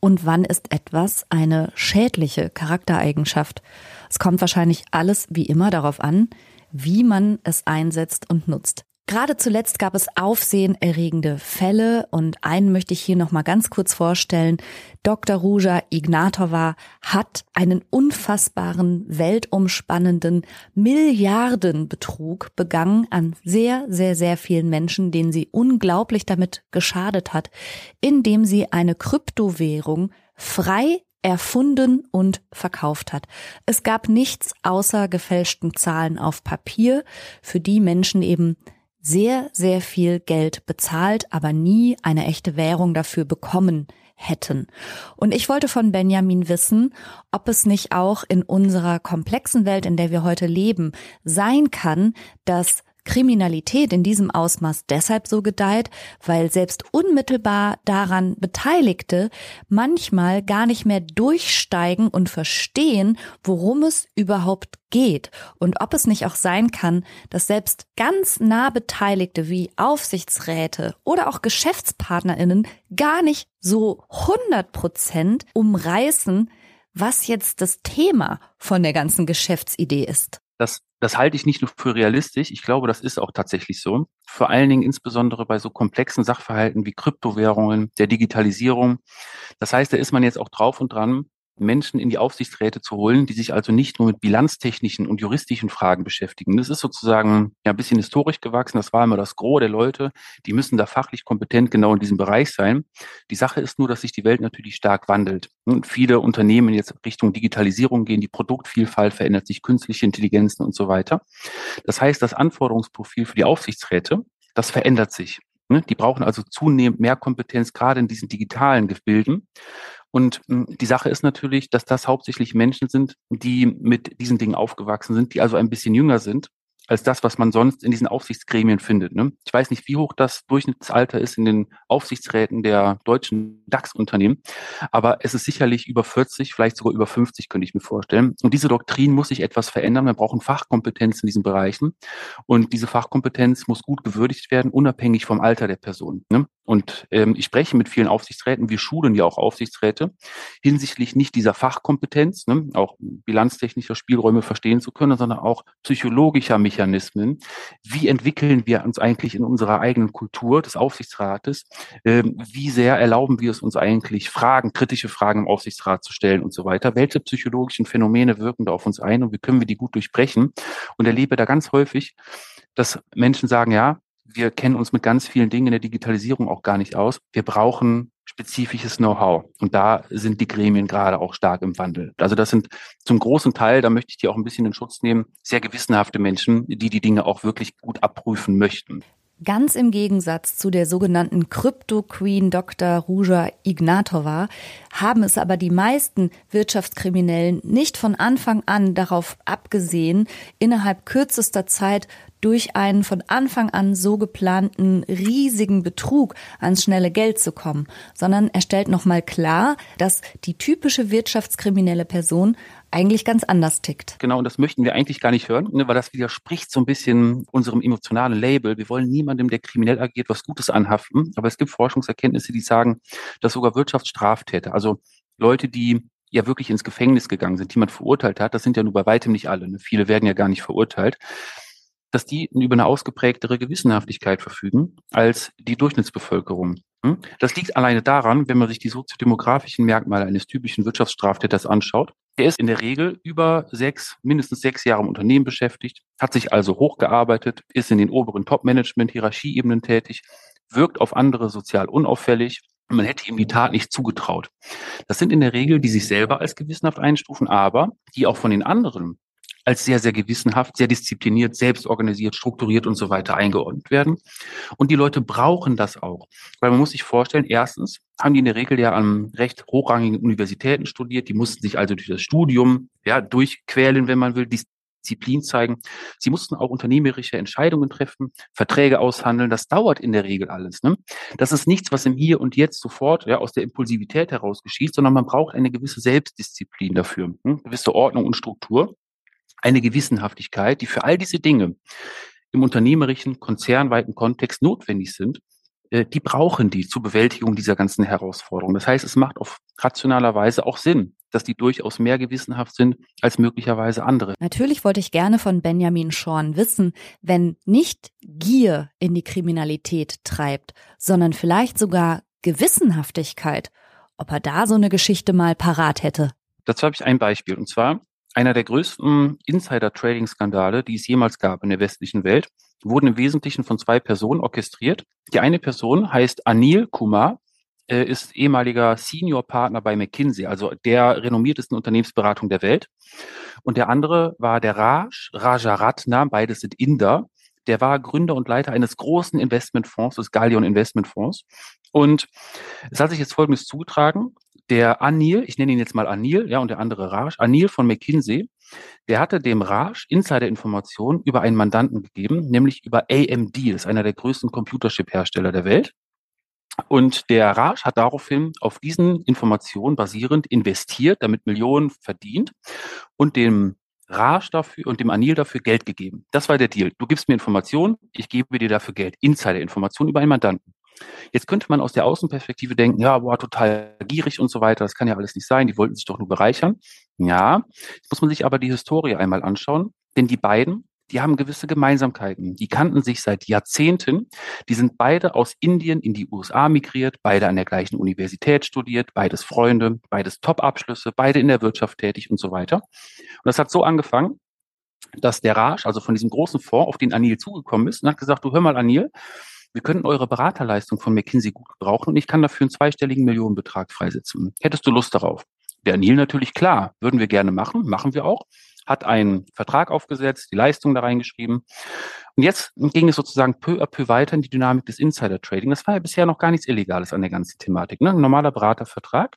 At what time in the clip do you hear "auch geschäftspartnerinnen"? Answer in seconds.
71.28-72.66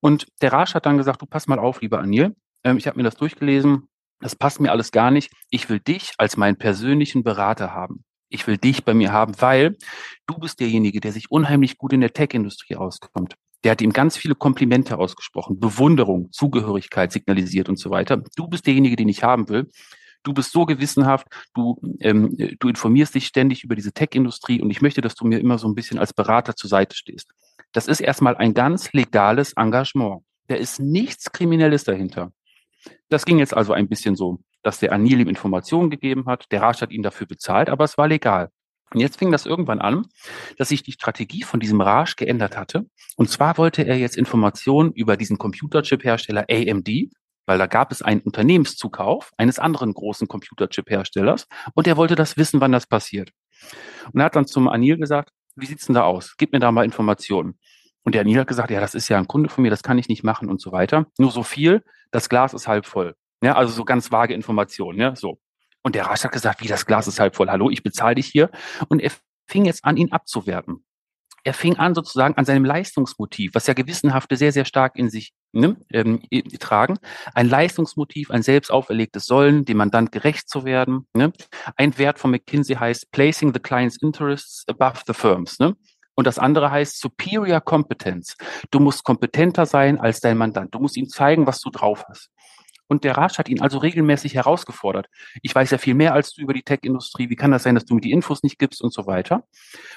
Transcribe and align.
Und 0.00 0.26
der 0.42 0.52
Rasch 0.52 0.74
hat 0.74 0.86
dann 0.86 0.98
gesagt, 0.98 1.22
du 1.22 1.26
pass 1.26 1.46
mal 1.46 1.58
auf, 1.58 1.80
lieber 1.80 1.98
Anil, 1.98 2.36
ähm, 2.62 2.76
ich 2.76 2.86
habe 2.86 2.98
mir 2.98 3.04
das 3.04 3.16
durchgelesen, 3.16 3.88
das 4.20 4.36
passt 4.36 4.60
mir 4.60 4.70
alles 4.70 4.92
gar 4.92 5.10
nicht. 5.10 5.32
Ich 5.50 5.68
will 5.68 5.80
dich 5.80 6.12
als 6.18 6.36
meinen 6.36 6.56
persönlichen 6.56 7.24
Berater 7.24 7.72
haben 7.72 8.04
ich 8.34 8.46
will 8.46 8.58
dich 8.58 8.84
bei 8.84 8.94
mir 8.94 9.12
haben, 9.12 9.34
weil 9.40 9.76
du 10.26 10.38
bist 10.38 10.60
derjenige, 10.60 11.00
der 11.00 11.12
sich 11.12 11.30
unheimlich 11.30 11.78
gut 11.78 11.92
in 11.92 12.00
der 12.00 12.12
Tech-Industrie 12.12 12.76
auskommt. 12.76 13.36
Der 13.62 13.72
hat 13.72 13.80
ihm 13.80 13.92
ganz 13.92 14.16
viele 14.16 14.34
Komplimente 14.34 14.98
ausgesprochen, 14.98 15.58
Bewunderung, 15.58 16.30
Zugehörigkeit 16.32 17.12
signalisiert 17.12 17.68
und 17.68 17.78
so 17.78 17.90
weiter. 17.90 18.22
Du 18.36 18.46
bist 18.48 18.66
derjenige, 18.66 18.96
den 18.96 19.08
ich 19.08 19.22
haben 19.22 19.48
will. 19.48 19.70
Du 20.22 20.34
bist 20.34 20.52
so 20.52 20.66
gewissenhaft, 20.66 21.26
du, 21.54 21.80
ähm, 22.00 22.36
du 22.58 22.68
informierst 22.68 23.14
dich 23.14 23.26
ständig 23.26 23.62
über 23.62 23.74
diese 23.74 23.92
Tech-Industrie 23.92 24.60
und 24.60 24.70
ich 24.70 24.82
möchte, 24.82 25.00
dass 25.00 25.14
du 25.14 25.26
mir 25.26 25.38
immer 25.38 25.58
so 25.58 25.68
ein 25.68 25.74
bisschen 25.74 25.98
als 25.98 26.12
Berater 26.12 26.56
zur 26.56 26.68
Seite 26.68 26.96
stehst. 26.96 27.30
Das 27.72 27.88
ist 27.88 28.00
erstmal 28.00 28.36
ein 28.36 28.54
ganz 28.54 28.92
legales 28.92 29.52
Engagement. 29.54 30.22
Da 30.48 30.56
ist 30.56 30.80
nichts 30.80 31.30
Kriminelles 31.30 31.84
dahinter. 31.84 32.32
Das 33.08 33.24
ging 33.24 33.38
jetzt 33.38 33.54
also 33.54 33.72
ein 33.72 33.88
bisschen 33.88 34.16
so 34.16 34.40
dass 34.64 34.80
der 34.80 34.92
Anil 34.92 35.20
ihm 35.20 35.28
Informationen 35.28 35.90
gegeben 35.90 36.26
hat. 36.26 36.50
Der 36.50 36.62
Raj 36.62 36.80
hat 36.80 36.90
ihn 36.90 37.02
dafür 37.02 37.28
bezahlt, 37.28 37.70
aber 37.70 37.84
es 37.84 37.96
war 37.96 38.08
legal. 38.08 38.50
Und 38.92 39.00
jetzt 39.00 39.18
fing 39.18 39.32
das 39.32 39.46
irgendwann 39.46 39.80
an, 39.80 40.06
dass 40.56 40.68
sich 40.68 40.82
die 40.82 40.92
Strategie 40.92 41.42
von 41.42 41.60
diesem 41.60 41.80
Raj 41.80 42.14
geändert 42.16 42.56
hatte. 42.56 42.86
Und 43.16 43.28
zwar 43.28 43.58
wollte 43.58 43.82
er 43.82 43.98
jetzt 43.98 44.16
Informationen 44.16 44.92
über 44.92 45.16
diesen 45.16 45.38
Computerchip-Hersteller 45.38 46.46
AMD, 46.50 46.88
weil 47.46 47.58
da 47.58 47.66
gab 47.66 47.92
es 47.92 48.02
einen 48.02 48.20
Unternehmenszukauf 48.20 49.32
eines 49.36 49.58
anderen 49.58 49.92
großen 49.92 50.28
Computerchip-Herstellers 50.28 51.46
und 51.74 51.86
er 51.86 51.96
wollte 51.96 52.14
das 52.14 52.36
wissen, 52.36 52.60
wann 52.60 52.72
das 52.72 52.86
passiert. 52.86 53.30
Und 54.12 54.20
er 54.20 54.26
hat 54.26 54.36
dann 54.36 54.46
zum 54.46 54.68
Anil 54.68 54.96
gesagt, 54.96 55.30
wie 55.56 55.66
sieht's 55.66 55.86
denn 55.86 55.94
da 55.94 56.04
aus? 56.04 56.36
Gib 56.36 56.52
mir 56.52 56.60
da 56.60 56.72
mal 56.72 56.84
Informationen. 56.84 57.58
Und 58.02 58.14
der 58.14 58.22
Anil 58.22 58.38
hat 58.38 58.48
gesagt, 58.48 58.70
ja, 58.70 58.80
das 58.80 58.94
ist 58.94 59.08
ja 59.08 59.18
ein 59.18 59.26
Kunde 59.26 59.48
von 59.48 59.62
mir, 59.62 59.70
das 59.70 59.82
kann 59.82 59.98
ich 59.98 60.08
nicht 60.08 60.24
machen 60.24 60.48
und 60.48 60.60
so 60.60 60.72
weiter. 60.72 61.06
Nur 61.18 61.30
so 61.30 61.42
viel, 61.42 61.82
das 62.10 62.28
Glas 62.28 62.54
ist 62.54 62.68
halb 62.68 62.86
voll. 62.86 63.14
Ja, 63.44 63.56
also 63.56 63.72
so 63.72 63.84
ganz 63.84 64.10
vage 64.10 64.32
Informationen, 64.32 64.98
ja, 64.98 65.14
so. 65.14 65.38
Und 65.82 65.94
der 65.94 66.06
Rasch 66.06 66.24
hat 66.24 66.32
gesagt, 66.32 66.62
wie 66.62 66.68
das 66.68 66.86
Glas 66.86 67.06
ist 67.06 67.20
halb 67.20 67.36
voll. 67.36 67.50
Hallo, 67.50 67.68
ich 67.68 67.82
bezahle 67.82 68.14
dich 68.14 68.26
hier. 68.26 68.50
Und 68.88 69.02
er 69.02 69.10
fing 69.46 69.66
jetzt 69.66 69.84
an, 69.84 69.98
ihn 69.98 70.12
abzuwerten. 70.12 70.82
Er 71.46 71.52
fing 71.52 71.76
an 71.76 71.94
sozusagen 71.94 72.36
an 72.36 72.46
seinem 72.46 72.64
Leistungsmotiv, 72.64 73.54
was 73.54 73.66
ja 73.66 73.74
Gewissenhafte 73.74 74.36
sehr, 74.36 74.50
sehr 74.50 74.64
stark 74.64 74.96
in 74.96 75.10
sich 75.10 75.34
ne, 75.52 75.76
ähm, 75.92 76.22
tragen. 76.58 76.96
Ein 77.34 77.50
Leistungsmotiv, 77.50 78.30
ein 78.30 78.42
selbst 78.42 78.70
auferlegtes 78.70 79.26
Sollen, 79.26 79.66
dem 79.66 79.76
Mandant 79.76 80.10
gerecht 80.10 80.48
zu 80.48 80.64
werden. 80.64 81.06
Ne? 81.12 81.30
Ein 81.76 81.98
Wert 81.98 82.18
von 82.18 82.30
McKinsey 82.30 82.76
heißt 82.76 83.10
Placing 83.10 83.52
the 83.52 83.60
Client's 83.60 83.98
Interests 84.00 84.64
above 84.68 85.02
the 85.06 85.12
Firms. 85.12 85.58
Ne? 85.58 85.76
Und 86.14 86.26
das 86.26 86.38
andere 86.38 86.70
heißt 86.70 86.98
Superior 86.98 87.60
Competence. 87.60 88.38
Du 88.70 88.80
musst 88.80 89.04
kompetenter 89.04 89.66
sein 89.66 90.00
als 90.00 90.20
dein 90.20 90.38
Mandant. 90.38 90.74
Du 90.74 90.78
musst 90.78 90.96
ihm 90.96 91.10
zeigen, 91.10 91.46
was 91.46 91.60
du 91.60 91.68
drauf 91.68 92.06
hast. 92.08 92.30
Und 92.88 93.04
der 93.04 93.16
Rasch 93.16 93.38
hat 93.38 93.48
ihn 93.48 93.60
also 93.60 93.78
regelmäßig 93.78 94.34
herausgefordert. 94.34 95.06
Ich 95.42 95.54
weiß 95.54 95.70
ja 95.70 95.78
viel 95.78 95.94
mehr 95.94 96.12
als 96.12 96.34
du 96.34 96.42
über 96.42 96.52
die 96.52 96.62
Tech-Industrie. 96.62 97.30
Wie 97.30 97.36
kann 97.36 97.50
das 97.50 97.62
sein, 97.62 97.74
dass 97.74 97.84
du 97.84 97.94
mir 97.94 98.00
die 98.00 98.12
Infos 98.12 98.42
nicht 98.42 98.58
gibst 98.58 98.82
und 98.82 98.92
so 98.92 99.06
weiter? 99.06 99.44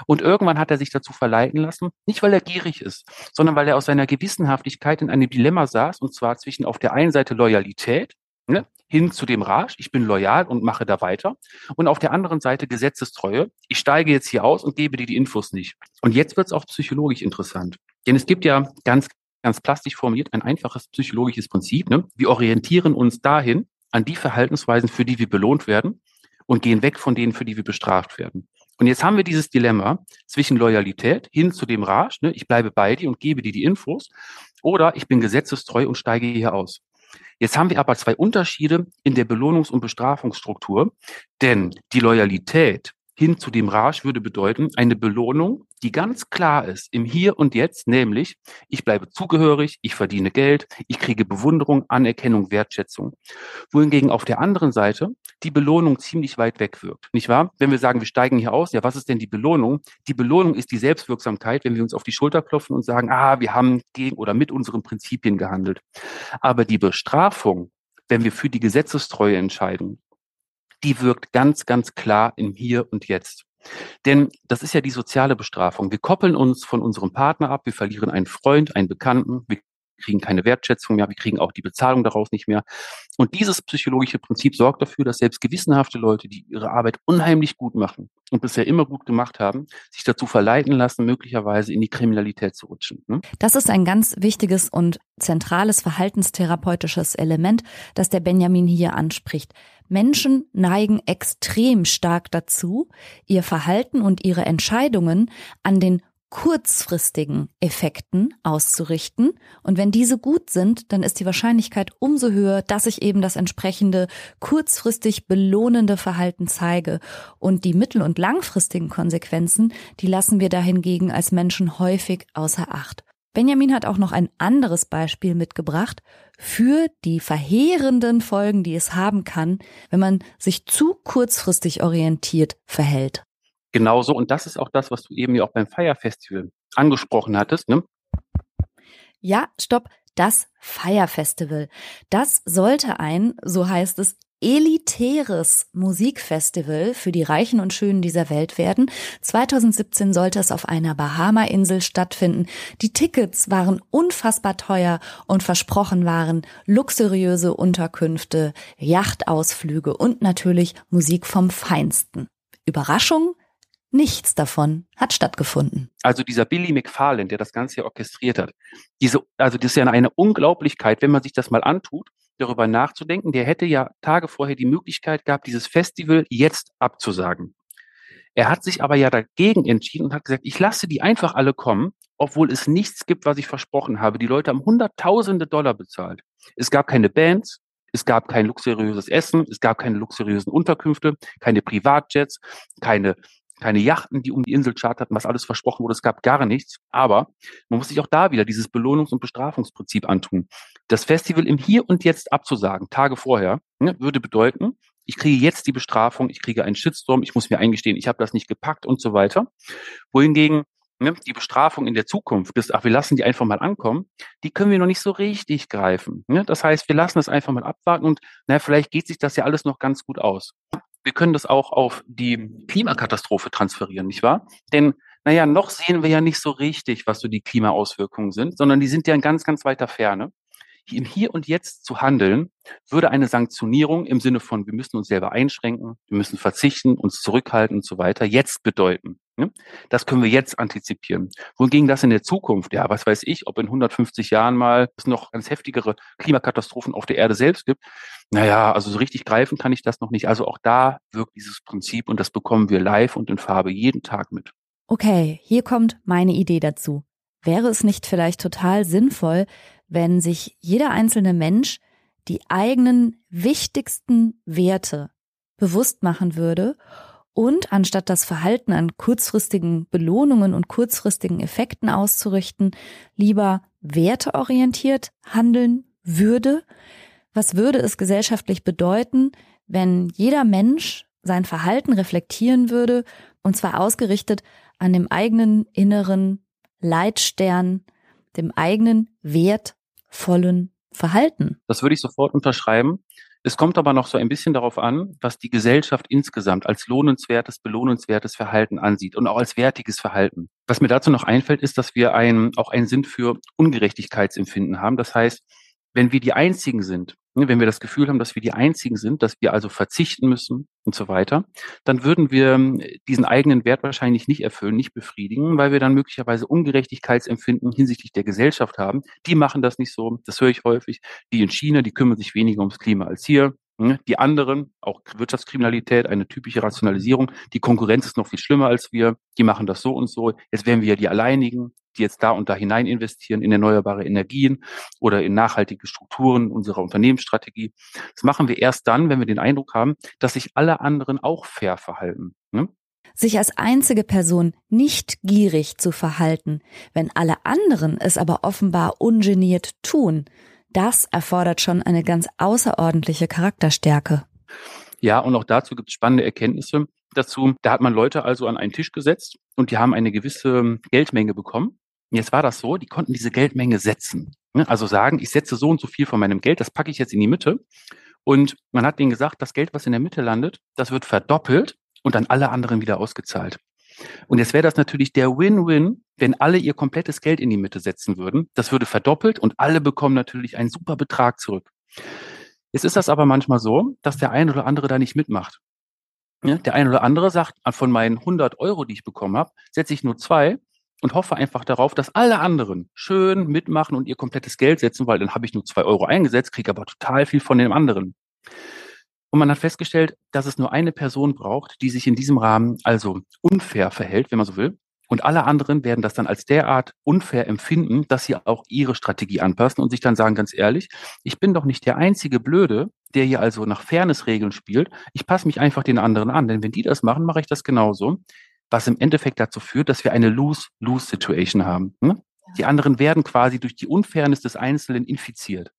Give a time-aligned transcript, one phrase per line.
[0.06, 3.68] Und irgendwann hat er sich dazu verleiten lassen, nicht weil er gierig ist, sondern weil
[3.68, 7.34] er aus seiner Gewissenhaftigkeit in einem Dilemma saß, und zwar zwischen auf der einen Seite
[7.34, 8.14] Loyalität,
[8.48, 11.36] ne, hin zu dem Rasch, ich bin loyal und mache da weiter.
[11.76, 15.18] Und auf der anderen Seite Gesetzestreue, ich steige jetzt hier aus und gebe dir die
[15.18, 15.76] Infos nicht.
[16.02, 17.78] Und jetzt wird es auch psychologisch interessant.
[18.06, 19.10] Denn es gibt ja ganz
[19.48, 21.90] ganz plastisch formuliert, ein einfaches psychologisches Prinzip.
[21.90, 22.04] Ne?
[22.16, 26.02] Wir orientieren uns dahin an die Verhaltensweisen, für die wir belohnt werden
[26.48, 28.50] und gehen weg von denen, für die wir bestraft werden.
[28.78, 32.32] Und jetzt haben wir dieses Dilemma zwischen Loyalität hin zu dem Rage, ne?
[32.34, 34.10] ich bleibe bei dir und gebe dir die Infos,
[34.62, 36.82] oder ich bin gesetzestreu und steige hier aus.
[37.40, 40.92] Jetzt haben wir aber zwei Unterschiede in der Belohnungs- und Bestrafungsstruktur,
[41.42, 46.88] denn die Loyalität hin zu dem Rage würde bedeuten, eine Belohnung, die ganz klar ist
[46.92, 48.38] im Hier und Jetzt, nämlich
[48.68, 53.14] ich bleibe zugehörig, ich verdiene Geld, ich kriege Bewunderung, Anerkennung, Wertschätzung.
[53.72, 55.10] Wohingegen auf der anderen Seite
[55.44, 57.52] die Belohnung ziemlich weit weg wirkt, nicht wahr?
[57.58, 59.82] Wenn wir sagen, wir steigen hier aus, ja, was ist denn die Belohnung?
[60.08, 63.40] Die Belohnung ist die Selbstwirksamkeit, wenn wir uns auf die Schulter klopfen und sagen, ah,
[63.40, 65.82] wir haben gegen oder mit unseren Prinzipien gehandelt.
[66.42, 67.72] Aber die Bestrafung,
[68.08, 70.02] wenn wir für die Gesetzestreue entscheiden,
[70.84, 73.44] die wirkt ganz, ganz klar im Hier und Jetzt.
[74.06, 75.92] Denn das ist ja die soziale Bestrafung.
[75.92, 79.58] Wir koppeln uns von unserem Partner ab, wir verlieren einen Freund, einen Bekannten, wir
[80.02, 82.64] kriegen keine Wertschätzung mehr, wir kriegen auch die Bezahlung daraus nicht mehr.
[83.18, 87.76] Und dieses psychologische Prinzip sorgt dafür, dass selbst gewissenhafte Leute, die ihre Arbeit unheimlich gut
[87.76, 92.56] machen und bisher immer gut gemacht haben, sich dazu verleiten lassen, möglicherweise in die Kriminalität
[92.56, 93.04] zu rutschen.
[93.08, 93.22] Ne?
[93.40, 97.64] Das ist ein ganz wichtiges und zentrales verhaltenstherapeutisches Element,
[97.96, 99.54] das der Benjamin hier anspricht.
[99.90, 102.90] Menschen neigen extrem stark dazu,
[103.26, 105.32] ihr Verhalten und ihre Entscheidungen
[105.64, 109.34] an den kurzfristigen Effekten auszurichten.
[109.64, 113.38] Und wenn diese gut sind, dann ist die Wahrscheinlichkeit umso höher, dass ich eben das
[113.38, 114.08] entsprechende
[114.40, 117.00] kurzfristig belohnende Verhalten zeige.
[117.40, 123.07] Und die mittel- und langfristigen Konsequenzen, die lassen wir dahingegen als Menschen häufig außer Acht.
[123.38, 126.02] Benjamin hat auch noch ein anderes Beispiel mitgebracht
[126.40, 129.60] für die verheerenden Folgen, die es haben kann,
[129.92, 133.22] wenn man sich zu kurzfristig orientiert verhält.
[133.72, 137.38] Genauso, und das ist auch das, was du eben ja auch beim Fire Festival angesprochen
[137.38, 137.84] hattest, ne?
[139.20, 139.88] Ja, stopp.
[140.16, 141.70] Das Fire Festival.
[142.10, 148.58] Das sollte ein, so heißt es, elitäres Musikfestival für die Reichen und Schönen dieser Welt
[148.58, 148.92] werden.
[149.22, 152.46] 2017 sollte es auf einer Bahama-Insel stattfinden.
[152.82, 161.50] Die Tickets waren unfassbar teuer und versprochen waren luxuriöse Unterkünfte, Yachtausflüge und natürlich Musik vom
[161.50, 162.28] Feinsten.
[162.66, 163.34] Überraschung?
[163.90, 165.90] Nichts davon hat stattgefunden.
[166.04, 168.52] Also dieser Billy McFarlane, der das Ganze hier orchestriert hat,
[169.02, 173.32] diese, also das ist ja eine Unglaublichkeit, wenn man sich das mal antut darüber nachzudenken.
[173.32, 177.56] Der hätte ja Tage vorher die Möglichkeit gehabt, dieses Festival jetzt abzusagen.
[178.36, 181.54] Er hat sich aber ja dagegen entschieden und hat gesagt, ich lasse die einfach alle
[181.54, 184.20] kommen, obwohl es nichts gibt, was ich versprochen habe.
[184.20, 186.22] Die Leute haben Hunderttausende Dollar bezahlt.
[186.56, 187.62] Es gab keine Bands,
[187.94, 192.40] es gab kein luxuriöses Essen, es gab keine luxuriösen Unterkünfte, keine Privatjets,
[192.82, 193.16] keine
[193.60, 195.94] keine Yachten, die um die Insel charterten, was alles versprochen wurde.
[195.94, 196.78] Es gab gar nichts.
[196.90, 197.30] Aber
[197.70, 200.48] man muss sich auch da wieder dieses Belohnungs- und Bestrafungsprinzip antun.
[200.88, 205.68] Das Festival im Hier und Jetzt abzusagen, Tage vorher, ne, würde bedeuten, ich kriege jetzt
[205.68, 208.86] die Bestrafung, ich kriege einen Shitstorm, ich muss mir eingestehen, ich habe das nicht gepackt
[208.86, 209.48] und so weiter.
[210.12, 210.64] Wohingegen
[211.00, 214.10] ne, die Bestrafung in der Zukunft, das, ach, wir lassen die einfach mal ankommen,
[214.44, 216.26] die können wir noch nicht so richtig greifen.
[216.28, 216.44] Ne?
[216.46, 219.46] Das heißt, wir lassen es einfach mal abwarten und na, vielleicht geht sich das ja
[219.46, 220.54] alles noch ganz gut aus
[221.08, 224.46] wir können das auch auf die Klimakatastrophe transferieren, nicht wahr?
[224.74, 224.94] Denn,
[225.24, 228.88] naja, noch sehen wir ja nicht so richtig, was so die Klimaauswirkungen sind, sondern die
[228.88, 230.34] sind ja in ganz, ganz weiter Ferne
[230.92, 232.52] im Hier und Jetzt zu handeln,
[232.90, 237.22] würde eine Sanktionierung im Sinne von, wir müssen uns selber einschränken, wir müssen verzichten, uns
[237.22, 239.20] zurückhalten und so weiter, jetzt bedeuten.
[239.38, 239.52] Ne?
[239.90, 241.30] Das können wir jetzt antizipieren.
[241.58, 245.06] Wohingegen das in der Zukunft, ja, was weiß ich, ob in 150 Jahren mal es
[245.06, 247.84] noch ganz heftigere Klimakatastrophen auf der Erde selbst gibt.
[248.32, 250.28] Naja, also so richtig greifen kann ich das noch nicht.
[250.28, 254.02] Also auch da wirkt dieses Prinzip und das bekommen wir live und in Farbe jeden
[254.02, 254.50] Tag mit.
[254.88, 257.04] Okay, hier kommt meine Idee dazu.
[257.44, 259.46] Wäre es nicht vielleicht total sinnvoll,
[259.88, 261.78] wenn sich jeder einzelne Mensch
[262.28, 265.12] die eigenen wichtigsten Werte
[265.58, 266.76] bewusst machen würde
[267.38, 272.72] und anstatt das Verhalten an kurzfristigen Belohnungen und kurzfristigen Effekten auszurichten,
[273.16, 276.64] lieber werteorientiert handeln würde?
[277.36, 279.34] Was würde es gesellschaftlich bedeuten,
[279.68, 283.04] wenn jeder Mensch sein Verhalten reflektieren würde,
[283.44, 284.42] und zwar ausgerichtet
[284.80, 286.44] an dem eigenen inneren
[286.80, 287.86] Leitstern,
[288.36, 291.62] dem eigenen wertvollen Verhalten.
[291.68, 293.04] Das würde ich sofort unterschreiben.
[293.44, 297.60] Es kommt aber noch so ein bisschen darauf an, was die Gesellschaft insgesamt als lohnenswertes,
[297.60, 300.50] belohnenswertes Verhalten ansieht und auch als wertiges Verhalten.
[300.68, 304.98] Was mir dazu noch einfällt, ist, dass wir ein, auch einen Sinn für Ungerechtigkeitsempfinden haben.
[304.98, 305.44] Das heißt,
[305.94, 309.22] wenn wir die Einzigen sind, wenn wir das Gefühl haben, dass wir die Einzigen sind,
[309.22, 311.46] dass wir also verzichten müssen und so weiter,
[311.84, 315.94] dann würden wir ähm, diesen eigenen Wert wahrscheinlich nicht erfüllen, nicht befriedigen, weil wir dann
[315.94, 319.02] möglicherweise Ungerechtigkeitsempfinden hinsichtlich der Gesellschaft haben.
[319.28, 321.02] Die machen das nicht so, das höre ich häufig.
[321.32, 323.54] Die in China, die kümmern sich weniger ums Klima als hier.
[323.80, 327.32] Ne, die anderen, auch Wirtschaftskriminalität, eine typische Rationalisierung.
[327.54, 329.18] Die Konkurrenz ist noch viel schlimmer als wir.
[329.38, 330.34] Die machen das so und so.
[330.52, 334.06] Jetzt wären wir ja die Alleinigen, die jetzt da und da hinein investieren in erneuerbare
[334.06, 334.64] Energien
[335.00, 337.74] oder in nachhaltige Strukturen unserer Unternehmensstrategie.
[338.14, 341.46] Das machen wir erst dann, wenn wir den Eindruck haben, dass sich alle anderen auch
[341.46, 342.36] fair verhalten.
[342.52, 342.70] Ne?
[343.16, 346.62] sich als einzige Person nicht gierig zu verhalten,
[346.94, 350.26] wenn alle anderen es aber offenbar ungeniert tun,
[350.70, 354.26] das erfordert schon eine ganz außerordentliche Charakterstärke.
[355.00, 357.56] Ja, und auch dazu gibt es spannende Erkenntnisse dazu.
[357.62, 361.34] Da hat man Leute also an einen Tisch gesetzt und die haben eine gewisse Geldmenge
[361.34, 361.80] bekommen.
[362.10, 364.36] Jetzt war das so, die konnten diese Geldmenge setzen.
[364.54, 364.68] Ne?
[364.68, 367.14] Also sagen, ich setze so und so viel von meinem Geld, das packe ich jetzt
[367.14, 367.60] in die Mitte.
[368.24, 371.78] Und man hat denen gesagt, das Geld, was in der Mitte landet, das wird verdoppelt
[372.04, 373.60] und an alle anderen wieder ausgezahlt.
[374.28, 377.80] Und jetzt wäre das natürlich der Win-Win, wenn alle ihr komplettes Geld in die Mitte
[377.80, 378.50] setzen würden.
[378.54, 381.72] Das würde verdoppelt und alle bekommen natürlich einen super Betrag zurück.
[382.72, 385.60] Jetzt ist das aber manchmal so, dass der eine oder andere da nicht mitmacht.
[386.44, 389.94] Ja, der eine oder andere sagt, von meinen 100 Euro, die ich bekommen habe, setze
[389.94, 390.60] ich nur zwei
[391.02, 395.20] und hoffe einfach darauf, dass alle anderen schön mitmachen und ihr komplettes Geld setzen, weil
[395.20, 398.16] dann habe ich nur zwei Euro eingesetzt, kriege aber total viel von dem anderen.
[399.30, 402.78] Und man hat festgestellt, dass es nur eine Person braucht, die sich in diesem Rahmen
[402.84, 404.78] also unfair verhält, wenn man so will.
[405.10, 409.40] Und alle anderen werden das dann als derart unfair empfinden, dass sie auch ihre Strategie
[409.40, 410.90] anpassen und sich dann sagen, ganz ehrlich,
[411.24, 414.90] ich bin doch nicht der einzige Blöde, der hier also nach Fairness-Regeln spielt.
[415.14, 417.64] Ich passe mich einfach den anderen an, denn wenn die das machen, mache ich das
[417.64, 418.18] genauso.
[418.70, 421.96] Was im Endeffekt dazu führt, dass wir eine Lose-Lose-Situation haben.
[422.02, 422.22] Ne?
[422.58, 425.72] Die anderen werden quasi durch die Unfairness des Einzelnen infiziert.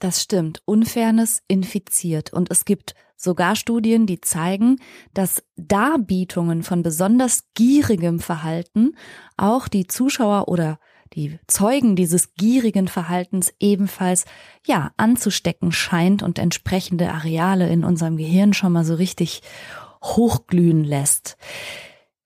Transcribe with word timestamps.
Das 0.00 0.22
stimmt. 0.22 0.60
Unfairness 0.64 1.42
infiziert. 1.48 2.32
Und 2.32 2.50
es 2.50 2.64
gibt 2.64 2.94
sogar 3.16 3.56
Studien, 3.56 4.06
die 4.06 4.20
zeigen, 4.20 4.76
dass 5.12 5.42
Darbietungen 5.56 6.62
von 6.62 6.82
besonders 6.82 7.44
gierigem 7.54 8.18
Verhalten 8.18 8.96
auch 9.36 9.68
die 9.68 9.86
Zuschauer 9.86 10.48
oder 10.48 10.78
die 11.14 11.38
Zeugen 11.46 11.94
dieses 11.94 12.34
gierigen 12.34 12.88
Verhaltens 12.88 13.54
ebenfalls, 13.60 14.24
ja, 14.66 14.90
anzustecken 14.96 15.70
scheint 15.70 16.22
und 16.22 16.38
entsprechende 16.40 17.12
Areale 17.12 17.68
in 17.68 17.84
unserem 17.84 18.16
Gehirn 18.16 18.52
schon 18.52 18.72
mal 18.72 18.84
so 18.84 18.94
richtig 18.94 19.42
hochglühen 20.02 20.82
lässt. 20.82 21.36